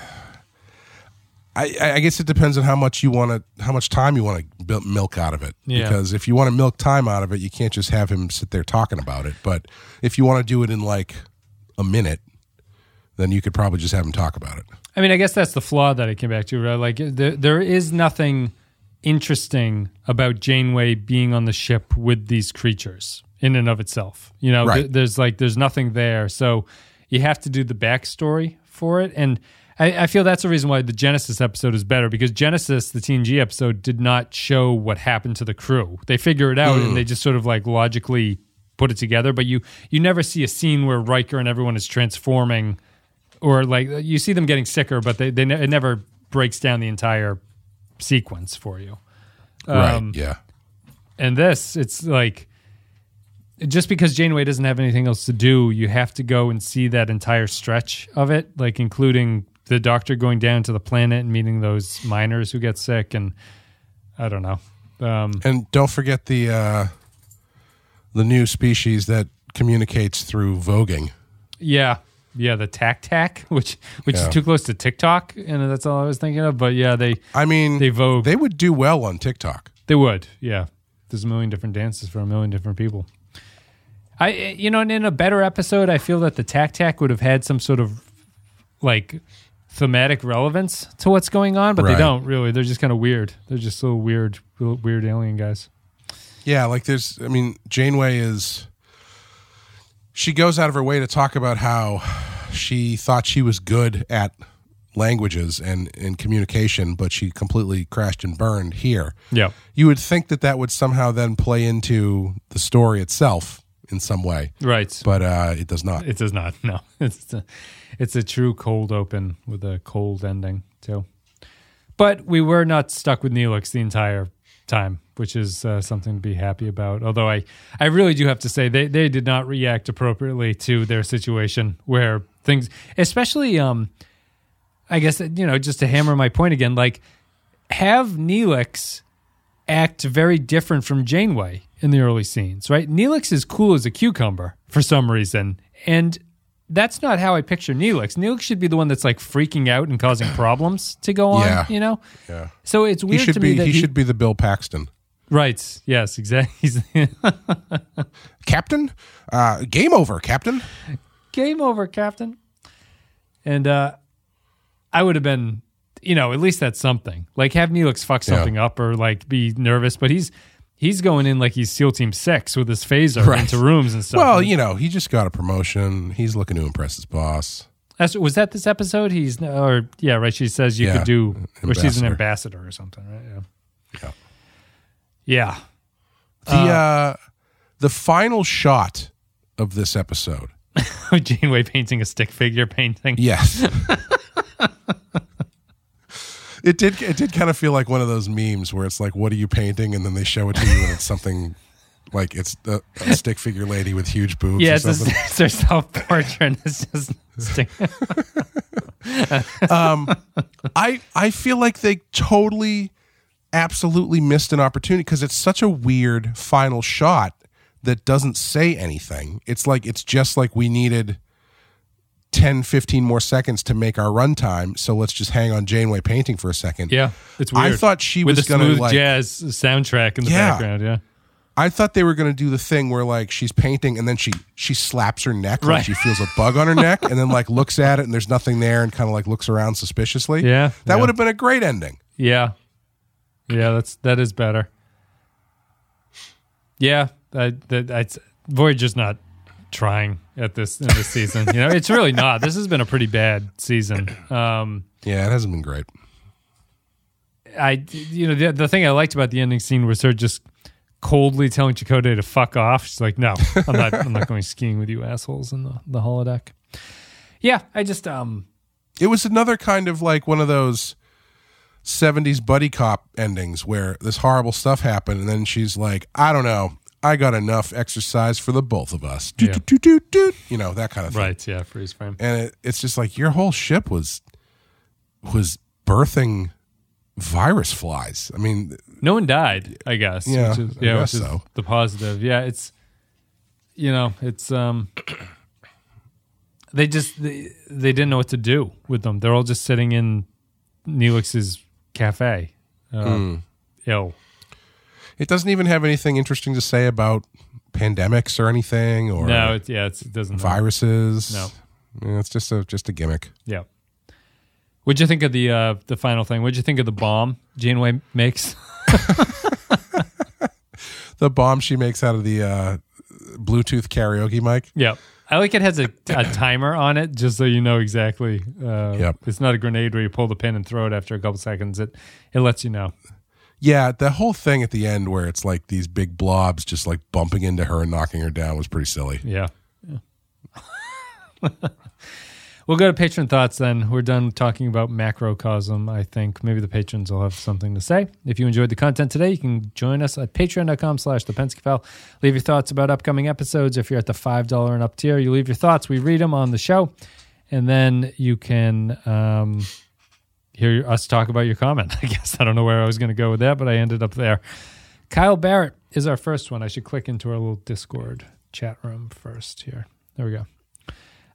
I 1.97 2.01
guess 2.01 2.21
it 2.21 2.27
depends 2.27 2.57
on 2.59 2.65
how 2.65 2.77
much 2.77 3.03
you 3.03 3.11
want 3.11 3.31
to 3.57 3.63
how 3.65 3.73
much 3.73 3.89
time 3.89 4.17
you 4.17 4.25
want 4.25 4.45
to 4.69 4.81
milk 4.83 5.19
out 5.19 5.35
of 5.35 5.43
it 5.43 5.55
Yeah. 5.67 5.83
because 5.89 6.13
if 6.13 6.29
you 6.29 6.35
want 6.35 6.49
to 6.49 6.57
milk 6.57 6.77
time 6.77 7.09
out 7.09 7.23
of 7.23 7.33
it 7.33 7.41
you 7.41 7.51
can't 7.51 7.73
just 7.73 7.91
have 7.91 8.11
him 8.11 8.31
sit 8.31 8.51
there 8.51 8.63
talking 8.65 8.99
about 8.99 9.27
it 9.27 9.35
but 9.43 9.67
if 10.03 10.19
you 10.19 10.25
want 10.25 10.47
to 10.47 10.53
do 10.55 10.63
it 10.63 10.71
in 10.71 10.81
like 10.81 11.15
a 11.77 11.85
minute 11.85 12.21
then 13.17 13.33
you 13.33 13.41
could 13.41 13.55
probably 13.55 13.79
just 13.81 13.93
have 13.95 14.05
him 14.05 14.13
talk 14.13 14.37
about 14.37 14.59
it 14.59 14.65
I 14.97 15.01
mean, 15.01 15.13
I 15.13 15.17
guess 15.17 15.33
that's 15.33 15.53
the 15.53 15.61
flaw 15.61 15.95
that 15.95 16.09
I 16.09 16.17
came 16.17 16.31
back 16.31 16.47
to. 16.47 16.61
Right? 16.61 16.75
Like, 16.75 16.97
there, 16.97 17.37
there 17.37 17.61
is 17.61 17.93
nothing 17.93 18.51
interesting 19.05 19.89
about 20.07 20.41
Janeway 20.41 20.95
being 20.97 21.33
on 21.33 21.45
the 21.45 21.53
ship 21.53 21.97
with 21.97 22.27
these 22.29 22.53
creatures 22.53 23.23
in 23.41 23.57
and 23.57 23.69
of 23.69 23.81
itself. 23.81 24.33
You 24.41 24.53
know, 24.53 24.67
Right. 24.67 24.81
th- 24.83 24.93
there's 24.93 25.17
like 25.19 25.39
there's 25.39 25.57
nothing 25.57 25.93
there, 25.93 26.29
so 26.29 26.67
you 27.09 27.21
have 27.21 27.39
to 27.41 27.49
do 27.51 27.65
the 27.65 27.75
backstory 27.75 28.57
for 28.65 29.01
it. 29.01 29.13
And 29.17 29.41
I, 29.79 30.05
I 30.05 30.07
feel 30.07 30.25
that's 30.25 30.43
the 30.43 30.49
reason 30.49 30.69
why 30.69 30.83
the 30.83 30.93
Genesis 30.93 31.41
episode 31.41 31.75
is 31.75 31.85
better 31.85 32.09
because 32.09 32.31
Genesis, 32.31 32.91
the 32.91 33.01
TNG 33.01 33.41
episode, 33.41 33.81
did 33.83 34.01
not 34.01 34.35
show 34.35 34.73
what 34.73 34.99
happened 34.99 35.37
to 35.37 35.45
the 35.45 35.55
crew. 35.55 35.99
They 36.07 36.17
figure 36.17 36.51
it 36.51 36.59
out 36.59 36.79
and 36.79 36.97
they 36.97 37.05
just 37.05 37.23
sort 37.23 37.37
of 37.37 37.47
like 37.47 37.67
logically 37.67 38.39
put 38.77 38.91
it 38.91 38.97
together. 38.97 39.33
But 39.33 39.47
you 39.47 39.61
you 39.91 40.01
never 40.01 40.23
see 40.23 40.43
a 40.43 40.49
scene 40.49 40.87
where 40.87 41.01
Riker 41.01 41.39
and 41.39 41.47
everyone 41.47 41.77
is 41.77 41.87
transforming 41.87 42.79
or 43.41 43.65
like 43.65 43.89
you 44.03 44.19
see 44.19 44.33
them 44.33 44.47
getting 44.47 44.65
sicker, 44.65 45.01
but 45.01 45.19
they, 45.19 45.31
they 45.31 45.45
ne- 45.45 45.63
it 45.63 45.71
never 45.71 46.05
breaks 46.31 46.59
down 46.59 46.81
the 46.81 46.89
entire 46.89 47.41
sequence 48.01 48.57
for 48.57 48.79
you. 48.81 48.99
Um, 49.67 49.77
right 49.77 50.17
yeah 50.17 50.37
And 51.19 51.37
this, 51.37 51.77
it's 51.77 52.03
like 52.03 52.49
just 53.67 53.89
because 53.89 54.15
Janeway 54.15 54.45
doesn't 54.45 54.65
have 54.65 54.79
anything 54.79 55.07
else 55.07 55.27
to 55.27 55.33
do, 55.33 55.71
you 55.71 55.89
have 55.89 56.15
to 56.15 56.23
go 56.23 56.49
and 56.51 56.63
see 56.63 56.89
that 56.89 57.11
entire 57.11 57.47
stretch 57.47 58.09
of 58.15 58.31
it, 58.31 58.51
like 58.59 58.79
including 58.81 59.47
the 59.69 59.79
Doctor 59.81 60.15
going 60.17 60.39
down 60.39 60.63
to 60.65 60.73
the 60.73 60.81
planet 60.81 61.21
and 61.21 61.33
meeting 61.33 61.61
those 61.61 62.05
miners 62.05 62.53
who 62.53 62.59
get 62.59 62.79
sick, 62.79 63.15
and 63.15 63.33
I 64.19 64.29
don't 64.29 64.43
know. 64.43 64.59
Um, 65.01 65.41
and 65.45 65.71
don't 65.71 65.91
forget 65.91 66.27
the 66.27 66.51
uh 66.51 66.87
the 68.15 68.25
new 68.25 68.47
species 68.47 69.07
that 69.07 69.29
communicates 69.55 70.25
through 70.25 70.57
voguing 70.59 71.11
yeah, 71.61 71.97
yeah, 72.37 72.55
the 72.57 72.67
Tak 72.69 73.03
Tak, 73.03 73.41
which 73.49 73.77
which 74.05 74.17
Yeah. 74.17 74.23
is 74.29 74.29
too 74.35 74.43
close 74.43 74.63
to 74.65 74.75
TikTok, 74.75 75.35
and 75.37 75.69
that's 75.71 75.87
all 75.87 76.01
I 76.01 76.07
was 76.07 76.19
thinking 76.19 76.41
of. 76.41 76.57
But 76.57 76.75
yeah, 76.75 76.95
they 76.97 77.17
i 77.35 77.45
mean 77.45 77.79
they 77.79 77.89
vogue. 77.91 78.25
they 78.25 78.37
would 78.37 78.57
do 78.57 78.73
well 78.73 79.05
on 79.05 79.19
tiktok 79.19 79.71
They 79.87 79.95
would, 79.97 80.27
yeah. 80.41 80.67
There's 81.09 81.25
a 81.25 81.27
million 81.27 81.49
different 81.51 81.75
dances 81.75 82.09
for 82.09 82.19
a 82.21 82.27
million 82.27 82.51
different 82.51 82.77
people. 82.79 83.07
I, 84.21 84.29
you 84.59 84.71
know, 84.71 84.81
and 84.81 84.91
in 84.93 85.05
a 85.05 85.11
better 85.11 85.43
episode, 85.43 85.89
I 85.89 85.99
feel 85.99 86.21
that 86.21 86.35
the 86.37 86.43
Tak 86.45 86.73
Tak 86.73 87.01
would 87.01 87.11
have 87.11 87.21
had 87.21 87.45
some 87.45 87.59
sort 87.61 87.81
of 87.81 88.03
like 88.83 89.21
thematic 89.69 90.25
relevance 90.25 90.87
to 90.99 91.11
what's 91.11 91.29
going 91.29 91.57
on, 91.57 91.75
but 91.75 91.85
Right. 91.85 91.93
they 91.95 91.99
don't 91.99 92.25
really. 92.25 92.51
They're 92.53 92.63
just 92.65 92.81
kind 92.81 92.93
of 92.93 92.99
weird. 92.99 93.35
They're 93.49 93.59
just 93.59 93.79
so 93.79 93.95
weird, 93.95 94.39
weird 94.59 95.05
alien 95.05 95.37
guys. 95.37 95.69
Yeah, 96.45 96.65
like 96.65 96.85
there's, 96.85 97.19
I 97.23 97.29
mean, 97.29 97.57
Janeway 97.69 98.19
is. 98.19 98.67
She 100.13 100.33
goes 100.33 100.59
out 100.59 100.69
of 100.69 100.75
her 100.75 100.83
way 100.83 100.99
to 100.99 101.07
talk 101.07 101.37
about 101.37 101.59
how 101.59 102.03
she 102.51 102.97
thought 102.97 103.27
she 103.27 103.43
was 103.43 103.59
good 103.61 104.05
at 104.11 104.35
languages 104.97 105.61
and 105.61 105.89
in 105.97 106.17
communication, 106.17 106.95
but 106.97 107.13
she 107.13 107.31
completely 107.31 107.85
crashed 107.85 108.25
and 108.25 108.37
burned 108.37 108.75
here. 108.75 109.15
Yeah. 109.31 109.51
You 109.75 109.87
would 109.87 109.99
think 109.99 110.27
that 110.29 110.41
that 110.41 110.59
would 110.59 110.73
somehow 110.73 111.13
then 111.13 111.37
play 111.37 111.65
into 111.65 112.35
the 112.49 112.59
story 112.59 113.01
itself 113.01 113.63
in 113.91 114.01
some 114.01 114.23
way, 114.25 114.53
Right. 114.61 115.01
but 115.05 115.23
uh, 115.23 115.55
it 115.57 115.69
does 115.69 115.85
not. 115.85 116.07
It 116.07 116.17
does 116.17 116.33
not. 116.33 116.55
No, 116.65 116.81
it's 116.99 117.33
a, 117.33 117.45
it's 117.99 118.17
a 118.17 118.23
true 118.23 118.55
cold 118.55 118.93
open 118.93 119.37
with 119.47 119.65
a 119.65 119.81
cold 119.85 120.25
ending 120.25 120.63
too. 120.81 121.05
But 121.97 122.25
we 122.25 122.41
were 122.41 122.65
not 122.65 122.91
stuck 122.91 123.23
with 123.23 123.33
Neelix 123.33 123.73
the 123.73 123.81
entire 123.81 124.29
time, 124.69 125.01
which 125.17 125.35
is 125.35 125.65
uh, 125.65 125.81
something 125.81 126.15
to 126.15 126.21
be 126.21 126.35
happy 126.35 126.69
about. 126.69 127.03
Although 127.03 127.29
I, 127.29 127.45
I 127.81 127.87
really 127.87 128.15
do 128.15 128.29
have 128.29 128.39
to 128.41 128.49
say 128.49 128.69
they 128.69 128.87
they 128.87 129.09
did 129.09 129.27
not 129.27 129.49
react 129.49 129.89
appropriately 129.89 130.55
to 130.55 130.87
their 130.87 131.03
situation 131.03 131.77
where 131.87 132.23
things, 132.45 132.71
especially 132.97 133.59
um, 133.59 133.91
I 134.89 135.01
guess 135.01 135.19
you 135.21 135.47
know 135.47 135.59
just 135.59 135.81
to 135.81 135.89
hammer 135.89 136.15
my 136.15 136.29
point 136.29 136.55
again, 136.55 136.77
like 136.77 137.01
have 137.71 138.11
Neelix 138.11 139.03
act 139.67 140.03
very 140.03 140.39
different 140.39 140.85
from 140.85 141.05
Janeway 141.05 141.63
in 141.81 141.91
the 141.91 142.01
early 142.01 142.25
scenes, 142.25 142.71
right? 142.71 142.89
Neelix 142.89 143.33
is 143.33 143.45
cool 143.45 143.75
as 143.75 143.85
a 143.85 143.91
cucumber 143.91 144.57
for 144.69 144.83
some 144.83 145.11
reason, 145.11 145.61
and 145.85 146.19
that's 146.71 147.01
not 147.03 147.19
how 147.19 147.35
I 147.35 147.43
picture 147.43 147.73
Neelix. 147.75 148.17
Neelix 148.17 148.41
should 148.43 148.59
be 148.59 148.67
the 148.69 148.77
one 148.77 148.89
that's 148.89 149.05
like 149.05 149.19
freaking 149.19 149.69
out 149.69 149.89
and 149.89 149.99
causing 149.99 150.29
problems 150.35 150.97
to 151.03 151.13
go 151.13 151.31
on, 151.33 151.47
Yeah. 151.47 151.67
you 151.69 151.81
know. 151.81 152.01
Yeah. 152.29 152.49
So 152.65 152.85
it's 152.85 153.03
He 153.03 153.09
weird 153.09 153.23
should 153.23 153.35
to 153.35 153.41
me 153.41 153.55
that 153.55 153.67
He, 153.67 153.73
should 153.73 153.95
be 153.95 154.03
the 154.03 154.15
Bill 154.15 154.35
Paxton. 154.35 154.89
right. 155.31 155.81
Yes, 155.87 156.19
exactly. 156.19 156.71
Captain, 158.47 158.91
uh, 159.33 159.65
game 159.69 159.93
over, 159.93 160.21
Captain. 160.21 160.63
Game 161.33 161.61
over, 161.61 161.87
Captain. 161.87 162.39
And 163.45 163.67
uh, 163.67 163.97
I 164.93 165.03
would 165.03 165.17
have 165.17 165.23
been, 165.23 165.63
you 166.03 166.15
know, 166.15 166.33
at 166.33 166.41
least 166.41 166.61
that's 166.61 166.79
something. 166.81 167.27
Like 167.37 167.53
have 167.55 167.71
Neelix 167.71 168.05
fuck 168.05 168.27
Yeah. 168.27 168.37
something 168.37 168.59
up 168.59 168.79
or 168.81 168.95
like 168.95 169.29
be 169.29 169.53
nervous, 169.57 169.97
but 169.97 170.11
he's 170.11 170.31
he's 170.79 171.03
going 171.03 171.27
in 171.27 171.39
like 171.39 171.53
he's 171.53 171.71
SEAL 171.71 171.93
Team 171.93 172.13
Six 172.15 172.57
with 172.57 172.69
his 172.69 172.83
phaser 172.85 173.27
Right. 173.27 173.41
into 173.41 173.59
rooms 173.59 173.93
and 173.93 174.03
stuff. 174.05 174.19
Well, 174.19 174.43
you 174.43 174.57
know, 174.57 174.75
he 174.77 174.89
just 174.89 175.11
got 175.11 175.27
a 175.27 175.31
promotion. 175.31 176.11
He's 176.13 176.35
looking 176.35 176.57
to 176.57 176.63
impress 176.65 176.97
his 176.97 177.05
boss. 177.05 177.69
That's, 177.99 178.17
was 178.17 178.35
that 178.37 178.53
this 178.53 178.67
episode? 178.67 179.11
He's 179.13 179.43
or 179.43 179.89
yeah, 179.99 180.15
right. 180.15 180.33
She 180.33 180.49
says 180.49 180.79
you 180.81 180.87
Yeah, 180.87 180.99
could 180.99 181.05
do, 181.05 181.35
or 181.63 181.75
she's 181.75 181.99
an 181.99 182.07
ambassador. 182.07 182.59
ambassador 182.59 182.67
or 182.67 182.71
something, 182.71 183.05
right? 183.07 183.43
Yeah. 184.03 184.11
Yeah, 185.25 185.59
The 186.47 186.53
uh, 186.73 187.17
the 187.81 187.91
final 187.91 188.43
shot 188.45 189.11
of 189.59 189.75
this 189.75 189.95
episode. 189.95 190.49
yeah. 191.13 191.19
Janeway 191.19 191.65
painting 191.65 192.01
a 192.01 192.07
stick 192.07 192.31
figure 192.31 192.67
painting. 192.67 193.17
Yes. 193.19 193.67
it 196.65 196.79
did. 196.79 197.01
It 197.03 197.17
did 197.17 197.33
kind 197.33 197.51
of 197.51 197.57
feel 197.57 197.73
like 197.73 197.89
one 197.89 198.01
of 198.01 198.09
those 198.09 198.29
memes 198.29 198.73
where 198.73 198.87
it's 198.87 199.01
like, 199.01 199.15
"What 199.15 199.33
are 199.33 199.37
you 199.37 199.49
painting?" 199.49 199.95
and 199.95 200.05
then 200.05 200.15
they 200.15 200.25
show 200.25 200.49
it 200.51 200.57
to 200.57 200.67
you, 200.67 200.83
and 200.85 200.93
it's 200.93 201.05
something 201.05 201.55
like 202.13 202.35
it's 202.35 202.57
a, 202.67 202.81
a 203.01 203.15
stick 203.15 203.39
figure 203.39 203.67
lady 203.67 203.95
with 203.95 204.09
huge 204.09 204.39
boobs. 204.39 204.63
Yeah, 204.63 204.73
or 204.73 204.75
it's, 204.77 204.85
something. 204.85 205.15
it's 205.25 205.37
their 205.37 205.49
self 205.49 205.93
portrait. 205.93 206.41
and 206.41 206.59
It's 206.65 206.87
just 206.87 207.13
stick. 207.39 207.69
Um, 209.71 210.09
I 210.77 211.01
I 211.15 211.31
feel 211.31 211.59
like 211.59 211.81
they 211.81 211.97
totally, 212.13 212.93
absolutely 213.53 214.21
missed 214.21 214.53
an 214.53 214.61
opportunity 214.61 215.01
because 215.01 215.23
it's 215.23 215.35
such 215.37 215.63
a 215.63 215.69
weird 215.69 216.37
final 216.37 216.83
shot 216.83 217.35
that 217.83 218.05
doesn't 218.05 218.37
say 218.37 218.77
anything. 218.77 219.41
It's 219.47 219.67
like 219.67 219.87
it's 219.87 220.05
just 220.05 220.37
like 220.37 220.55
we 220.55 220.69
needed 220.69 221.19
10, 222.33 222.63
15 222.63 223.03
more 223.05 223.21
seconds 223.21 223.63
to 223.65 223.75
make 223.75 223.99
our 223.99 224.11
runtime. 224.11 224.79
So 224.79 224.95
let's 224.95 225.13
just 225.13 225.31
hang 225.31 225.51
on 225.53 225.65
Janeway 225.67 226.01
painting 226.03 226.37
for 226.37 226.51
a 226.51 226.55
second. 226.55 226.93
Yeah, 226.93 227.11
it's 227.39 227.53
weird. 227.53 227.73
I 227.73 227.77
thought 227.77 228.03
she 228.03 228.23
with 228.25 228.37
was 228.37 228.47
gonna 228.47 228.65
smooth 228.65 228.79
like. 228.81 228.93
jazz 228.93 229.29
soundtrack 229.31 230.19
in 230.19 230.25
the 230.25 230.31
Yeah. 230.31 230.51
background. 230.51 230.83
Yeah, 230.83 230.97
I 231.57 231.71
thought 231.71 231.95
they 231.95 232.05
were 232.05 232.15
going 232.15 232.31
to 232.31 232.37
do 232.37 232.51
the 232.51 232.59
thing 232.59 232.91
where 232.91 233.05
like 233.05 233.31
she's 233.31 233.51
painting 233.51 233.99
and 233.99 234.07
then 234.07 234.17
she 234.17 234.33
she 234.55 234.75
slaps 234.75 235.25
her 235.25 235.33
neck 235.35 235.63
like 235.65 235.69
Right. 235.69 235.85
she 235.85 235.95
feels 235.95 236.21
a 236.21 236.27
bug 236.37 236.57
on 236.57 236.67
her 236.69 236.75
neck 236.89 237.03
and 237.03 237.19
then 237.19 237.31
like 237.31 237.49
looks 237.51 237.79
at 237.79 237.99
it 237.99 238.05
and 238.05 238.13
there's 238.15 238.29
nothing 238.29 238.61
there 238.61 238.83
and 238.85 238.93
kind 238.93 239.09
of 239.09 239.15
like 239.15 239.27
looks 239.27 239.49
around 239.49 239.75
suspiciously. 239.77 240.43
Yeah, 240.45 240.69
that 240.85 240.95
yeah. 240.95 241.01
would 241.01 241.09
have 241.09 241.17
been 241.17 241.29
a 241.29 241.33
great 241.35 241.63
ending. 241.63 241.99
yeah, 242.17 242.51
yeah. 243.49 243.71
That's 243.73 243.97
that 244.03 244.21
is 244.21 244.33
better. 244.33 244.69
Yeah, 246.79 247.09
that 247.33 247.69
that 247.71 247.91
it's 247.91 248.19
Voyager's 248.49 248.95
not 248.97 249.17
trying 249.71 250.21
at 250.37 250.55
this 250.55 250.81
in 250.81 250.89
this 250.89 251.09
season. 251.09 251.47
You 251.55 251.61
know, 251.61 251.69
it's 251.69 251.91
really 251.91 252.13
not. 252.13 252.41
This 252.41 252.55
has 252.55 252.67
been 252.67 252.81
a 252.81 252.87
pretty 252.87 253.07
bad 253.07 253.49
season. 253.59 254.09
Um, 254.31 254.85
Yeah, 255.05 255.27
it 255.27 255.31
hasn't 255.31 255.53
been 255.53 255.63
great. 255.63 255.85
I, 257.59 257.83
you 257.91 258.29
know, 258.29 258.35
the, 258.35 258.53
the 258.53 258.69
thing 258.69 258.87
I 258.87 258.91
liked 258.91 259.15
about 259.15 259.31
the 259.31 259.41
ending 259.41 259.61
scene 259.61 259.87
was 259.87 260.03
her 260.03 260.13
just 260.13 260.43
coldly 261.01 261.49
telling 261.49 261.75
Chakotay 261.75 262.17
to 262.17 262.23
fuck 262.23 262.57
off. 262.57 262.87
She's 262.87 263.01
like, 263.01 263.19
"No, 263.19 263.35
I'm 263.67 263.77
not. 263.77 263.95
I'm 263.95 264.13
not 264.13 264.29
going 264.29 264.43
skiing 264.43 264.79
with 264.79 264.89
you 264.89 265.03
assholes 265.03 265.53
in 265.53 265.63
the 265.65 265.81
the 265.87 266.01
holodeck." 266.01 266.49
Yeah, 267.41 267.63
I 267.75 267.85
just 267.85 268.07
um, 268.07 268.49
It 269.01 269.07
was 269.07 269.25
another 269.25 269.57
kind 269.57 269.89
of 269.89 270.03
like 270.03 270.27
one 270.27 270.41
of 270.41 270.49
those 270.49 270.97
70s 271.85 272.45
buddy 272.45 272.69
cop 272.69 273.09
endings 273.17 273.65
where 273.65 273.97
this 274.01 274.19
horrible 274.19 274.53
stuff 274.53 274.81
happened 274.81 275.21
and 275.21 275.29
then 275.29 275.45
she's 275.45 275.77
like, 275.77 276.07
I 276.15 276.33
don't 276.33 276.45
know. 276.45 276.73
I 277.03 277.17
got 277.17 277.33
enough 277.35 277.73
exercise 277.73 278.39
for 278.39 278.51
the 278.53 278.63
both 278.63 278.93
of 278.93 279.05
us. 279.05 279.31
Doot, 279.33 279.49
Yeah. 279.51 279.59
doot, 279.67 279.81
doot, 279.83 280.11
doot. 280.11 280.35
You 280.49 280.59
know, 280.59 280.73
that 280.75 280.91
kind 280.91 281.07
of 281.07 281.13
thing. 281.13 281.23
right, 281.23 281.47
yeah, 281.47 281.63
freeze 281.63 281.93
frame. 281.93 282.17
And 282.19 282.43
it, 282.47 282.57
it's 282.65 282.81
just 282.81 282.99
like 282.99 283.17
your 283.17 283.31
whole 283.31 283.53
ship 283.53 283.91
was 283.91 284.21
was 285.33 285.59
birthing 285.87 286.51
virus 287.17 287.73
flies. 287.73 288.31
I 288.35 288.39
mean, 288.39 288.77
No 289.01 289.15
one 289.15 289.27
died, 289.27 289.79
I 289.87 289.97
guess. 289.97 290.27
Yeah, 290.27 290.51
which 290.51 290.59
is, 290.59 290.77
I 290.79 290.81
yeah, 290.85 290.93
guess 290.95 291.15
which 291.15 291.23
is 291.23 291.29
so. 291.29 291.43
the 291.55 291.63
positive. 291.63 292.23
Yeah, 292.23 292.41
it's 292.43 292.73
you 293.75 293.93
know, 293.93 294.13
it's 294.21 294.51
um, 294.51 294.89
they 296.73 296.87
just 296.87 297.21
they, 297.23 297.49
they 297.71 297.93
didn't 297.93 298.11
know 298.11 298.17
what 298.19 298.29
to 298.29 298.37
do 298.37 298.73
with 298.89 299.03
them. 299.03 299.21
They're 299.21 299.33
all 299.35 299.43
just 299.45 299.63
sitting 299.63 299.93
in 299.93 300.27
Neelix's 300.87 301.65
cafe, 301.95 302.55
uh, 302.93 303.05
Hmm. 303.05 303.35
ill. 303.87 304.15
It 305.19 305.29
doesn't 305.29 305.51
even 305.51 305.67
have 305.67 305.85
anything 305.85 306.17
interesting 306.17 306.55
to 306.55 306.61
say 306.61 306.87
about 306.87 307.25
pandemics 307.73 308.39
or 308.41 308.49
anything 308.49 309.11
or 309.11 309.27
No, 309.27 309.55
it, 309.55 309.69
yeah, 309.69 309.87
it's, 309.87 310.03
it 310.03 310.13
doesn't. 310.13 310.39
viruses. 310.39 311.33
No. 311.35 311.49
Yeah, 312.03 312.19
it's 312.21 312.29
just 312.29 312.51
a 312.53 312.65
just 312.65 312.89
a 312.89 312.93
gimmick. 312.93 313.31
Yeah. 313.45 313.65
What'd 314.85 315.01
you 315.01 315.07
think 315.07 315.23
of 315.23 315.33
the 315.33 315.51
uh, 315.51 315.75
the 315.87 315.97
final 315.97 316.25
thing? 316.25 316.43
What'd 316.43 316.57
you 316.57 316.63
think 316.63 316.79
of 316.79 316.87
the 316.87 316.93
bomb 316.93 317.37
Janeway 317.57 318.01
makes? 318.15 318.55
The 321.19 321.29
bomb 321.31 321.59
she 321.59 321.75
makes 321.77 322.05
out 322.05 322.15
of 322.15 322.23
the 322.23 322.43
uh, 322.45 322.77
Bluetooth 323.39 323.89
karaoke 323.89 324.41
mic. 324.41 324.71
yeah. 324.77 324.95
I 325.31 325.37
like 325.39 325.53
it 325.53 325.61
has 325.63 325.79
a, 325.79 325.91
a 326.09 326.25
timer 326.33 326.75
on 326.75 326.97
it, 326.97 327.15
just 327.15 327.37
so 327.37 327.45
you 327.45 327.61
know 327.61 327.81
exactly. 327.81 328.41
Uh, 328.65 328.97
Yep. 328.99 329.17
It's 329.27 329.41
not 329.41 329.53
a 329.55 329.59
grenade 329.59 329.93
where 329.93 330.03
you 330.03 330.09
pull 330.09 330.27
the 330.27 330.37
pin 330.37 330.55
and 330.57 330.65
throw 330.65 330.87
it 330.87 330.93
after 330.95 331.15
a 331.15 331.19
couple 331.19 331.37
seconds. 331.37 331.79
It 331.81 331.95
it 332.33 332.41
lets 332.41 332.63
you 332.65 332.71
know. 332.71 332.93
Yeah, 333.61 333.93
the 333.93 334.11
whole 334.11 334.33
thing 334.33 334.63
at 334.63 334.71
the 334.71 334.87
end 334.87 335.09
where 335.09 335.27
it's 335.27 335.45
like 335.45 335.67
these 335.67 335.89
big 335.89 336.17
blobs 336.17 336.65
just 336.65 336.87
like 336.87 337.01
bumping 337.11 337.43
into 337.43 337.65
her 337.65 337.83
and 337.83 337.91
knocking 337.91 338.21
her 338.21 338.31
down 338.31 338.57
was 338.57 338.69
pretty 338.69 338.87
silly. 338.87 339.21
Yeah. 339.25 339.49
we'll 342.67 342.79
go 342.79 342.87
to 342.87 342.93
patron 342.93 343.27
thoughts 343.27 343.59
then. 343.59 343.91
We're 343.91 344.03
done 344.03 344.31
talking 344.31 344.69
about 344.69 344.91
macrocosm, 344.91 345.89
I 345.89 346.05
think. 346.05 346.45
Maybe 346.45 346.61
the 346.61 346.69
patrons 346.69 347.11
will 347.11 347.23
have 347.23 347.35
something 347.35 347.75
to 347.75 347.81
say. 347.81 348.09
If 348.25 348.39
you 348.39 348.47
enjoyed 348.47 348.71
the 348.71 348.77
content 348.77 349.11
today, 349.11 349.31
you 349.31 349.39
can 349.39 349.73
join 349.75 350.03
us 350.03 350.19
at 350.19 350.35
patreon.com 350.35 350.99
slash 350.99 351.25
the 351.25 351.33
Pensky 351.33 351.61
File. 351.61 351.85
Leave 352.23 352.35
your 352.35 352.41
thoughts 352.41 352.71
about 352.71 352.91
upcoming 352.91 353.29
episodes. 353.29 353.77
If 353.77 353.91
you're 353.91 353.99
at 353.99 354.07
the 354.07 354.13
$5 354.13 354.71
and 354.71 354.83
up 354.83 354.97
tier, 354.97 355.19
you 355.19 355.33
leave 355.33 355.49
your 355.49 355.55
thoughts. 355.55 355.89
We 355.89 355.99
read 355.99 356.21
them 356.21 356.35
on 356.35 356.51
the 356.51 356.59
show. 356.59 356.93
And 357.51 357.69
then 357.69 358.13
you 358.17 358.37
can 358.37 358.99
um, 359.07 359.63
hear 360.59 360.85
us 360.91 361.07
talk 361.07 361.29
about 361.29 361.41
your 361.41 361.55
comment. 361.55 361.95
I 362.03 362.07
guess 362.07 362.37
I 362.41 362.45
don't 362.45 362.57
know 362.57 362.65
where 362.65 362.83
I 362.83 362.87
was 362.87 362.99
going 362.99 363.09
to 363.09 363.15
go 363.15 363.31
with 363.31 363.41
that, 363.41 363.59
but 363.59 363.69
I 363.69 363.77
ended 363.77 364.03
up 364.03 364.15
there. 364.15 364.41
Kyle 365.09 365.37
Barrett 365.37 365.75
is 365.93 366.07
our 366.07 366.17
first 366.17 366.51
one. 366.51 366.63
I 366.63 366.69
should 366.69 366.85
click 366.85 367.09
into 367.09 367.31
our 367.31 367.39
little 367.39 367.57
Discord 367.57 368.27
chat 368.53 368.77
room 368.83 369.09
first 369.09 369.63
here. 369.63 369.87
There 370.17 370.27
we 370.27 370.33
go. 370.33 370.47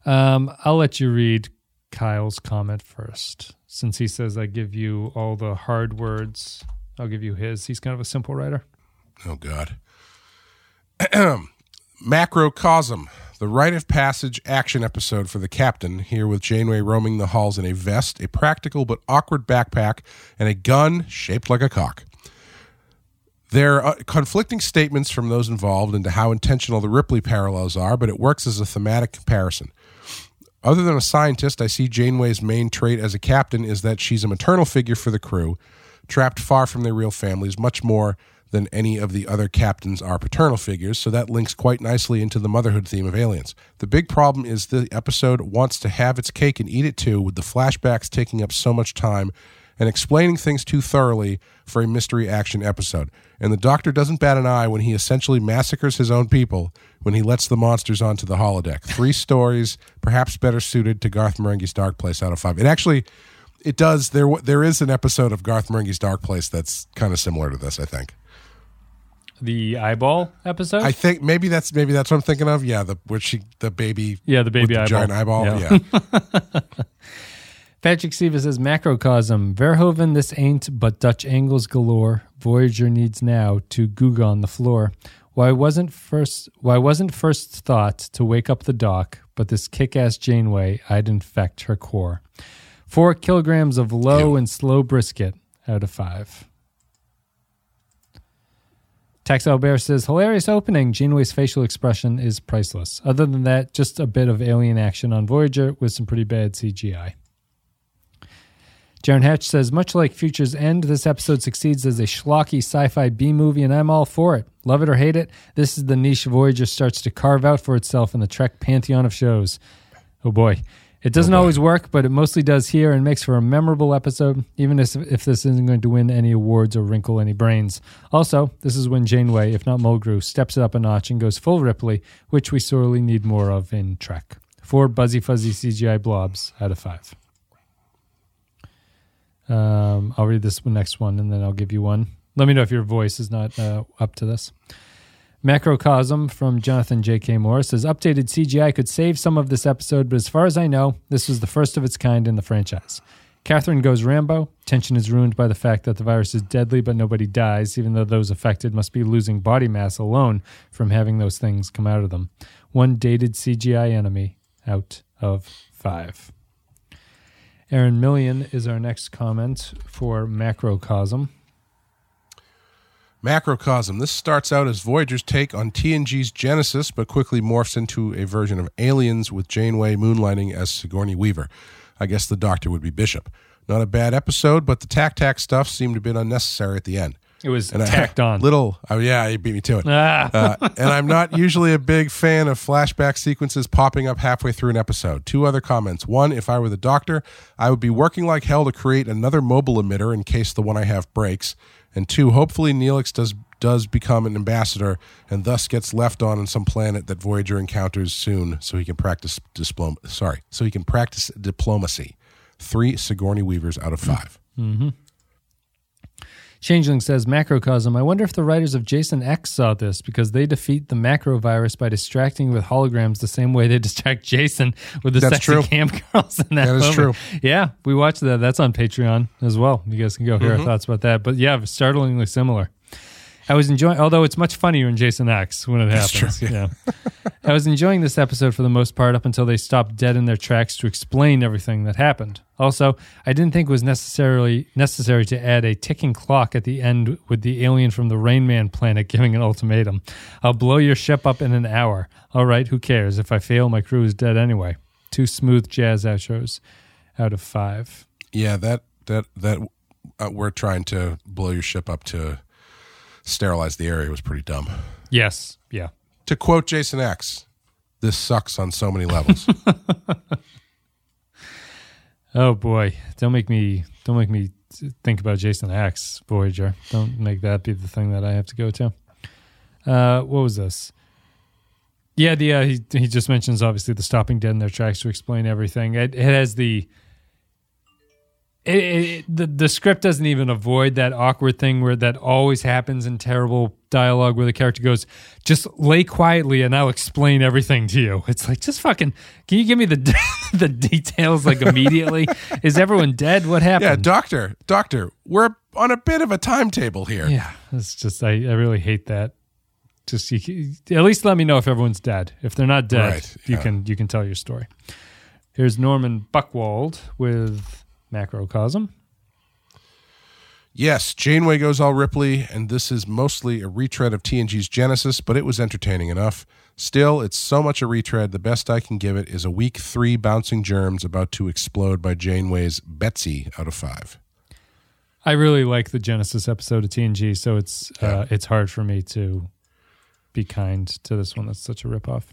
Um, 0.05 0.51
I'll 0.65 0.76
let 0.76 0.99
you 0.99 1.09
read 1.09 1.47
Kyle's 1.91 2.39
comment 2.39 2.82
first, 2.82 3.55
since 3.65 3.97
he 3.97 4.07
says 4.07 4.38
I 4.38 4.45
give 4.45 4.76
you 4.76 5.11
all 5.15 5.38
the 5.38 5.55
hard 5.55 5.99
words. 5.99 6.63
I'll 6.99 7.07
give 7.07 7.24
you 7.24 7.36
his. 7.36 7.67
He's 7.67 7.80
kind 7.80 7.93
of 7.93 8.01
a 8.01 8.05
simple 8.05 8.36
writer. 8.36 8.65
Oh 9.26 9.36
God. 9.36 9.78
Macrocosm, 12.05 13.07
the 13.39 13.47
rite 13.47 13.73
of 13.73 13.88
passage 13.88 14.39
action 14.45 14.84
episode 14.84 15.29
for 15.29 15.39
the 15.39 15.47
captain, 15.47 15.99
here 15.99 16.27
with 16.27 16.41
Janeway 16.41 16.81
roaming 16.81 17.17
the 17.17 17.27
halls 17.27 17.57
in 17.57 17.65
a 17.65 17.73
vest, 17.73 18.21
a 18.21 18.27
practical 18.27 18.86
but 18.86 18.99
awkward 19.07 19.47
backpack, 19.47 19.99
and 20.38 20.47
a 20.47 20.53
gun 20.53 21.05
shaped 21.07 21.49
like 21.49 21.61
a 21.61 21.69
cock. 21.69 22.03
There 23.51 23.84
are 23.84 23.95
conflicting 24.07 24.59
statements 24.59 25.11
from 25.11 25.29
those 25.29 25.47
involved 25.47 25.93
into 25.93 26.11
how 26.11 26.31
intentional 26.31 26.81
the 26.81 26.89
Ripley 26.89 27.21
parallels 27.21 27.77
are, 27.77 27.97
but 27.97 28.09
it 28.09 28.19
works 28.19 28.47
as 28.47 28.59
a 28.59 28.65
thematic 28.65 29.11
comparison. 29.11 29.71
Other 30.63 30.84
than 30.84 30.95
a 30.95 31.01
scientist, 31.01 31.61
I 31.61 31.67
see 31.67 31.88
Janeway's 31.88 32.41
main 32.41 32.69
trait 32.69 32.99
as 32.99 33.13
a 33.13 33.19
captain 33.19 33.65
is 33.65 33.81
that 33.81 33.99
she's 33.99 34.23
a 34.23 34.27
maternal 34.27 34.65
figure 34.65 34.95
for 34.95 35.11
the 35.11 35.19
crew, 35.19 35.57
trapped 36.07 36.39
far 36.39 36.65
from 36.65 36.84
their 36.84 36.93
real 36.93 37.11
families, 37.11 37.59
much 37.59 37.84
more 37.84 38.17
than 38.53 38.67
any 38.71 38.97
of 38.97 39.11
the 39.11 39.27
other 39.27 39.49
captains 39.49 39.99
are 39.99 40.19
paternal 40.19 40.57
figures, 40.57 40.99
so 40.99 41.09
that 41.09 41.27
links 41.27 41.55
quite 41.55 41.81
nicely 41.81 42.21
into 42.21 42.37
the 42.37 42.47
motherhood 42.47 42.87
theme 42.87 43.07
of 43.07 43.15
Aliens. 43.15 43.55
The 43.79 43.87
big 43.87 44.07
problem 44.07 44.45
is 44.45 44.67
the 44.67 44.87
episode 44.91 45.41
wants 45.41 45.79
to 45.79 45.89
have 45.89 46.19
its 46.19 46.29
cake 46.29 46.59
and 46.59 46.69
eat 46.69 46.85
it 46.85 46.95
too, 46.95 47.19
with 47.19 47.33
the 47.33 47.41
flashbacks 47.41 48.09
taking 48.09 48.43
up 48.43 48.53
so 48.53 48.71
much 48.71 48.93
time 48.93 49.31
and 49.79 49.89
explaining 49.89 50.37
things 50.37 50.63
too 50.63 50.81
thoroughly 50.81 51.39
for 51.65 51.81
a 51.81 51.87
mystery 51.87 52.29
action 52.29 52.61
episode. 52.61 53.09
And 53.39 53.51
the 53.51 53.57
Doctor 53.57 53.91
doesn't 53.91 54.19
bat 54.19 54.37
an 54.37 54.45
eye 54.45 54.67
when 54.67 54.81
he 54.81 54.93
essentially 54.93 55.39
massacres 55.39 55.97
his 55.97 56.11
own 56.11 56.29
people 56.29 56.71
when 57.01 57.15
he 57.15 57.23
lets 57.23 57.47
the 57.47 57.57
monsters 57.57 58.03
onto 58.03 58.27
the 58.27 58.35
holodeck. 58.35 58.83
Three 58.83 59.11
stories, 59.11 59.79
perhaps 59.99 60.37
better 60.37 60.59
suited 60.59 61.01
to 61.01 61.09
Garth 61.09 61.37
Marenghi's 61.37 61.73
Dark 61.73 61.97
Place 61.97 62.21
out 62.21 62.31
of 62.31 62.39
five. 62.39 62.59
It 62.59 62.67
actually, 62.67 63.03
it 63.65 63.75
does. 63.75 64.11
There, 64.11 64.27
there 64.43 64.63
is 64.63 64.79
an 64.79 64.91
episode 64.91 65.31
of 65.31 65.41
Garth 65.41 65.69
Marenghi's 65.69 65.99
Dark 65.99 66.21
Place 66.21 66.49
that's 66.49 66.87
kind 66.95 67.11
of 67.11 67.19
similar 67.19 67.49
to 67.49 67.57
this. 67.57 67.79
I 67.79 67.85
think. 67.85 68.13
The 69.41 69.77
eyeball 69.77 70.31
episode. 70.45 70.84
I 70.84 70.91
think 70.91 71.21
maybe 71.21 71.47
that's 71.47 71.73
maybe 71.73 71.91
that's 71.93 72.09
what 72.11 72.17
I'm 72.17 72.21
thinking 72.21 72.47
of. 72.47 72.63
Yeah, 72.63 72.84
the 72.84 72.97
where 73.07 73.19
she 73.19 73.41
the 73.59 73.71
baby. 73.71 74.19
Yeah, 74.25 74.43
the 74.43 74.51
baby 74.51 74.63
with 74.63 74.69
the 74.69 74.77
eyeball. 74.77 74.88
giant 74.88 75.11
eyeball. 75.11 75.45
Yeah. 75.45 75.79
Yeah. 75.91 76.59
Patrick 77.81 78.13
Siva 78.13 78.39
says 78.39 78.59
macrocosm. 78.59 79.55
Verhoeven, 79.55 80.13
this 80.13 80.34
ain't 80.38 80.79
but 80.79 80.99
Dutch 80.99 81.25
angles 81.25 81.67
galore. 81.67 82.23
Voyager 82.39 82.89
needs 82.89 83.21
now 83.21 83.59
to 83.69 83.88
goog 83.88 84.21
on 84.21 84.39
the 84.39 84.47
floor. 84.47 84.93
Why 85.34 85.51
wasn't 85.51 85.91
first 85.91 86.47
why 86.61 86.77
wasn't 86.77 87.13
first 87.13 87.65
thought 87.65 87.97
to 87.97 88.23
wake 88.23 88.49
up 88.49 88.63
the 88.63 88.73
doc? 88.73 89.19
but 89.36 89.47
this 89.47 89.67
kick 89.67 89.95
ass 89.95 90.17
Janeway, 90.17 90.81
I'd 90.89 91.09
infect 91.09 91.61
her 91.63 91.75
core. 91.75 92.21
Four 92.86 93.13
kilograms 93.15 93.77
of 93.77 93.91
low 93.91 94.31
Ew. 94.31 94.36
and 94.36 94.49
slow 94.49 94.84
brisket 94.84 95.36
out 95.67 95.84
of 95.84 95.89
five. 95.89 96.47
Tex 99.24 99.47
Albert 99.47 99.78
says, 99.78 100.05
hilarious 100.05 100.49
opening. 100.49 100.91
Janeway's 100.91 101.32
facial 101.32 101.63
expression 101.63 102.19
is 102.19 102.41
priceless. 102.41 103.01
Other 103.05 103.26
than 103.26 103.43
that, 103.43 103.74
just 103.74 103.99
a 103.99 104.05
bit 104.05 104.28
of 104.28 104.41
alien 104.41 104.78
action 104.78 105.13
on 105.13 105.26
Voyager 105.26 105.78
with 105.80 105.93
some 105.93 106.05
pretty 106.05 106.26
bad 106.26 106.53
CGI. 106.53 107.13
Jaron 109.01 109.24
Hatch 109.24 109.47
says, 109.47 109.71
much 109.71 109.95
like 109.95 110.13
Future's 110.13 110.55
End, 110.55 110.86
this 110.86 111.05
episode 111.05 111.41
succeeds 111.41 111.86
as 111.86 111.99
a 111.99 112.03
schlocky 112.03 112.59
sci 112.59 112.88
fi 112.88 113.09
B 113.09 113.34
movie, 113.34 113.63
and 113.63 113.74
I'm 113.74 113.89
all 113.89 114.05
for 114.05 114.36
it. 114.36 114.45
Love 114.65 114.82
it 114.82 114.89
or 114.89 114.95
hate 114.95 115.17
it, 115.17 115.30
this 115.55 115.78
is 115.78 115.86
the 115.86 115.97
niche 115.97 116.24
Voyager 116.24 116.65
starts 116.65 117.01
to 117.01 117.11
carve 117.11 117.43
out 117.43 117.59
for 117.59 117.76
itself 117.76 118.13
in 118.13 118.21
the 118.21 118.28
Trek 118.28 118.61
pantheon 118.61 119.05
of 119.05 119.13
shows. 119.13 119.59
Oh 120.24 120.32
boy. 120.32 120.61
It 121.03 121.11
doesn't 121.11 121.33
always 121.33 121.59
work, 121.59 121.91
but 121.91 122.05
it 122.05 122.09
mostly 122.09 122.43
does 122.43 122.69
here 122.69 122.93
and 122.93 123.03
makes 123.03 123.23
for 123.23 123.35
a 123.35 123.41
memorable 123.41 123.93
episode, 123.93 124.45
even 124.55 124.79
if, 124.79 124.95
if 124.95 125.25
this 125.25 125.45
isn't 125.45 125.65
going 125.65 125.81
to 125.81 125.89
win 125.89 126.09
any 126.09 126.31
awards 126.31 126.77
or 126.77 126.81
wrinkle 126.81 127.19
any 127.19 127.33
brains. 127.33 127.81
Also, 128.13 128.51
this 128.61 128.77
is 128.77 128.87
when 128.87 129.05
Janeway, 129.05 129.51
if 129.51 129.65
not 129.65 129.81
Mulgrew, 129.81 130.23
steps 130.23 130.55
it 130.55 130.63
up 130.63 130.75
a 130.75 130.79
notch 130.79 131.09
and 131.09 131.19
goes 131.19 131.37
full 131.37 131.59
Ripley, 131.59 132.01
which 132.29 132.53
we 132.53 132.59
sorely 132.59 133.01
need 133.01 133.25
more 133.25 133.51
of 133.51 133.73
in 133.73 133.97
Trek. 133.97 134.37
Four 134.61 134.87
buzzy 134.87 135.19
fuzzy 135.19 135.51
CGI 135.51 136.01
blobs 136.01 136.53
out 136.61 136.71
of 136.71 136.79
five. 136.79 137.13
Um, 139.49 140.13
I'll 140.17 140.25
read 140.25 140.41
this 140.41 140.65
next 140.65 141.01
one 141.01 141.19
and 141.19 141.33
then 141.33 141.43
I'll 141.43 141.51
give 141.51 141.73
you 141.73 141.81
one. 141.81 142.07
Let 142.37 142.47
me 142.47 142.53
know 142.53 142.61
if 142.61 142.71
your 142.71 142.83
voice 142.83 143.19
is 143.19 143.29
not 143.29 143.59
uh, 143.59 143.83
up 143.99 144.15
to 144.15 144.25
this. 144.25 144.53
Macrocosm 145.45 146.29
from 146.29 146.61
Jonathan 146.61 147.03
J.K. 147.03 147.37
Moore 147.37 147.63
says 147.63 147.83
updated 147.83 148.29
CGI 148.29 148.73
could 148.73 148.87
save 148.87 149.19
some 149.19 149.37
of 149.37 149.49
this 149.49 149.65
episode, 149.65 150.07
but 150.07 150.15
as 150.15 150.29
far 150.29 150.45
as 150.45 150.57
I 150.57 150.67
know, 150.67 150.95
this 151.09 151.27
was 151.27 151.41
the 151.41 151.47
first 151.47 151.75
of 151.75 151.83
its 151.83 151.97
kind 151.97 152.29
in 152.29 152.37
the 152.37 152.41
franchise. 152.41 153.01
Kathryn 153.43 153.81
goes 153.81 154.03
Rambo. 154.03 154.47
Tension 154.65 154.95
is 154.95 155.11
ruined 155.11 155.35
by 155.35 155.49
the 155.49 155.53
fact 155.53 155.83
that 155.83 155.97
the 155.97 156.03
virus 156.05 156.33
is 156.33 156.41
deadly, 156.43 156.79
but 156.79 156.95
nobody 156.95 157.27
dies, 157.27 157.77
even 157.77 157.91
though 157.91 158.05
those 158.05 158.31
affected 158.31 158.73
must 158.73 158.93
be 158.93 159.03
losing 159.03 159.41
body 159.41 159.67
mass 159.67 159.97
alone 159.97 160.41
from 160.71 160.91
having 160.91 161.17
those 161.17 161.37
things 161.37 161.69
come 161.69 161.87
out 161.87 162.05
of 162.05 162.09
them. 162.09 162.29
One 162.71 162.95
dated 162.95 163.33
CGI 163.33 163.91
enemy 163.91 164.37
out 164.65 165.01
of 165.19 165.45
five. 165.73 166.31
Aaron 167.69 167.99
Million 167.99 168.47
is 168.53 168.65
our 168.65 168.79
next 168.79 169.09
comment 169.09 169.73
for 169.87 170.25
Macrocosm. 170.25 171.27
Macrocosm. 173.24 173.99
This 173.99 174.11
starts 174.11 174.51
out 174.51 174.67
as 174.67 174.82
Voyager's 174.82 175.24
take 175.24 175.53
on 175.53 175.71
TNG's 175.71 176.32
Genesis, 176.32 176.91
but 176.91 177.07
quickly 177.07 177.41
morphs 177.41 177.78
into 177.78 178.13
a 178.13 178.26
version 178.26 178.59
of 178.59 178.69
Aliens 178.78 179.32
with 179.32 179.47
Janeway 179.47 179.95
moonlighting 179.95 180.53
as 180.53 180.69
Sigourney 180.69 181.15
Weaver. 181.15 181.47
I 181.99 182.05
guess 182.05 182.28
the 182.28 182.36
Doctor 182.36 182.69
would 182.69 182.82
be 182.82 182.89
Bishop. 182.89 183.30
Not 183.69 183.82
a 183.82 183.86
bad 183.86 184.13
episode, 184.13 184.65
but 184.65 184.82
the 184.82 184.88
Tak 184.88 185.15
Tak 185.15 185.39
stuff 185.39 185.69
seemed 185.69 185.95
a 185.95 186.01
bit 186.01 186.17
unnecessary 186.17 186.76
at 186.76 186.84
the 186.84 186.97
end. 186.97 187.15
It 187.45 187.49
was 187.49 187.71
And 187.74 187.82
I- 187.84 187.86
tacked 187.86 188.19
on. 188.21 188.41
Little, 188.41 188.78
oh 188.89 188.99
yeah, 188.99 189.28
you 189.28 189.38
beat 189.38 189.53
me 189.53 189.61
to 189.61 189.78
it. 189.80 189.86
Ah. 189.88 190.30
Uh, 190.34 190.69
and 190.78 190.89
I'm 190.89 191.07
not 191.07 191.38
usually 191.38 191.74
a 191.74 191.80
big 191.80 192.09
fan 192.11 192.47
of 192.47 192.57
flashback 192.57 193.17
sequences 193.17 193.67
popping 193.67 194.07
up 194.07 194.19
halfway 194.19 194.51
through 194.53 194.69
an 194.71 194.78
episode. 194.78 195.26
Two 195.26 195.45
other 195.45 195.59
comments. 195.61 196.07
One, 196.07 196.32
if 196.34 196.49
I 196.49 196.59
were 196.59 196.69
the 196.69 196.78
doctor, 196.78 197.21
I 197.57 197.69
would 197.69 197.82
be 197.82 197.89
working 197.89 198.26
like 198.26 198.43
hell 198.45 198.63
to 198.65 198.71
create 198.74 199.07
another 199.09 199.41
mobile 199.41 199.76
emitter 199.82 200.13
in 200.13 200.24
case 200.24 200.51
the 200.53 200.61
one 200.61 200.76
I 200.78 200.84
have 200.86 201.13
breaks. 201.13 201.55
And 201.95 202.07
two, 202.09 202.31
hopefully 202.31 202.73
Neelix 202.73 203.11
does 203.13 203.33
does 203.59 203.87
become 203.87 204.25
an 204.25 204.35
ambassador 204.35 204.99
and 205.29 205.45
thus 205.45 205.69
gets 205.69 205.93
left 205.93 206.21
on 206.21 206.37
on 206.37 206.45
some 206.47 206.65
planet 206.65 207.07
that 207.07 207.21
Voyager 207.21 207.57
encounters 207.57 208.11
soon, 208.11 208.57
so 208.59 208.77
he 208.77 208.83
can 208.83 208.97
practice 208.97 209.39
diplom- 209.55 209.95
Sorry, 210.05 210.41
so 210.49 210.65
he 210.65 210.71
can 210.71 210.83
practice 210.83 211.31
diplomacy. 211.39 212.17
Three 212.59 212.97
Sigourney 212.97 213.41
Weavers 213.41 213.77
out 213.77 213.93
of 213.93 214.01
five. 214.01 214.37
Mm-hmm. 214.59 214.89
Changeling 216.64 217.01
says 217.01 217.26
macrocosm. 217.28 217.97
I 217.97 218.01
wonder 218.01 218.24
if 218.24 218.32
the 218.32 218.43
writers 218.43 218.74
of 218.74 218.86
Jason 218.86 219.22
X 219.22 219.49
saw 219.51 219.74
this 219.74 220.01
because 220.01 220.32
they 220.32 220.45
defeat 220.45 220.88
the 220.88 220.95
macro 220.95 221.38
virus 221.38 221.76
by 221.76 221.89
distracting 221.89 222.53
with 222.53 222.64
holograms 222.64 223.20
the 223.20 223.28
same 223.28 223.51
way 223.51 223.68
they 223.68 223.80
distract 223.80 224.24
Jason 224.24 224.74
with 225.03 225.14
the 225.14 225.20
That's 225.20 225.36
sexy 225.36 225.51
true. 225.51 225.64
cam 225.64 225.89
girls 226.14 226.39
in 226.39 226.55
that. 226.55 226.68
That 226.68 226.76
is 226.78 226.95
true. 226.95 227.14
Yeah, 227.41 227.72
we 227.84 227.93
watched 227.93 228.22
that. 228.22 228.39
That's 228.39 228.61
on 228.61 228.72
Patreon 228.72 229.28
as 229.41 229.57
well. 229.57 229.84
You 229.86 230.01
guys 230.01 230.16
can 230.16 230.26
go 230.26 230.39
hear 230.39 230.51
Mm-hmm. 230.51 230.61
our 230.61 230.66
thoughts 230.66 230.86
about 230.86 231.01
that. 231.01 231.22
But 231.22 231.36
yeah, 231.36 231.61
startlingly 231.66 232.26
similar. 232.28 232.70
I 233.49 233.55
was 233.55 233.69
enjoying, 233.69 233.99
although 233.99 234.23
it's 234.23 234.37
much 234.37 234.55
funnier 234.55 234.87
in 234.87 234.95
Jason 234.95 235.27
X 235.27 235.67
when 235.67 235.81
it 235.81 235.89
That's 235.89 236.11
happens. 236.13 236.39
true, 236.39 236.47
yeah. 236.49 236.67
I 237.43 237.51
was 237.51 237.67
enjoying 237.67 237.99
this 238.01 238.17
episode 238.17 238.55
for 238.55 238.61
the 238.61 238.69
most 238.69 238.95
part 238.95 239.15
up 239.15 239.25
until 239.25 239.45
they 239.45 239.57
stopped 239.57 239.97
dead 239.97 240.15
in 240.15 240.25
their 240.25 240.37
tracks 240.37 240.77
to 240.77 240.87
explain 240.87 241.43
everything 241.43 241.83
that 241.83 241.97
happened. 241.97 242.39
Also, 242.57 242.95
I 243.25 243.33
didn't 243.33 243.51
think 243.51 243.67
it 243.67 243.71
was 243.71 243.83
necessarily 243.83 244.67
necessary 244.75 245.25
to 245.25 245.45
add 245.45 245.65
a 245.65 245.75
ticking 245.75 246.13
clock 246.13 246.55
at 246.55 246.63
the 246.63 246.81
end 246.81 247.17
with 247.27 247.41
the 247.41 247.65
alien 247.65 247.91
from 247.91 248.07
the 248.07 248.17
Rain 248.17 248.47
Man 248.47 248.69
planet 248.69 249.09
giving 249.09 249.35
an 249.35 249.41
ultimatum. 249.41 250.01
I'll 250.41 250.53
blow 250.53 250.77
your 250.77 250.95
ship 250.95 251.27
up 251.27 251.41
in 251.41 251.51
an 251.53 251.65
hour. 251.65 252.07
All 252.33 252.45
right, 252.45 252.67
who 252.67 252.79
cares? 252.79 253.19
If 253.19 253.31
I 253.31 253.39
fail, 253.39 253.67
my 253.67 253.81
crew 253.81 254.03
is 254.03 254.13
dead 254.13 254.37
anyway. 254.37 254.77
Two 255.11 255.27
smooth 255.27 255.67
jazz 255.67 256.05
outros 256.05 256.61
out 257.19 257.33
of 257.33 257.41
five. 257.41 258.07
Yeah, 258.31 258.55
that 258.57 258.83
that 259.07 259.25
that 259.35 259.59
uh, 260.19 260.29
we're 260.31 260.49
trying 260.49 260.85
to 260.85 261.19
blow 261.25 261.51
your 261.51 261.61
ship 261.61 261.89
up 261.89 262.03
to 262.05 262.39
sterilize 263.24 263.76
the 263.78 263.88
area 263.88 264.09
was 264.09 264.21
pretty 264.21 264.43
dumb. 264.43 264.69
Yes, 265.09 265.57
yeah. 265.71 265.89
To 266.28 266.36
quote 266.36 266.67
Jason 266.67 266.99
X, 266.99 267.45
this 267.99 268.17
sucks 268.17 268.57
on 268.59 268.71
so 268.71 268.91
many 268.91 269.05
levels. 269.05 269.47
Oh 272.36 272.55
boy, 272.55 272.95
don't 273.17 273.32
make 273.32 273.49
me 273.49 273.86
don't 274.05 274.17
make 274.17 274.30
me 274.30 274.49
think 275.03 275.19
about 275.19 275.38
Jason 275.38 275.69
X 275.69 276.21
Voyager. 276.28 276.76
Don't 276.89 277.19
make 277.19 277.41
that 277.41 277.63
be 277.63 277.74
the 277.74 277.88
thing 277.88 278.11
that 278.11 278.24
I 278.24 278.32
have 278.32 278.47
to 278.47 278.55
go 278.55 278.71
to. 278.71 278.93
Uh, 279.86 280.21
what 280.21 280.41
was 280.41 280.55
this? 280.55 280.91
Yeah, 282.15 282.36
the 282.36 282.53
uh, 282.53 282.63
he 282.63 282.80
he 282.91 283.07
just 283.07 283.30
mentions 283.30 283.61
obviously 283.61 283.93
the 283.93 284.03
stopping 284.03 284.39
dead 284.39 284.51
in 284.51 284.59
their 284.59 284.69
tracks 284.69 284.99
to 285.01 285.09
explain 285.09 285.45
everything. 285.45 285.93
It, 285.93 286.15
it 286.15 286.24
has 286.24 286.55
the 286.55 286.88
it, 288.66 288.76
it, 288.76 289.26
the 289.36 289.45
the 289.45 289.68
script 289.68 290.01
doesn't 290.01 290.26
even 290.26 290.49
avoid 290.49 290.95
that 290.95 291.11
awkward 291.11 291.59
thing 291.59 291.82
where 291.82 291.95
that 291.97 292.16
always 292.16 292.61
happens 292.61 293.05
in 293.05 293.18
terrible 293.18 293.76
dialogue 293.89 294.38
where 294.38 294.45
the 294.45 294.53
character 294.53 294.82
goes, 294.82 295.05
"Just 295.43 295.68
lay 295.78 296.05
quietly 296.05 296.61
and 296.61 296.74
I'll 296.74 296.88
explain 296.88 297.41
everything 297.41 297.88
to 297.88 297.99
you." 297.99 298.24
It's 298.28 298.47
like 298.47 298.61
just 298.61 298.80
fucking. 298.80 299.14
Can 299.47 299.57
you 299.57 299.66
give 299.66 299.78
me 299.78 299.86
the 299.86 299.97
the 300.53 300.70
details 300.70 301.45
like 301.45 301.61
immediately? 301.61 302.26
Is 302.61 302.78
everyone 302.78 303.14
dead? 303.14 303.45
What 303.45 303.64
happened? 303.64 303.89
yeah, 303.89 303.95
doctor, 303.97 304.55
doctor, 304.66 305.11
we're 305.26 305.49
on 305.76 305.91
a 305.91 305.97
bit 305.97 306.22
of 306.22 306.32
a 306.32 306.38
timetable 306.38 307.05
here. 307.05 307.28
Yeah, 307.28 307.51
it's 307.74 307.95
just 307.95 308.24
I, 308.24 308.30
I 308.30 308.53
really 308.53 308.80
hate 308.80 309.07
that. 309.07 309.34
Just 310.07 310.32
you, 310.32 310.74
at 310.91 311.03
least 311.03 311.26
let 311.26 311.36
me 311.38 311.43
know 311.43 311.57
if 311.57 311.68
everyone's 311.68 311.99
dead. 311.99 312.32
If 312.41 312.55
they're 312.55 312.68
not 312.68 312.88
dead, 312.88 313.14
Right, 313.14 313.38
you 313.45 313.57
can 313.57 313.86
you 313.86 313.95
can 313.97 314.07
tell 314.07 314.24
your 314.24 314.36
story. 314.36 314.68
Here's 315.53 315.78
Norman 315.78 316.28
Buckwald 316.34 316.99
with 317.18 317.84
Macrocosm. 318.14 318.89
Yes, 320.76 321.14
Janeway 321.14 321.59
goes 321.59 321.80
all 321.80 321.93
Ripley, 321.93 322.47
and 322.51 322.68
this 322.68 322.91
is 322.91 323.05
mostly 323.07 323.61
a 323.61 323.68
retread 323.68 324.11
of 324.14 324.24
TNG's 324.24 324.68
Genesis, 324.68 325.22
but 325.22 325.38
it 325.38 325.45
was 325.45 325.59
entertaining 325.59 326.09
enough. 326.09 326.47
Still, 326.76 327.22
it's 327.22 327.38
so 327.38 327.61
much 327.61 327.84
a 327.84 327.88
retread, 327.88 328.32
the 328.32 328.39
best 328.39 328.72
I 328.72 328.80
can 328.80 328.97
give 328.97 329.16
it 329.16 329.30
is 329.30 329.45
a 329.45 329.51
week 329.51 329.78
three 329.78 330.16
bouncing 330.16 330.64
germs 330.64 331.03
about 331.03 331.32
to 331.34 331.47
explode 331.47 332.01
by 332.01 332.16
Janeway's 332.16 332.80
Betsy 332.80 333.49
out 333.59 333.68
of 333.68 333.76
five. 333.76 334.18
I 335.26 335.34
really 335.34 335.64
like 335.64 335.91
the 335.91 335.99
Genesis 335.99 336.47
episode 336.47 336.84
of 336.86 336.89
TNG, 336.89 337.38
so 337.38 337.55
it's 337.55 337.91
Yeah. 338.01 338.07
uh, 338.22 338.26
it's 338.32 338.45
hard 338.45 338.72
for 338.72 338.84
me 338.84 339.03
to 339.03 339.49
be 340.34 340.43
kind 340.43 340.88
to 341.03 341.16
this 341.16 341.36
one. 341.38 341.45
That's 341.45 341.59
such 341.59 341.86
a 341.86 341.88
ripoff. 341.88 342.24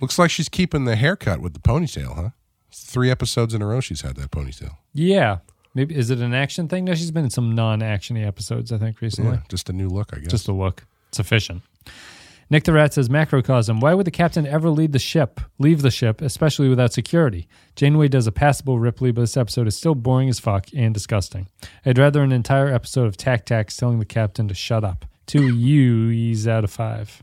Looks 0.00 0.18
like 0.18 0.30
she's 0.30 0.48
keeping 0.48 0.86
the 0.86 0.96
haircut 0.96 1.40
with 1.40 1.52
the 1.52 1.60
ponytail, 1.60 2.14
huh? 2.14 2.30
Three 2.74 3.10
episodes 3.10 3.54
in 3.54 3.62
a 3.62 3.66
row 3.66 3.80
she's 3.80 4.00
had 4.00 4.16
that 4.16 4.30
ponytail. 4.30 4.76
Yeah, 4.92 5.38
maybe 5.74 5.94
is 5.96 6.10
it 6.10 6.20
an 6.20 6.34
action 6.34 6.68
thing? 6.68 6.84
No, 6.84 6.94
she's 6.94 7.10
been 7.10 7.24
in 7.24 7.30
some 7.30 7.54
non-actiony 7.54 8.26
episodes, 8.26 8.72
I 8.72 8.78
think, 8.78 9.00
recently. 9.00 9.32
Yeah, 9.32 9.42
just 9.48 9.68
a 9.68 9.72
new 9.72 9.88
look, 9.88 10.10
I 10.14 10.18
guess. 10.20 10.30
Just 10.30 10.48
a 10.48 10.52
look, 10.52 10.86
sufficient. 11.12 11.62
Nick 12.50 12.64
the 12.64 12.72
Rat 12.74 12.92
says, 12.92 13.08
Macrocosm, 13.08 13.80
why 13.80 13.94
would 13.94 14.06
the 14.06 14.10
captain 14.10 14.46
ever 14.46 14.68
lead 14.68 14.92
the 14.92 14.98
ship, 14.98 15.40
leave 15.58 15.80
the 15.80 15.90
ship, 15.90 16.20
especially 16.20 16.68
without 16.68 16.92
security? 16.92 17.48
Janeway 17.76 18.08
does 18.08 18.26
a 18.26 18.32
passable 18.32 18.78
Ripley, 18.78 19.10
but 19.10 19.22
this 19.22 19.38
episode 19.38 19.66
is 19.66 19.76
still 19.76 19.94
boring 19.94 20.28
as 20.28 20.38
fuck 20.38 20.66
and 20.76 20.92
disgusting. 20.92 21.48
I'd 21.86 21.96
rather 21.98 22.22
an 22.22 22.30
entire 22.30 22.68
episode 22.68 23.06
of 23.06 23.16
Tak 23.16 23.46
Taks 23.46 23.76
telling 23.76 24.00
the 24.00 24.04
captain 24.04 24.48
to 24.48 24.54
shut 24.54 24.84
up. 24.84 25.06
Two 25.24 25.56
U's 25.56 26.46
out 26.46 26.64
of 26.64 26.70
five. 26.70 27.22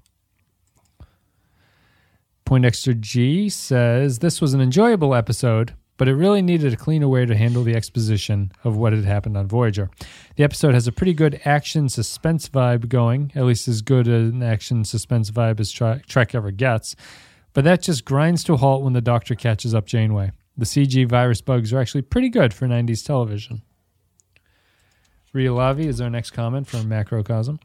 Poindexter 2.49 2.95
G 2.95 3.47
says, 3.47 4.17
This 4.17 4.41
was 4.41 4.55
an 4.55 4.59
enjoyable 4.59 5.13
episode, 5.13 5.75
but 5.97 6.07
it 6.07 6.15
really 6.15 6.41
needed 6.41 6.73
a 6.73 6.77
cleaner 6.77 7.07
way 7.07 7.23
to 7.23 7.37
handle 7.37 7.63
the 7.63 7.75
exposition 7.75 8.51
of 8.63 8.75
what 8.75 8.91
had 8.91 9.05
happened 9.05 9.37
on 9.37 9.45
Voyager. 9.45 9.91
The 10.35 10.43
episode 10.43 10.73
has 10.73 10.87
a 10.87 10.91
pretty 10.91 11.13
good 11.13 11.39
action 11.45 11.89
suspense 11.89 12.49
vibe 12.49 12.89
going, 12.89 13.31
at 13.35 13.45
least 13.45 13.67
as 13.67 13.83
good 13.83 14.07
an 14.07 14.41
action 14.41 14.83
suspense 14.83 15.29
vibe 15.29 15.59
as 15.59 15.71
Trek 15.71 16.33
ever 16.33 16.49
gets. 16.49 16.95
But 17.53 17.65
that 17.65 17.83
just 17.83 18.03
grinds 18.03 18.43
to 18.45 18.53
a 18.53 18.57
halt 18.57 18.81
when 18.81 18.93
the 18.93 18.99
Doctor 18.99 19.35
catches 19.35 19.75
up 19.75 19.85
Janeway. 19.85 20.31
The 20.57 20.65
CG 20.65 21.07
virus 21.07 21.41
bugs 21.41 21.71
are 21.71 21.79
actually 21.79 22.01
pretty 22.01 22.29
good 22.29 22.51
for 22.51 22.65
90s 22.65 23.05
television. 23.05 23.61
Ria 25.33 25.51
Lavi 25.51 25.85
is 25.85 26.01
our 26.01 26.09
next 26.09 26.31
comment 26.31 26.65
from 26.65 26.89
Macrocosm. 26.89 27.59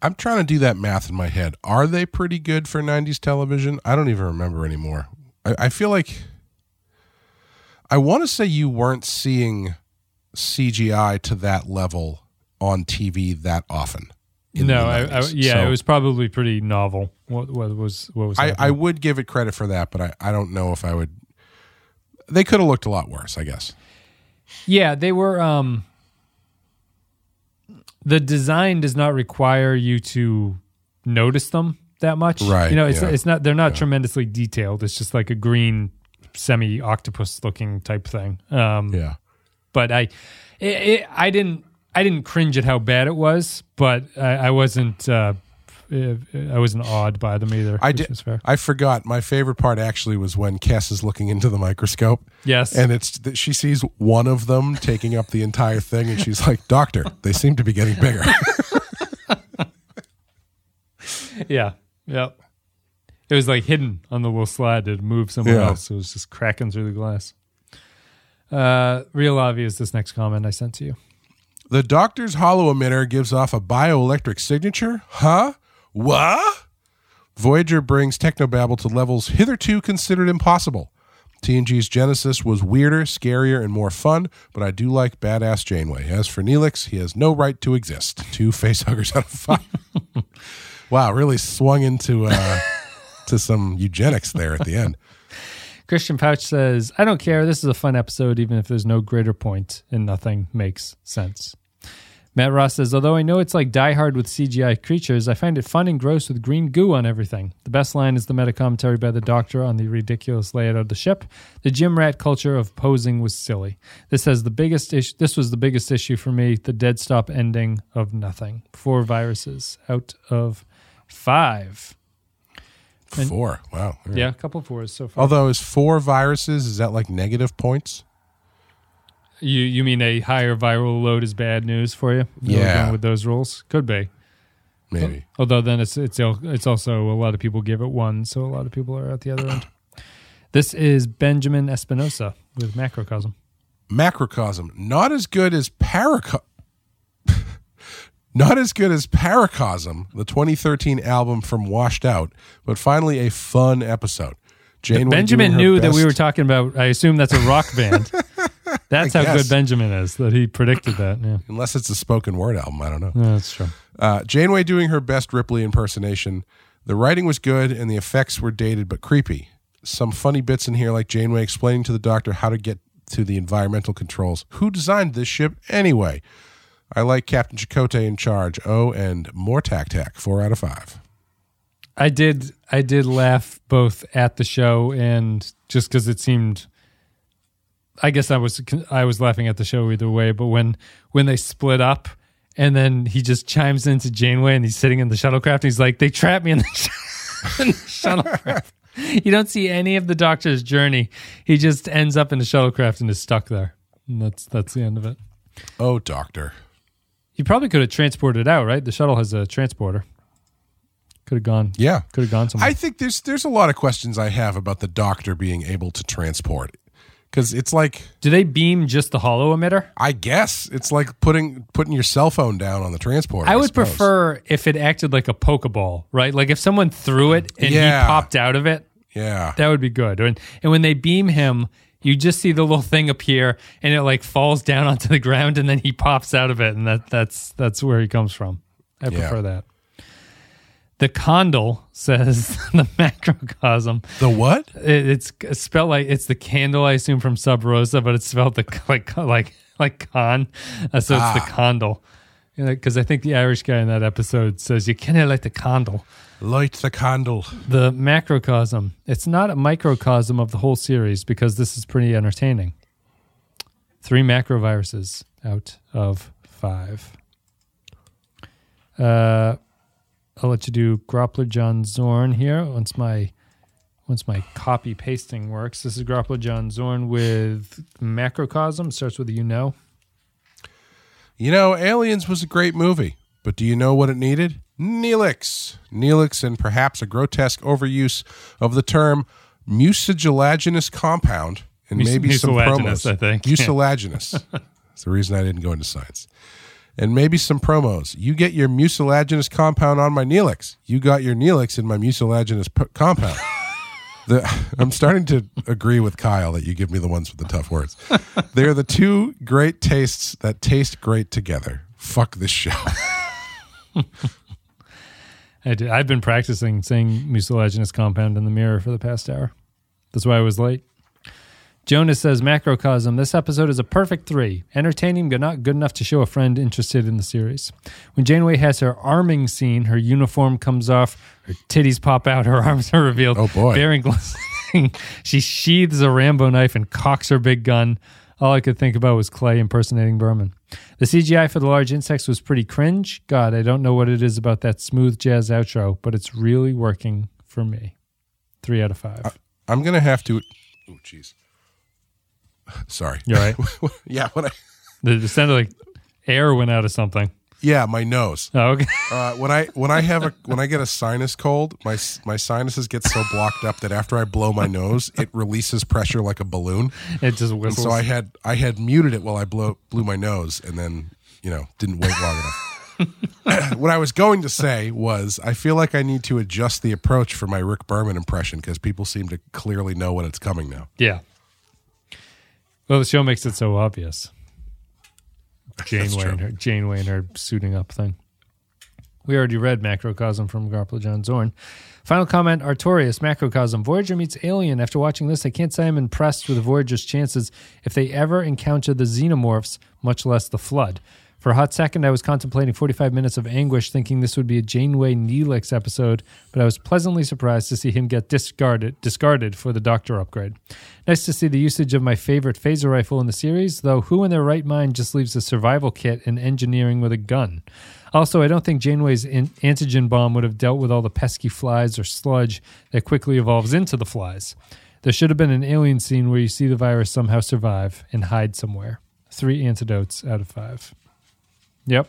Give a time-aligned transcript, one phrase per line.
[0.00, 1.56] I'm trying to do that math in my head.
[1.64, 3.80] Are they pretty good for 90s television?
[3.84, 5.08] I don't even remember anymore.
[5.44, 6.22] I, I feel like
[7.90, 9.74] I want to say you weren't seeing
[10.36, 12.22] CGI to that level
[12.60, 14.10] on TV that often.
[14.54, 17.12] No, I, I, yeah, So it was probably pretty novel.
[17.26, 18.38] What, what was what was?
[18.38, 20.94] I, I would give it credit for that, but I, I don't know if I
[20.94, 21.10] would.
[22.28, 23.72] They could have looked a lot worse, I guess.
[24.66, 25.40] Yeah, they were.
[25.40, 25.84] Um,
[28.08, 30.56] the design does not require you to
[31.04, 33.08] notice them that much, Right, You know, it's yeah.
[33.08, 33.42] it's not.
[33.42, 34.82] They're not tremendously detailed.
[34.82, 35.90] It's just like a green
[36.34, 38.40] semi octopus looking type thing.
[38.50, 39.14] Um, Yeah.
[39.72, 40.02] but I,
[40.60, 44.50] it, it, I didn't, I didn't cringe at how bad it was, but I, I
[44.50, 45.34] wasn't, uh,
[45.90, 47.78] I wasn't awed by them either.
[47.80, 48.20] I did.
[48.44, 49.06] I forgot.
[49.06, 52.20] My favorite part actually was when Kes is looking into the microscope.
[52.44, 56.20] Yes, and it's that she sees one of them taking up the entire thing and
[56.20, 58.22] she's like doctor they seem to be getting bigger
[61.48, 61.72] yeah,
[62.06, 62.40] yep.
[63.30, 65.66] It was like hidden on the little slide to move somewhere Yeah.
[65.68, 65.90] else.
[65.90, 67.34] It was just cracking through the glass.
[68.50, 69.76] Uh, real obvious.
[69.76, 70.96] This next comment I sent to you.
[71.70, 75.52] the doctor's holo-emitter gives off a bioelectric signature huh
[75.98, 76.66] what
[77.36, 80.92] voyager brings technobabble to levels hitherto considered impossible
[81.42, 86.08] TNG's Genesis was weirder, scarier, and more fun, but I do like badass Janeway.
[86.08, 88.24] As for Neelix, he has no right to exist.
[88.32, 90.24] Two facehuggers out of five.
[90.90, 92.60] wow, really swung into uh,
[93.28, 94.96] to some eugenics there at the end.
[95.86, 97.46] Christian Pouch says, I don't care.
[97.46, 101.54] This is a fun episode, even if there's no greater point and nothing makes sense.
[102.38, 105.58] Matt Ross says, although I know it's like Die Hard with CGI creatures, I find
[105.58, 107.52] it fun and gross with green goo on everything.
[107.64, 110.88] The best line is the meta commentary by the Doctor on the ridiculous layout of
[110.88, 111.24] the ship.
[111.62, 113.76] The gym rat culture of posing was silly.
[114.10, 115.14] This has the biggest issue.
[115.18, 116.54] This was the biggest issue for me.
[116.54, 118.62] The dead stop ending of nothing.
[118.72, 120.64] Four viruses out of
[121.08, 121.96] five.
[123.16, 123.62] And- Four.
[123.72, 123.98] Wow.
[124.08, 125.22] Yeah, a couple fours so far.
[125.22, 128.04] Although is four viruses, is that like negative points?
[129.40, 132.26] You you mean a higher viral load is bad news for you?
[132.42, 132.82] Yeah.
[132.82, 134.08] going with those rules could be.
[134.90, 135.26] Maybe.
[135.38, 138.46] Although then it's it's it's also a lot of people give it one, so a
[138.48, 139.66] lot of people are at the other end.
[140.52, 143.34] This is Benjamin Espinosa with Macrocosm.
[143.90, 144.72] Macrocosm.
[144.76, 146.40] Not as good as Paraco
[148.34, 152.32] Not as good as Paracosm, the 2013 album from Washed Out,
[152.64, 154.34] but finally a fun episode.
[154.82, 156.76] Janeway Benjamin knew that we were talking about.
[156.76, 158.12] I assume that's a rock band.
[158.88, 159.42] That's how guess.
[159.42, 160.16] good Benjamin is.
[160.16, 161.18] That he predicted that.
[161.20, 163.12] Yeah, unless it's a spoken word album, I don't know.
[163.14, 163.66] Yeah, that's true.
[163.98, 166.44] Uh, Janeway doing her best Ripley impersonation.
[166.86, 169.48] The writing was good and the effects were dated but creepy.
[169.84, 172.78] Some funny bits in here, like Janeway explaining to the doctor how to get
[173.10, 174.44] to the environmental controls.
[174.54, 176.22] Who designed this ship anyway?
[176.94, 178.58] I like Captain Chakotay in charge.
[178.64, 180.16] Oh, and more Tak Tak.
[180.16, 180.98] Four out of five.
[181.96, 186.66] I did I did laugh both at the show and just because it seemed.
[188.02, 190.76] I guess I was I was laughing at the show either way, but when
[191.12, 192.08] when they split up
[192.56, 195.80] and then he just chimes into Janeway and he's sitting in the shuttlecraft and he's
[195.80, 196.88] like, "They trapped me in the, sh-
[197.60, 198.72] in the shuttlecraft."
[199.24, 201.10] you don't see any of the Doctor's journey.
[201.44, 203.74] He just ends up in the shuttlecraft and is stuck there.
[204.08, 205.16] And that's that's the end of it.
[205.78, 206.52] Oh, doctor.
[207.34, 208.84] You probably could have transported it out, right?
[208.84, 210.04] The shuttle has a transporter.
[211.26, 211.72] Could have gone.
[211.76, 212.00] Yeah.
[212.12, 212.68] Could have gone somewhere.
[212.68, 215.90] I think there's there's a lot of questions I have about the doctor being able
[215.92, 216.76] to transport.
[217.30, 219.86] Because it's like Do they beam just the holo-emitter?
[219.96, 223.50] I guess it's like putting putting your cell phone down on the transporter.
[223.50, 223.88] I would suppose.
[223.90, 226.34] prefer if it acted like a Pokeball, right?
[226.34, 228.02] Like if someone threw it and Yeah.
[228.02, 230.20] he popped out of it, Yeah, that would be good.
[230.20, 231.66] And, and when they beam him,
[232.02, 235.58] you just see the little thing appear and it like falls down onto the ground
[235.58, 238.62] and then he pops out of it and that that's that's where he comes from.
[239.02, 239.18] I Yeah.
[239.18, 239.64] prefer that.
[240.98, 244.02] The condyle says the macrocosm.
[244.18, 244.68] the what?
[244.74, 248.56] It, it's spelled like it's the candle, I assume from Sub Rosa, but it's spelled
[248.56, 250.48] the like like like con,
[250.92, 252.02] uh, so it's the condyle.
[252.56, 256.04] Because I think the Irish guy in that episode says you of like the condyle.
[256.40, 257.46] Light the candle.
[257.68, 258.92] The macrocosm.
[259.06, 262.74] It's not a microcosm of the whole series because this is pretty entertaining.
[264.02, 267.12] Three macroviruses out of five.
[268.98, 269.56] Uh,
[270.42, 273.32] I'll let you do Groppler John Zorn here once my
[274.06, 275.82] once my copy pasting works.
[275.82, 278.90] This is Groppler John Zorn with macrocosm.
[278.92, 279.74] Starts with a you know.
[281.36, 284.60] You know, Aliens was a great movie, but do you know what it needed?
[284.78, 285.76] Neelix.
[285.92, 288.24] Neelix and perhaps a grotesque overuse
[288.60, 289.26] of the term
[289.66, 293.10] mucilaginous compound and Mus- maybe some promos.
[293.10, 293.42] I think.
[293.46, 294.32] Mucilaginous.
[294.52, 296.26] That's the reason I didn't go into science.
[296.98, 298.16] And maybe some promos.
[298.18, 300.76] You get your mucilaginous compound on my Neelix.
[300.84, 303.38] You got your Neelix in my mucilaginous p- compound.
[304.26, 307.46] The, I'm starting to agree with Kyle that you give me the ones with the
[307.46, 307.96] tough words.
[308.54, 311.82] They're the two great tastes that taste great together.
[311.96, 312.70] Fuck this show.
[315.64, 319.52] I did, I've been practicing saying mucilaginous compound in the mirror for the past hour.
[320.12, 320.84] That's why I was late.
[321.88, 324.62] Jonas says, Macrocosm, this episode is a perfect three.
[324.74, 327.72] Entertaining, but not good enough to show a friend interested in the series.
[328.12, 332.56] When Janeway has her arming scene, her uniform comes off, her titties pop out, her
[332.62, 333.38] arms are revealed.
[333.38, 333.74] Oh, boy.
[333.74, 334.92] Bearing glistening.
[335.22, 337.98] she sheathes a Rambo knife and cocks her big gun.
[338.38, 340.52] All I could think about was Clay impersonating Berman.
[340.98, 343.26] The CGI for the large insects was pretty cringe.
[343.28, 346.74] God, I don't know what it is about that smooth jazz outro, but it's really
[346.74, 347.96] working for me.
[348.62, 349.38] Three out of five.
[349.66, 350.42] I'm gonna have to.
[350.90, 351.32] Oh, jeez.
[352.86, 353.20] Sorry.
[353.26, 353.56] You're right.
[354.06, 354.50] yeah, when I
[355.04, 355.70] It sounded like
[356.26, 357.30] air went out of something.
[357.60, 358.50] yeah my nose.
[358.54, 358.86] Oh, okay.
[359.10, 362.36] Uh, when I when I have a when I get a sinus cold, my my
[362.36, 366.40] sinuses get so blocked up that after I blow my nose, it releases pressure like
[366.40, 366.92] a balloon.
[367.22, 370.16] It just And so I had I had muted it while I blow blew my
[370.16, 371.10] nose, and then
[371.42, 373.76] you know didn't wait long enough.
[373.76, 376.90] what I was going to say was I feel like I need to adjust the
[376.92, 380.68] approach for my Rick Berman impression because people seem to clearly know when it's coming
[380.68, 380.88] now.
[380.98, 381.20] yeah.
[382.88, 384.30] Well, the show makes it so obvious.
[385.84, 386.30] Janeway true.
[386.30, 388.16] and her Janeway and her suiting up thing.
[389.26, 391.52] We already read Macrocosm from Groppler John Zorn.
[392.02, 393.84] Final comment Artorias, Macrocosm.
[393.84, 394.80] Voyager meets Alien.
[394.80, 397.52] After watching this, I can't say I'm impressed with Voyager's chances
[397.84, 401.00] if they ever encounter the xenomorphs, much less the Flood.
[401.38, 404.58] For a hot second, I was contemplating 45 minutes of anguish, thinking this would be
[404.58, 409.54] a Janeway Neelix episode, but I was pleasantly surprised to see him get discarded, discarded
[409.54, 410.54] for the Doctor upgrade.
[411.06, 414.24] Nice to see the usage of my favorite phaser rifle in the series, though who
[414.24, 417.62] in their right mind just leaves a survival kit and engineering with a gun?
[418.12, 422.00] Also, I don't think Janeway's antigen bomb would have dealt with all the pesky flies
[422.00, 422.60] or sludge
[422.90, 424.56] that quickly evolves into the flies.
[425.02, 428.24] There should have been an alien scene where you see the virus somehow survive and
[428.24, 429.00] hide somewhere.
[429.30, 430.94] Three antidotes out of five.
[431.88, 432.08] Yep.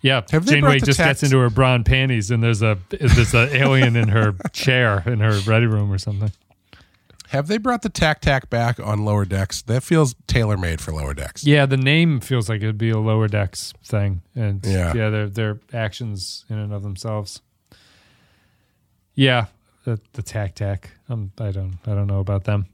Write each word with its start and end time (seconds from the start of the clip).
Yeah, 0.00 0.22
Have 0.30 0.46
Janeway 0.46 0.78
just 0.78 0.98
gets 0.98 1.24
into 1.24 1.38
her 1.40 1.50
brown 1.50 1.82
panties, 1.82 2.30
and 2.30 2.40
there's 2.40 2.62
a 2.62 2.78
there's 2.90 3.34
an 3.34 3.48
alien 3.50 3.96
in 3.96 4.08
her 4.08 4.36
chair 4.52 5.02
in 5.06 5.18
her 5.18 5.40
ready 5.40 5.66
room 5.66 5.90
or 5.90 5.98
something. 5.98 6.30
Have 7.30 7.48
they 7.48 7.58
brought 7.58 7.82
the 7.82 7.88
Tak 7.88 8.20
Tak 8.20 8.48
back 8.48 8.78
on 8.78 9.04
lower 9.04 9.24
decks? 9.24 9.60
That 9.62 9.82
feels 9.82 10.14
tailor 10.28 10.56
made 10.56 10.80
for 10.80 10.92
lower 10.92 11.14
decks. 11.14 11.44
Yeah, 11.44 11.66
the 11.66 11.76
name 11.76 12.20
feels 12.20 12.48
like 12.48 12.62
it'd 12.62 12.78
be 12.78 12.90
a 12.90 12.98
lower 12.98 13.26
decks 13.26 13.72
thing, 13.84 14.22
and 14.36 14.64
Yeah. 14.64 14.94
yeah, 14.94 15.10
they're 15.10 15.28
they're 15.28 15.60
actions 15.72 16.44
in 16.48 16.58
and 16.58 16.72
of 16.72 16.84
themselves. 16.84 17.40
Yeah, 19.16 19.46
the 19.84 19.98
the 20.12 20.22
Tak 20.22 20.54
Tak. 20.54 20.90
Um, 21.08 21.32
I 21.40 21.50
don't 21.50 21.78
I 21.86 21.94
don't 21.94 22.06
know 22.06 22.20
about 22.20 22.44
them. 22.44 22.66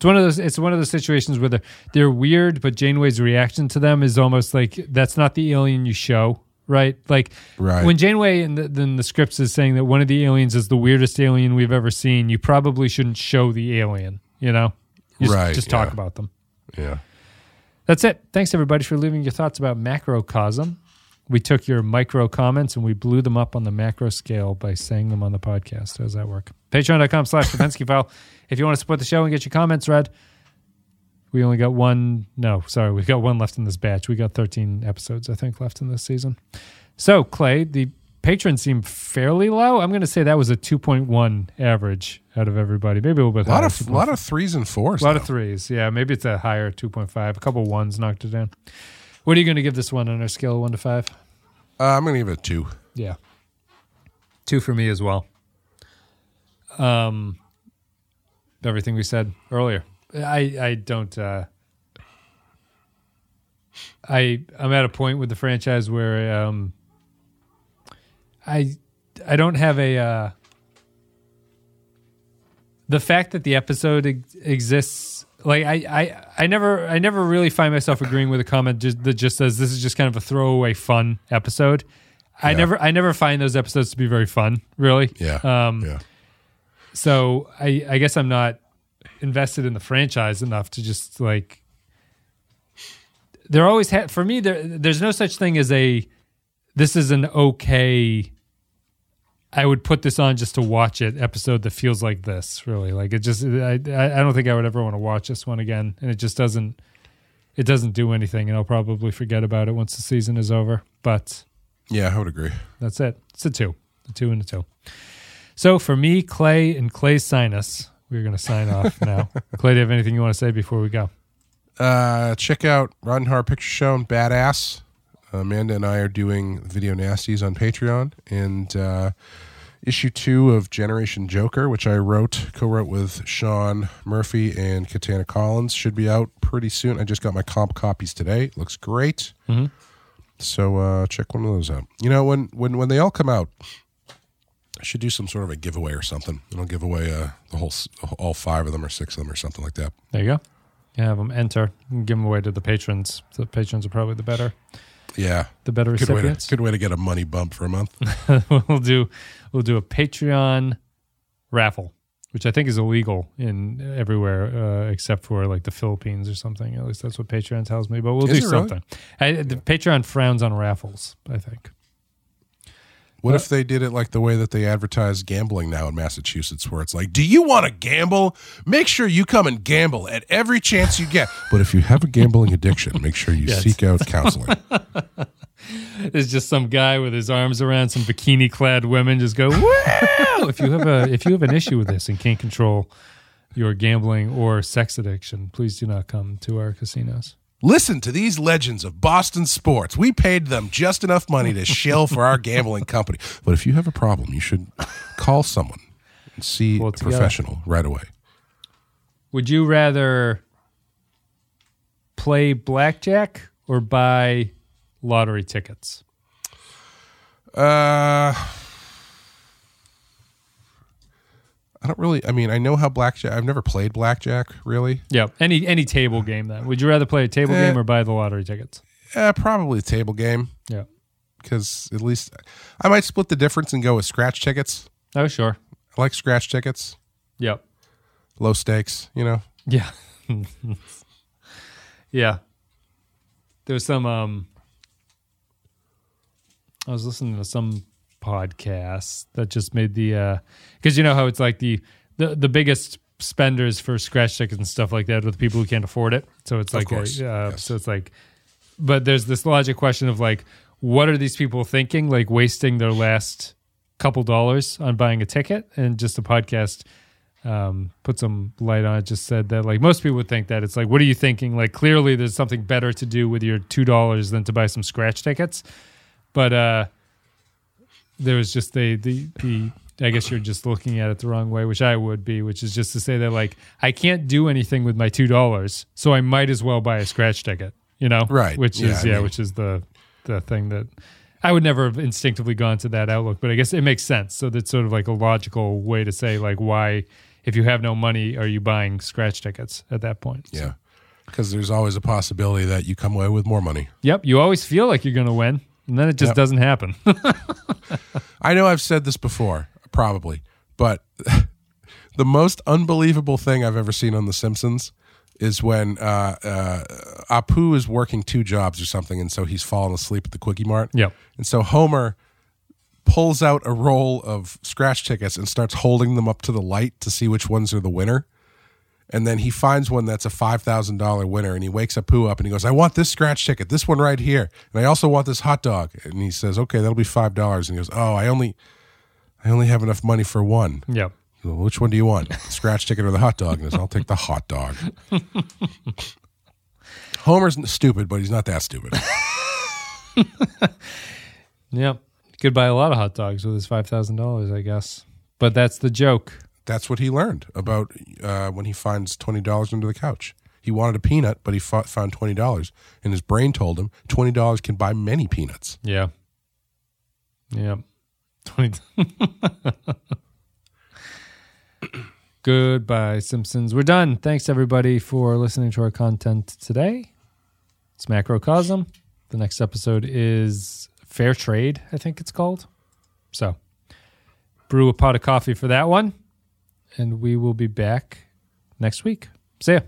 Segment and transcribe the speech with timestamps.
[0.00, 0.38] It's one of those.
[0.38, 1.60] It's one of those situations where they're
[1.92, 5.92] they're weird, but Janeway's reaction to them is almost like that's not the alien you
[5.92, 6.96] show, right?
[7.10, 7.84] Like Right.
[7.84, 10.68] when Janeway in the, then the scripts is saying that one of the aliens is
[10.68, 12.30] the weirdest alien we've ever seen.
[12.30, 14.20] You probably shouldn't show the alien.
[14.38, 14.72] You know,
[15.18, 15.92] You just, Right, Just talk yeah.
[15.92, 16.30] about them.
[16.78, 16.98] Yeah.
[17.84, 18.22] That's it.
[18.32, 20.78] Thanks everybody for leaving your thoughts about macrocosm.
[21.30, 24.74] We took your micro comments and we blew them up on the macro scale by
[24.74, 25.96] saying them on the podcast.
[25.98, 26.50] How does that work?
[26.72, 28.10] Patreon.com slash Kapensky file.
[28.50, 30.08] If you want to support the show and get your comments read,
[31.32, 32.26] we only got one.
[32.36, 34.08] No, sorry, we've got one left in this batch.
[34.08, 36.36] We got 13 episodes, I think, left in this season.
[36.96, 37.90] So, Clay, the
[38.22, 39.80] patrons seem fairly low.
[39.80, 43.00] I'm going to say that was a 2.1 average out of everybody.
[43.00, 43.66] Maybe a little bit A lot higher.
[43.66, 45.00] of a lot of threes and fours.
[45.00, 45.20] A lot though.
[45.20, 45.70] of threes.
[45.70, 47.36] Yeah, maybe it's a higher 2.5.
[47.36, 48.50] A couple ones knocked it down.
[49.24, 51.06] What are you going to give this one on our scale of 1 to 5?
[51.78, 52.66] Uh, I'm gonna give it a two.
[52.94, 53.14] Yeah.
[54.46, 55.26] 2 for me as well.
[56.78, 57.38] Um
[58.64, 59.84] everything we said earlier.
[60.14, 61.16] I I don't.
[61.16, 61.44] Uh,
[64.08, 66.72] I I'm at a point with the franchise where um,
[68.46, 68.76] I
[69.26, 70.30] I don't have a uh,
[72.88, 75.26] the fact that the episode ex- exists.
[75.44, 79.02] Like I, I I never I never really find myself agreeing with a comment just,
[79.04, 81.84] that just says this is just kind of a throwaway fun episode.
[82.42, 82.56] I Yeah.
[82.58, 84.60] never I never find those episodes to be very fun.
[84.76, 85.10] Really.
[85.18, 85.40] Yeah.
[85.42, 85.98] Um, yeah.
[86.92, 88.58] so I, I guess I'm not
[89.20, 91.62] invested in the franchise enough to just like.
[93.48, 94.62] There always ha- for me there.
[94.62, 96.06] There's no such thing as a.
[96.76, 98.30] This is an okay.
[99.52, 102.66] I would put this on just to watch it episode that feels like this.
[102.66, 103.44] Really, like it just.
[103.44, 103.78] I I
[104.22, 106.80] don't think I would ever want to watch this one again, and it just doesn't.
[107.56, 110.82] It doesn't do anything, and I'll probably forget about it once the season is over.
[111.02, 111.44] But
[111.90, 112.50] Yeah, I would agree.
[112.80, 113.18] that's it.
[113.34, 113.74] It's a two,
[114.08, 114.64] a two and a two.
[115.56, 119.28] So for me, Clay and Clay sinus, we're going to sign off now.
[119.58, 121.10] Clay, do you have anything you want to say before we go?
[121.78, 124.82] Uh, check out Rotten Horror Picture Show and Badass.
[125.32, 129.10] Amanda and I are doing video nasties on Patreon, and uh,
[129.82, 135.72] issue two of Generation Joker, which I wrote, co-wrote with Sean Murphy and Katana Collins,
[135.72, 136.98] should be out pretty soon.
[137.00, 138.44] I just got my comp copies today.
[138.44, 139.32] It looks great.
[139.48, 139.70] Mhm.
[140.38, 141.84] So uh, check one of those out.
[142.00, 143.48] You know, when when when they all come out,
[144.80, 146.40] I should do some sort of a giveaway or something.
[146.50, 147.72] And I'll give away uh, the whole
[148.18, 149.92] all five of them or six of them or something like that.
[150.12, 150.40] There you go.
[150.96, 153.22] You have them enter and give them away to the patrons.
[153.36, 154.54] The patrons are probably the better,
[155.16, 157.68] Yeah, the better good way, to, good way to get a money bump for a
[157.68, 157.94] month.
[158.68, 159.08] we'll do,
[159.52, 160.76] we'll do a Patreon
[161.50, 161.92] raffle,
[162.32, 166.74] which I think is illegal in everywhere uh, except for like the Philippines or something.
[166.76, 168.00] At least that's what Patreon tells me.
[168.00, 168.68] But we'll Is do it really?
[168.68, 168.82] something.
[169.18, 171.16] I, the Patreon frowns on raffles.
[171.28, 171.70] I think.
[173.22, 176.70] What if they did it like the way that they advertise gambling now in Massachusetts,
[176.70, 178.36] where it's like, "Do you want to gamble?
[178.64, 181.28] Make sure you come and gamble at every chance you get.
[181.50, 183.62] But if you have a gambling addiction, make sure you Yes.
[183.62, 184.56] seek out counseling."
[186.00, 190.48] There's just some guy with his arms around some bikini clad women just go, wow.
[190.48, 192.90] if you have a if you have an issue with this and can't control
[193.54, 197.36] your gambling or sex addiction, please do not come to our casinos.
[197.62, 199.96] Listen to these legends of Boston sports.
[199.96, 203.18] We paid them just enough money to shell for our gambling company.
[203.44, 204.66] But if you have a problem, you should
[205.18, 205.80] call someone
[206.34, 208.04] and see Pull a professional right away.
[209.32, 210.42] Would you rather
[212.16, 214.52] play blackjack or buy
[215.02, 216.02] lottery tickets?
[217.54, 218.32] Uh,
[221.82, 222.24] I don't really.
[222.26, 223.32] I mean, I know how blackjack.
[223.32, 225.00] I've never played blackjack really.
[225.10, 226.66] Yeah, any any table game then.
[226.66, 227.68] Would you rather play a table Eh.
[227.68, 228.82] game or buy the lottery tickets?
[229.14, 230.84] Uh, probably a table game Yeah.
[231.42, 232.34] because at least
[232.82, 234.88] I might split the difference and go with scratch tickets.
[235.16, 235.56] Oh, sure.
[235.96, 236.96] I like scratch tickets,
[237.38, 237.64] Yep.
[238.38, 239.08] low stakes.
[239.14, 239.42] You know.
[239.66, 239.90] Yeah.
[242.12, 242.38] yeah.
[243.64, 244.46] There's some um
[246.86, 247.84] I was listening to some
[248.20, 250.38] podcast that just made the uh
[250.82, 251.80] cuz you know how it's like the
[252.16, 255.84] the the biggest spenders for scratch tickets and stuff like that with people who can't
[255.84, 256.26] afford it.
[256.44, 257.62] So it's like a, uh, yes.
[257.64, 258.12] so it's like
[258.78, 260.44] but there's this logic question of like
[260.80, 263.54] what are these people thinking like wasting their last
[263.98, 266.84] couple dollars on buying a ticket and just a podcast
[267.44, 269.02] um, put some light on it.
[269.06, 271.56] Just said that like most people would think that it's like, what are you thinking?
[271.56, 274.82] Like clearly, there's something better to do with your two dollars than to buy some
[274.82, 275.62] scratch tickets.
[276.32, 276.84] But uh,
[278.20, 279.70] there was just the the the.
[280.02, 282.62] I guess you're just looking at it the wrong way, which I would be, which
[282.62, 286.14] is just to say that like I can't do anything with my two dollars, so
[286.14, 287.74] I might as well buy a scratch ticket.
[287.98, 288.56] You know, Right.
[288.56, 289.82] Which Yeah, is I yeah, mean- which is the
[290.24, 290.86] the thing that
[291.42, 294.34] I would never have instinctively gone to that outlook, but I guess it makes sense.
[294.34, 297.04] So that's sort of like a logical way to say like why,
[297.44, 300.48] if you have no money, are you buying scratch tickets at that point?
[300.54, 300.72] So- Yeah.
[301.26, 303.88] Because there's always a possibility that you come away with more money.
[304.02, 304.24] Yep.
[304.24, 305.60] You always feel like you're going to win,
[305.90, 306.36] and then it just Yep.
[306.36, 306.94] doesn't happen.
[308.42, 310.42] I know I've said this before, probably,
[310.76, 311.04] but
[312.16, 314.92] the most unbelievable thing I've ever seen on The Simpsons
[315.38, 316.84] is when uh, uh,
[317.30, 320.90] Apu is working two jobs or something, and so he's fallen asleep at the Kwik-E-Mart.
[320.94, 321.14] yep.
[321.36, 322.16] And so Homer
[323.04, 326.92] pulls out a roll of scratch tickets and starts holding them up to the light
[327.00, 328.26] to see which ones are the winner.
[329.12, 332.30] And then he finds one that's a five thousand dollar winner, and he wakes Apu
[332.30, 334.86] up and he goes, "I want this scratch ticket, this one right here, and I
[334.86, 337.80] also want this hot dog." And he says, "Okay, that'll be five dollars." And he
[337.80, 338.54] goes, "Oh, I only,
[339.44, 340.84] I only have enough money for one.
[340.88, 341.12] Yep.
[341.42, 343.70] Well, which one do you want, the scratch ticket or the hot dog?" And he
[343.70, 344.76] goes, "I'll take the hot dog."
[347.20, 348.94] Homer's stupid, but he's not that stupid.
[351.72, 352.00] Yep.
[352.40, 355.04] Could buy a lot of hot dogs with his five thousand dollars, I guess.
[355.38, 356.32] But that's the joke.
[356.66, 357.92] That's what he learned about
[358.22, 360.34] uh, when he finds twenty dollars under the couch.
[360.62, 363.90] He wanted a peanut, but he fought, found twenty dollars, and his brain told him
[364.08, 365.78] twenty dollars can buy many peanuts.
[365.82, 366.08] Yeah.
[367.50, 367.76] Yeah.
[368.44, 368.78] 20.
[372.42, 373.74] Goodbye, Simpsons.
[373.74, 374.16] We're done.
[374.16, 377.12] Thanks, everybody, for listening to our content today.
[377.96, 378.86] It's Macrocosm.
[379.28, 382.66] The next episode is Fair Trade, I think it's called.
[383.30, 383.56] So,
[384.68, 386.14] brew a pot of coffee for that one.
[386.96, 388.26] And we will be back
[388.78, 389.28] next week.
[389.60, 389.80] See ya.